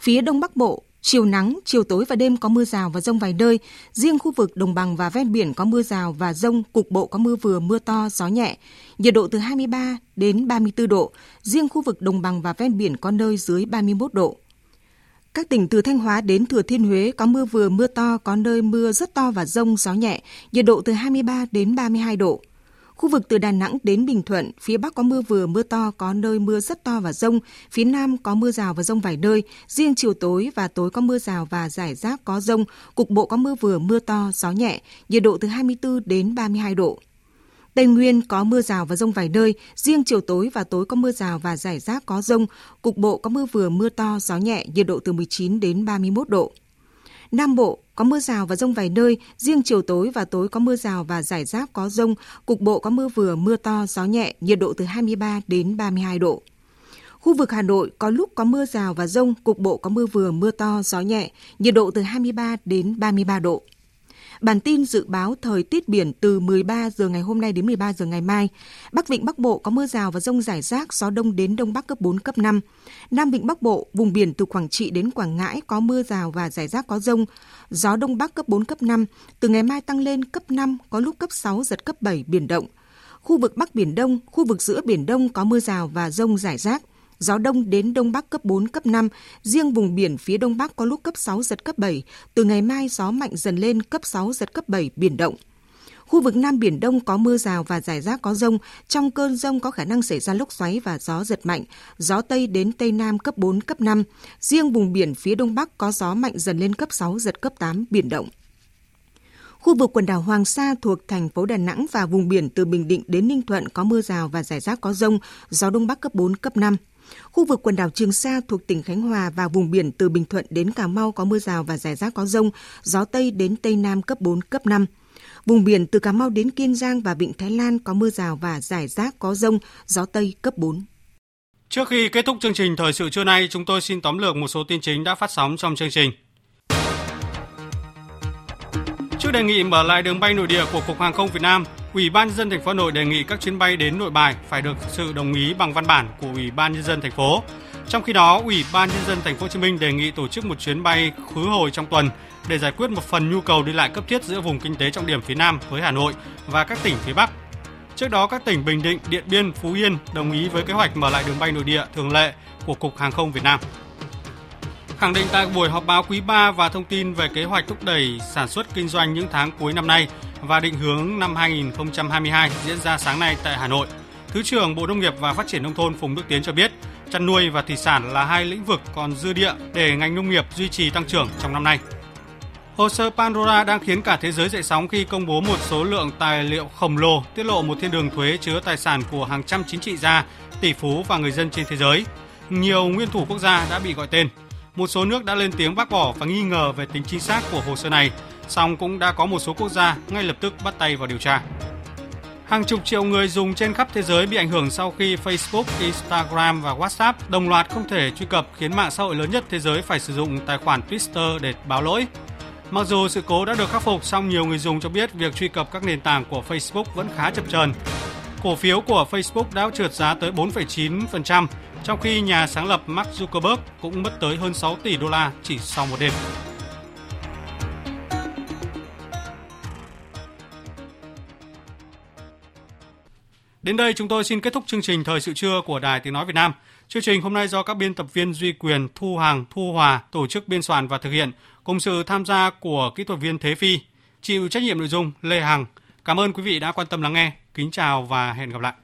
Phía 0.00 0.20
Đông 0.20 0.40
Bắc 0.40 0.56
Bộ, 0.56 0.82
chiều 1.02 1.24
nắng, 1.24 1.58
chiều 1.64 1.84
tối 1.84 2.04
và 2.08 2.16
đêm 2.16 2.36
có 2.36 2.48
mưa 2.48 2.64
rào 2.64 2.90
và 2.90 3.00
rông 3.00 3.18
vài 3.18 3.32
nơi. 3.32 3.58
Riêng 3.92 4.18
khu 4.18 4.32
vực 4.32 4.56
đồng 4.56 4.74
bằng 4.74 4.96
và 4.96 5.10
ven 5.10 5.32
biển 5.32 5.54
có 5.54 5.64
mưa 5.64 5.82
rào 5.82 6.12
và 6.12 6.32
rông, 6.32 6.62
cục 6.72 6.90
bộ 6.90 7.06
có 7.06 7.18
mưa 7.18 7.36
vừa, 7.36 7.60
mưa 7.60 7.78
to, 7.78 8.08
gió 8.12 8.26
nhẹ. 8.26 8.58
Nhiệt 8.98 9.14
độ 9.14 9.28
từ 9.28 9.38
23 9.38 9.98
đến 10.16 10.48
34 10.48 10.88
độ. 10.88 11.12
Riêng 11.42 11.68
khu 11.68 11.82
vực 11.82 12.02
đồng 12.02 12.22
bằng 12.22 12.42
và 12.42 12.52
ven 12.52 12.78
biển 12.78 12.96
có 12.96 13.10
nơi 13.10 13.36
dưới 13.36 13.64
31 13.64 14.14
độ. 14.14 14.36
Các 15.34 15.48
tỉnh 15.48 15.68
từ 15.68 15.82
Thanh 15.82 15.98
Hóa 15.98 16.20
đến 16.20 16.46
Thừa 16.46 16.62
Thiên 16.62 16.84
Huế 16.84 17.12
có 17.16 17.26
mưa 17.26 17.44
vừa, 17.44 17.68
mưa 17.68 17.86
to, 17.86 18.18
có 18.18 18.36
nơi 18.36 18.62
mưa 18.62 18.92
rất 18.92 19.14
to 19.14 19.30
và 19.30 19.44
rông, 19.44 19.76
gió 19.76 19.92
nhẹ, 19.92 20.22
nhiệt 20.52 20.64
độ 20.64 20.80
từ 20.80 20.92
23 20.92 21.46
đến 21.52 21.74
32 21.74 22.16
độ. 22.16 22.40
Khu 22.94 23.08
vực 23.08 23.28
từ 23.28 23.38
Đà 23.38 23.52
Nẵng 23.52 23.78
đến 23.82 24.06
Bình 24.06 24.22
Thuận, 24.22 24.50
phía 24.60 24.76
Bắc 24.76 24.94
có 24.94 25.02
mưa 25.02 25.20
vừa, 25.20 25.46
mưa 25.46 25.62
to, 25.62 25.90
có 25.90 26.14
nơi 26.14 26.38
mưa 26.38 26.60
rất 26.60 26.84
to 26.84 27.00
và 27.00 27.12
rông. 27.12 27.40
Phía 27.70 27.84
Nam 27.84 28.18
có 28.18 28.34
mưa 28.34 28.50
rào 28.50 28.74
và 28.74 28.82
rông 28.82 29.00
vài 29.00 29.16
nơi. 29.16 29.42
Riêng 29.68 29.94
chiều 29.94 30.14
tối 30.14 30.50
và 30.54 30.68
tối 30.68 30.90
có 30.90 31.00
mưa 31.00 31.18
rào 31.18 31.46
và 31.50 31.68
rải 31.68 31.94
rác 31.94 32.24
có 32.24 32.40
rông. 32.40 32.64
Cục 32.94 33.10
bộ 33.10 33.26
có 33.26 33.36
mưa 33.36 33.54
vừa, 33.54 33.78
mưa 33.78 33.98
to, 33.98 34.30
gió 34.34 34.50
nhẹ. 34.50 34.80
Nhiệt 35.08 35.22
độ 35.22 35.38
từ 35.38 35.48
24 35.48 36.00
đến 36.06 36.34
32 36.34 36.74
độ. 36.74 36.98
Tây 37.74 37.86
Nguyên 37.86 38.22
có 38.22 38.44
mưa 38.44 38.62
rào 38.62 38.86
và 38.86 38.96
rông 38.96 39.12
vài 39.12 39.28
nơi, 39.28 39.54
riêng 39.76 40.04
chiều 40.04 40.20
tối 40.20 40.50
và 40.54 40.64
tối 40.64 40.84
có 40.84 40.96
mưa 40.96 41.12
rào 41.12 41.38
và 41.38 41.56
rải 41.56 41.78
rác 41.78 42.06
có 42.06 42.22
rông, 42.22 42.46
cục 42.82 42.96
bộ 42.96 43.16
có 43.16 43.30
mưa 43.30 43.46
vừa 43.52 43.68
mưa 43.68 43.88
to, 43.88 44.18
gió 44.20 44.36
nhẹ, 44.36 44.66
nhiệt 44.74 44.86
độ 44.86 44.98
từ 45.04 45.12
19 45.12 45.60
đến 45.60 45.84
31 45.84 46.28
độ. 46.28 46.52
Nam 47.32 47.54
Bộ 47.54 47.78
có 47.94 48.04
mưa 48.04 48.20
rào 48.20 48.46
và 48.46 48.56
rông 48.56 48.74
vài 48.74 48.88
nơi, 48.88 49.16
riêng 49.36 49.62
chiều 49.62 49.82
tối 49.82 50.10
và 50.14 50.24
tối 50.24 50.48
có 50.48 50.60
mưa 50.60 50.76
rào 50.76 51.04
và 51.04 51.22
rải 51.22 51.44
rác 51.44 51.72
có 51.72 51.88
rông, 51.88 52.14
cục 52.46 52.60
bộ 52.60 52.78
có 52.78 52.90
mưa 52.90 53.08
vừa 53.08 53.36
mưa 53.36 53.56
to, 53.56 53.86
gió 53.88 54.04
nhẹ, 54.04 54.34
nhiệt 54.40 54.58
độ 54.58 54.72
từ 54.72 54.84
23 54.84 55.40
đến 55.46 55.76
32 55.76 56.18
độ. 56.18 56.42
Khu 57.20 57.34
vực 57.34 57.52
Hà 57.52 57.62
Nội 57.62 57.90
có 57.98 58.10
lúc 58.10 58.30
có 58.34 58.44
mưa 58.44 58.66
rào 58.66 58.94
và 58.94 59.06
rông, 59.06 59.34
cục 59.44 59.58
bộ 59.58 59.76
có 59.76 59.90
mưa 59.90 60.06
vừa 60.06 60.30
mưa 60.30 60.50
to, 60.50 60.82
gió 60.84 61.00
nhẹ, 61.00 61.30
nhiệt 61.58 61.74
độ 61.74 61.90
từ 61.90 62.02
23 62.02 62.56
đến 62.64 62.98
33 62.98 63.38
độ. 63.38 63.62
Bản 64.42 64.60
tin 64.60 64.84
dự 64.84 65.04
báo 65.08 65.34
thời 65.42 65.62
tiết 65.62 65.88
biển 65.88 66.12
từ 66.12 66.40
13 66.40 66.90
giờ 66.90 67.08
ngày 67.08 67.20
hôm 67.20 67.40
nay 67.40 67.52
đến 67.52 67.66
13 67.66 67.92
giờ 67.92 68.06
ngày 68.06 68.20
mai. 68.20 68.48
Bắc 68.92 69.08
Vịnh 69.08 69.24
Bắc 69.24 69.38
Bộ 69.38 69.58
có 69.58 69.70
mưa 69.70 69.86
rào 69.86 70.10
và 70.10 70.20
rông 70.20 70.42
rải 70.42 70.62
rác, 70.62 70.94
gió 70.94 71.10
đông 71.10 71.36
đến 71.36 71.56
đông 71.56 71.72
bắc 71.72 71.86
cấp 71.86 72.00
4, 72.00 72.18
cấp 72.18 72.38
5. 72.38 72.60
Nam 73.10 73.30
Vịnh 73.30 73.46
Bắc 73.46 73.62
Bộ, 73.62 73.86
vùng 73.94 74.12
biển 74.12 74.34
từ 74.34 74.44
Quảng 74.44 74.68
Trị 74.68 74.90
đến 74.90 75.10
Quảng 75.10 75.36
Ngãi 75.36 75.60
có 75.66 75.80
mưa 75.80 76.02
rào 76.02 76.30
và 76.30 76.50
rải 76.50 76.68
rác 76.68 76.86
có 76.86 76.98
rông, 76.98 77.24
gió 77.70 77.96
đông 77.96 78.18
bắc 78.18 78.34
cấp 78.34 78.48
4, 78.48 78.64
cấp 78.64 78.82
5. 78.82 79.06
Từ 79.40 79.48
ngày 79.48 79.62
mai 79.62 79.80
tăng 79.80 79.98
lên 79.98 80.24
cấp 80.24 80.50
5, 80.50 80.78
có 80.90 81.00
lúc 81.00 81.18
cấp 81.18 81.32
6, 81.32 81.64
giật 81.64 81.84
cấp 81.84 82.02
7, 82.02 82.24
biển 82.26 82.46
động. 82.46 82.66
Khu 83.20 83.38
vực 83.38 83.56
Bắc 83.56 83.74
Biển 83.74 83.94
Đông, 83.94 84.18
khu 84.26 84.44
vực 84.44 84.62
giữa 84.62 84.80
Biển 84.84 85.06
Đông 85.06 85.28
có 85.28 85.44
mưa 85.44 85.60
rào 85.60 85.88
và 85.88 86.10
rông 86.10 86.38
rải 86.38 86.58
rác 86.58 86.82
gió 87.22 87.38
đông 87.38 87.70
đến 87.70 87.94
đông 87.94 88.12
bắc 88.12 88.30
cấp 88.30 88.44
4, 88.44 88.68
cấp 88.68 88.86
5, 88.86 89.08
riêng 89.42 89.72
vùng 89.72 89.94
biển 89.94 90.18
phía 90.18 90.36
đông 90.36 90.56
bắc 90.56 90.76
có 90.76 90.84
lúc 90.84 91.02
cấp 91.02 91.14
6, 91.16 91.42
giật 91.42 91.64
cấp 91.64 91.78
7. 91.78 92.02
Từ 92.34 92.44
ngày 92.44 92.62
mai 92.62 92.88
gió 92.88 93.10
mạnh 93.10 93.30
dần 93.32 93.56
lên 93.56 93.82
cấp 93.82 94.00
6, 94.04 94.32
giật 94.32 94.52
cấp 94.52 94.68
7, 94.68 94.90
biển 94.96 95.16
động. 95.16 95.34
Khu 96.06 96.20
vực 96.20 96.36
Nam 96.36 96.58
Biển 96.58 96.80
Đông 96.80 97.00
có 97.00 97.16
mưa 97.16 97.36
rào 97.36 97.64
và 97.64 97.80
rải 97.80 98.00
rác 98.00 98.22
có 98.22 98.34
rông. 98.34 98.58
Trong 98.88 99.10
cơn 99.10 99.36
rông 99.36 99.60
có 99.60 99.70
khả 99.70 99.84
năng 99.84 100.02
xảy 100.02 100.20
ra 100.20 100.34
lốc 100.34 100.52
xoáy 100.52 100.80
và 100.80 100.98
gió 100.98 101.24
giật 101.24 101.40
mạnh. 101.46 101.64
Gió 101.98 102.20
Tây 102.20 102.46
đến 102.46 102.72
Tây 102.72 102.92
Nam 102.92 103.18
cấp 103.18 103.38
4, 103.38 103.60
cấp 103.60 103.80
5. 103.80 104.02
Riêng 104.40 104.72
vùng 104.72 104.92
biển 104.92 105.14
phía 105.14 105.34
Đông 105.34 105.54
Bắc 105.54 105.78
có 105.78 105.92
gió 105.92 106.14
mạnh 106.14 106.32
dần 106.36 106.58
lên 106.58 106.74
cấp 106.74 106.88
6, 106.92 107.18
giật 107.18 107.40
cấp 107.40 107.52
8, 107.58 107.84
biển 107.90 108.08
động. 108.08 108.28
Khu 109.62 109.74
vực 109.74 109.90
quần 109.94 110.06
đảo 110.06 110.20
Hoàng 110.20 110.44
Sa 110.44 110.74
thuộc 110.82 111.08
thành 111.08 111.28
phố 111.28 111.46
Đà 111.46 111.56
Nẵng 111.56 111.86
và 111.92 112.06
vùng 112.06 112.28
biển 112.28 112.48
từ 112.48 112.64
Bình 112.64 112.88
Định 112.88 113.02
đến 113.06 113.28
Ninh 113.28 113.42
Thuận 113.42 113.68
có 113.68 113.84
mưa 113.84 114.02
rào 114.02 114.28
và 114.28 114.42
rải 114.42 114.60
rác 114.60 114.80
có 114.80 114.92
rông, 114.92 115.18
gió 115.50 115.70
Đông 115.70 115.86
Bắc 115.86 116.00
cấp 116.00 116.14
4, 116.14 116.36
cấp 116.36 116.56
5. 116.56 116.76
Khu 117.32 117.44
vực 117.44 117.60
quần 117.62 117.76
đảo 117.76 117.90
Trường 117.90 118.12
Sa 118.12 118.40
thuộc 118.48 118.66
tỉnh 118.66 118.82
Khánh 118.82 119.02
Hòa 119.02 119.30
và 119.30 119.48
vùng 119.48 119.70
biển 119.70 119.92
từ 119.92 120.08
Bình 120.08 120.24
Thuận 120.24 120.46
đến 120.50 120.70
Cà 120.70 120.86
Mau 120.86 121.12
có 121.12 121.24
mưa 121.24 121.38
rào 121.38 121.64
và 121.64 121.76
rải 121.76 121.96
rác 121.96 122.14
có 122.14 122.26
rông, 122.26 122.50
gió 122.82 123.04
Tây 123.04 123.30
đến 123.30 123.56
Tây 123.56 123.76
Nam 123.76 124.02
cấp 124.02 124.20
4, 124.20 124.40
cấp 124.40 124.66
5. 124.66 124.86
Vùng 125.46 125.64
biển 125.64 125.86
từ 125.86 125.98
Cà 125.98 126.12
Mau 126.12 126.30
đến 126.30 126.50
Kiên 126.50 126.74
Giang 126.74 127.00
và 127.00 127.14
Vịnh 127.14 127.32
Thái 127.32 127.50
Lan 127.50 127.78
có 127.78 127.94
mưa 127.94 128.10
rào 128.10 128.36
và 128.36 128.60
rải 128.60 128.88
rác 128.88 129.18
có 129.18 129.34
rông, 129.34 129.58
gió 129.86 130.04
Tây 130.04 130.34
cấp 130.42 130.58
4. 130.58 130.84
Trước 131.68 131.88
khi 131.88 132.08
kết 132.08 132.24
thúc 132.26 132.36
chương 132.40 132.54
trình 132.54 132.76
thời 132.76 132.92
sự 132.92 133.10
trưa 133.10 133.24
nay, 133.24 133.46
chúng 133.50 133.64
tôi 133.64 133.80
xin 133.80 134.00
tóm 134.00 134.18
lược 134.18 134.36
một 134.36 134.48
số 134.48 134.64
tin 134.68 134.80
chính 134.80 135.04
đã 135.04 135.14
phát 135.14 135.30
sóng 135.30 135.56
trong 135.56 135.76
chương 135.76 135.90
trình. 135.90 136.10
Trước 139.32 139.38
đề 139.38 139.44
nghị 139.44 139.64
mở 139.64 139.82
lại 139.82 140.02
đường 140.02 140.20
bay 140.20 140.34
nội 140.34 140.46
địa 140.46 140.64
của 140.72 140.80
Cục 140.86 141.00
Hàng 141.00 141.12
không 141.12 141.28
Việt 141.28 141.42
Nam, 141.42 141.64
Ủy 141.94 142.10
ban 142.10 142.28
nhân 142.28 142.36
dân 142.36 142.50
thành 142.50 142.60
phố 142.60 142.70
Hà 142.70 142.74
Nội 142.74 142.92
đề 142.92 143.04
nghị 143.04 143.22
các 143.22 143.40
chuyến 143.40 143.58
bay 143.58 143.76
đến 143.76 143.98
Nội 143.98 144.10
Bài 144.10 144.36
phải 144.48 144.62
được 144.62 144.76
sự 144.88 145.12
đồng 145.12 145.34
ý 145.34 145.54
bằng 145.54 145.72
văn 145.72 145.86
bản 145.86 146.08
của 146.20 146.26
Ủy 146.34 146.50
ban 146.50 146.72
nhân 146.72 146.82
dân 146.82 147.00
thành 147.00 147.10
phố. 147.10 147.42
Trong 147.88 148.02
khi 148.02 148.12
đó, 148.12 148.40
Ủy 148.44 148.64
ban 148.72 148.88
nhân 148.88 149.04
dân 149.06 149.18
thành 149.24 149.36
phố 149.36 149.42
Hồ 149.42 149.48
Chí 149.48 149.58
Minh 149.58 149.78
đề 149.78 149.92
nghị 149.92 150.10
tổ 150.10 150.28
chức 150.28 150.44
một 150.44 150.60
chuyến 150.60 150.82
bay 150.82 151.12
khứ 151.34 151.40
hồi 151.40 151.70
trong 151.70 151.86
tuần 151.86 152.10
để 152.48 152.58
giải 152.58 152.72
quyết 152.72 152.90
một 152.90 153.02
phần 153.02 153.30
nhu 153.30 153.40
cầu 153.40 153.62
đi 153.62 153.72
lại 153.72 153.88
cấp 153.88 154.04
thiết 154.08 154.24
giữa 154.24 154.40
vùng 154.40 154.60
kinh 154.60 154.74
tế 154.74 154.90
trọng 154.90 155.06
điểm 155.06 155.22
phía 155.22 155.34
Nam 155.34 155.58
với 155.70 155.82
Hà 155.82 155.90
Nội 155.90 156.12
và 156.46 156.64
các 156.64 156.78
tỉnh 156.82 156.94
phía 157.04 157.12
Bắc. 157.12 157.30
Trước 157.96 158.10
đó, 158.10 158.26
các 158.26 158.44
tỉnh 158.44 158.64
Bình 158.64 158.82
Định, 158.82 158.98
Điện 159.08 159.24
Biên, 159.26 159.52
Phú 159.52 159.72
Yên 159.72 159.96
đồng 160.14 160.32
ý 160.32 160.48
với 160.48 160.62
kế 160.62 160.72
hoạch 160.72 160.96
mở 160.96 161.10
lại 161.10 161.24
đường 161.26 161.38
bay 161.38 161.52
nội 161.52 161.64
địa 161.64 161.84
thường 161.94 162.12
lệ 162.12 162.32
của 162.66 162.74
Cục 162.74 162.98
Hàng 162.98 163.12
không 163.12 163.32
Việt 163.32 163.44
Nam. 163.44 163.60
Khẳng 165.02 165.12
định 165.12 165.26
tại 165.32 165.46
buổi 165.46 165.68
họp 165.68 165.86
báo 165.86 166.04
quý 166.08 166.20
3 166.20 166.50
và 166.50 166.68
thông 166.68 166.84
tin 166.84 167.14
về 167.14 167.28
kế 167.34 167.44
hoạch 167.44 167.64
thúc 167.68 167.84
đẩy 167.84 168.20
sản 168.34 168.48
xuất 168.48 168.74
kinh 168.74 168.88
doanh 168.88 169.14
những 169.14 169.26
tháng 169.32 169.50
cuối 169.58 169.72
năm 169.72 169.86
nay 169.86 170.08
và 170.40 170.60
định 170.60 170.74
hướng 170.74 171.18
năm 171.18 171.36
2022 171.36 172.50
diễn 172.66 172.80
ra 172.80 172.98
sáng 172.98 173.18
nay 173.18 173.36
tại 173.42 173.56
Hà 173.58 173.68
Nội, 173.68 173.86
Thứ 174.28 174.42
trưởng 174.42 174.74
Bộ 174.74 174.86
Nông 174.86 175.00
nghiệp 175.00 175.14
và 175.20 175.32
Phát 175.32 175.46
triển 175.46 175.62
Nông 175.62 175.74
thôn 175.74 175.94
Phùng 175.94 176.14
Đức 176.14 176.22
Tiến 176.28 176.42
cho 176.42 176.52
biết, 176.52 176.72
chăn 177.10 177.26
nuôi 177.26 177.50
và 177.50 177.62
thủy 177.62 177.76
sản 177.76 178.12
là 178.12 178.24
hai 178.24 178.44
lĩnh 178.44 178.64
vực 178.64 178.80
còn 178.94 179.16
dư 179.16 179.32
địa 179.32 179.52
để 179.74 179.96
ngành 179.96 180.14
nông 180.14 180.30
nghiệp 180.30 180.46
duy 180.54 180.68
trì 180.68 180.90
tăng 180.90 181.04
trưởng 181.04 181.28
trong 181.40 181.52
năm 181.52 181.64
nay. 181.64 181.78
Hồ 182.76 182.88
sơ 182.88 183.10
Pandora 183.10 183.64
đang 183.64 183.80
khiến 183.80 184.02
cả 184.02 184.16
thế 184.16 184.32
giới 184.32 184.48
dậy 184.48 184.62
sóng 184.62 184.88
khi 184.88 185.04
công 185.04 185.26
bố 185.26 185.40
một 185.40 185.58
số 185.60 185.84
lượng 185.84 186.10
tài 186.18 186.44
liệu 186.44 186.70
khổng 186.76 186.98
lồ 186.98 187.24
tiết 187.34 187.46
lộ 187.46 187.62
một 187.62 187.78
thiên 187.80 187.90
đường 187.90 188.10
thuế 188.10 188.36
chứa 188.40 188.60
tài 188.60 188.76
sản 188.76 189.02
của 189.10 189.24
hàng 189.24 189.42
trăm 189.42 189.64
chính 189.66 189.80
trị 189.80 189.96
gia, 189.96 190.24
tỷ 190.60 190.72
phú 190.72 191.04
và 191.08 191.18
người 191.18 191.32
dân 191.32 191.50
trên 191.50 191.66
thế 191.68 191.76
giới. 191.76 192.04
Nhiều 192.50 192.84
nguyên 192.84 193.10
thủ 193.10 193.24
quốc 193.28 193.38
gia 193.38 193.66
đã 193.70 193.78
bị 193.78 193.94
gọi 193.94 194.06
tên. 194.06 194.28
Một 194.76 194.86
số 194.86 195.04
nước 195.04 195.24
đã 195.24 195.34
lên 195.34 195.52
tiếng 195.52 195.74
bác 195.74 195.90
bỏ 195.90 196.12
và 196.18 196.26
nghi 196.26 196.42
ngờ 196.42 196.72
về 196.72 196.86
tính 196.86 197.02
chính 197.06 197.20
xác 197.20 197.42
của 197.52 197.60
hồ 197.60 197.76
sơ 197.76 197.88
này, 197.88 198.10
song 198.48 198.76
cũng 198.76 198.98
đã 198.98 199.12
có 199.12 199.26
một 199.26 199.38
số 199.38 199.54
quốc 199.54 199.68
gia 199.68 199.96
ngay 200.08 200.22
lập 200.22 200.36
tức 200.40 200.54
bắt 200.64 200.74
tay 200.78 200.96
vào 200.96 201.06
điều 201.06 201.18
tra. 201.18 201.42
Hàng 202.44 202.64
chục 202.64 202.84
triệu 202.84 203.02
người 203.04 203.28
dùng 203.28 203.54
trên 203.54 203.74
khắp 203.74 203.88
thế 203.94 204.02
giới 204.02 204.26
bị 204.26 204.36
ảnh 204.36 204.48
hưởng 204.48 204.70
sau 204.70 204.94
khi 204.98 205.16
Facebook, 205.16 205.64
Instagram 205.80 206.62
và 206.62 206.74
WhatsApp 206.74 207.12
đồng 207.28 207.48
loạt 207.48 207.68
không 207.70 207.88
thể 207.88 208.10
truy 208.10 208.26
cập 208.26 208.46
khiến 208.56 208.76
mạng 208.76 208.90
xã 208.90 209.02
hội 209.02 209.14
lớn 209.14 209.30
nhất 209.30 209.44
thế 209.50 209.58
giới 209.58 209.82
phải 209.82 210.00
sử 210.00 210.14
dụng 210.14 210.38
tài 210.46 210.58
khoản 210.58 210.80
Twitter 210.90 211.38
để 211.38 211.54
báo 211.68 211.82
lỗi. 211.82 212.06
Mặc 212.70 212.86
dù 212.86 213.08
sự 213.08 213.22
cố 213.26 213.44
đã 213.44 213.54
được 213.58 213.70
khắc 213.70 213.82
phục, 213.82 214.04
song 214.04 214.28
nhiều 214.28 214.44
người 214.44 214.58
dùng 214.58 214.80
cho 214.80 214.88
biết 214.88 215.12
việc 215.12 215.34
truy 215.34 215.48
cập 215.48 215.72
các 215.72 215.84
nền 215.84 216.00
tảng 216.00 216.24
của 216.24 216.42
Facebook 216.48 216.84
vẫn 216.94 217.08
khá 217.16 217.30
chập 217.30 217.44
chờn. 217.48 217.72
Cổ 218.42 218.56
phiếu 218.56 218.80
của 218.80 219.06
Facebook 219.10 219.44
đã 219.54 219.70
trượt 219.74 219.92
giá 219.92 220.14
tới 220.14 220.30
4,9%, 220.30 221.46
trong 221.84 222.00
khi 222.00 222.20
nhà 222.20 222.46
sáng 222.46 222.66
lập 222.66 222.82
Mark 222.86 223.10
Zuckerberg 223.10 223.56
cũng 223.80 224.02
mất 224.02 224.20
tới 224.20 224.36
hơn 224.36 224.54
6 224.54 224.76
tỷ 224.82 224.96
đô 224.96 225.08
la 225.08 225.32
chỉ 225.42 225.58
sau 225.58 225.86
một 225.86 225.96
đêm. 226.00 226.12
Đến 233.62 233.76
đây 233.76 233.92
chúng 233.92 234.08
tôi 234.08 234.24
xin 234.24 234.40
kết 234.40 234.52
thúc 234.52 234.64
chương 234.66 234.82
trình 234.82 235.04
Thời 235.04 235.20
sự 235.20 235.32
trưa 235.34 235.60
của 235.66 235.78
Đài 235.78 236.00
Tiếng 236.00 236.12
Nói 236.12 236.24
Việt 236.24 236.34
Nam. 236.34 236.52
Chương 236.88 237.02
trình 237.02 237.22
hôm 237.22 237.34
nay 237.34 237.48
do 237.48 237.62
các 237.62 237.74
biên 237.74 237.94
tập 237.94 238.06
viên 238.12 238.34
Duy 238.34 238.52
Quyền, 238.52 238.88
Thu 238.94 239.16
Hàng, 239.16 239.44
Thu 239.50 239.72
Hòa 239.72 240.02
tổ 240.10 240.26
chức 240.26 240.48
biên 240.48 240.62
soạn 240.62 240.88
và 240.88 240.98
thực 240.98 241.10
hiện, 241.10 241.32
cùng 241.64 241.80
sự 241.80 242.02
tham 242.02 242.24
gia 242.24 242.50
của 242.50 242.90
kỹ 242.94 243.04
thuật 243.04 243.20
viên 243.20 243.38
Thế 243.38 243.54
Phi, 243.54 243.78
chịu 244.22 244.48
trách 244.48 244.62
nhiệm 244.62 244.78
nội 244.78 244.88
dung 244.88 245.12
Lê 245.22 245.40
Hằng. 245.40 245.66
Cảm 246.04 246.20
ơn 246.20 246.32
quý 246.32 246.42
vị 246.42 246.58
đã 246.58 246.72
quan 246.72 246.86
tâm 246.86 247.02
lắng 247.02 247.12
nghe. 247.12 247.32
Kính 247.54 247.70
chào 247.70 248.02
và 248.02 248.32
hẹn 248.32 248.50
gặp 248.50 248.60
lại. 248.60 248.74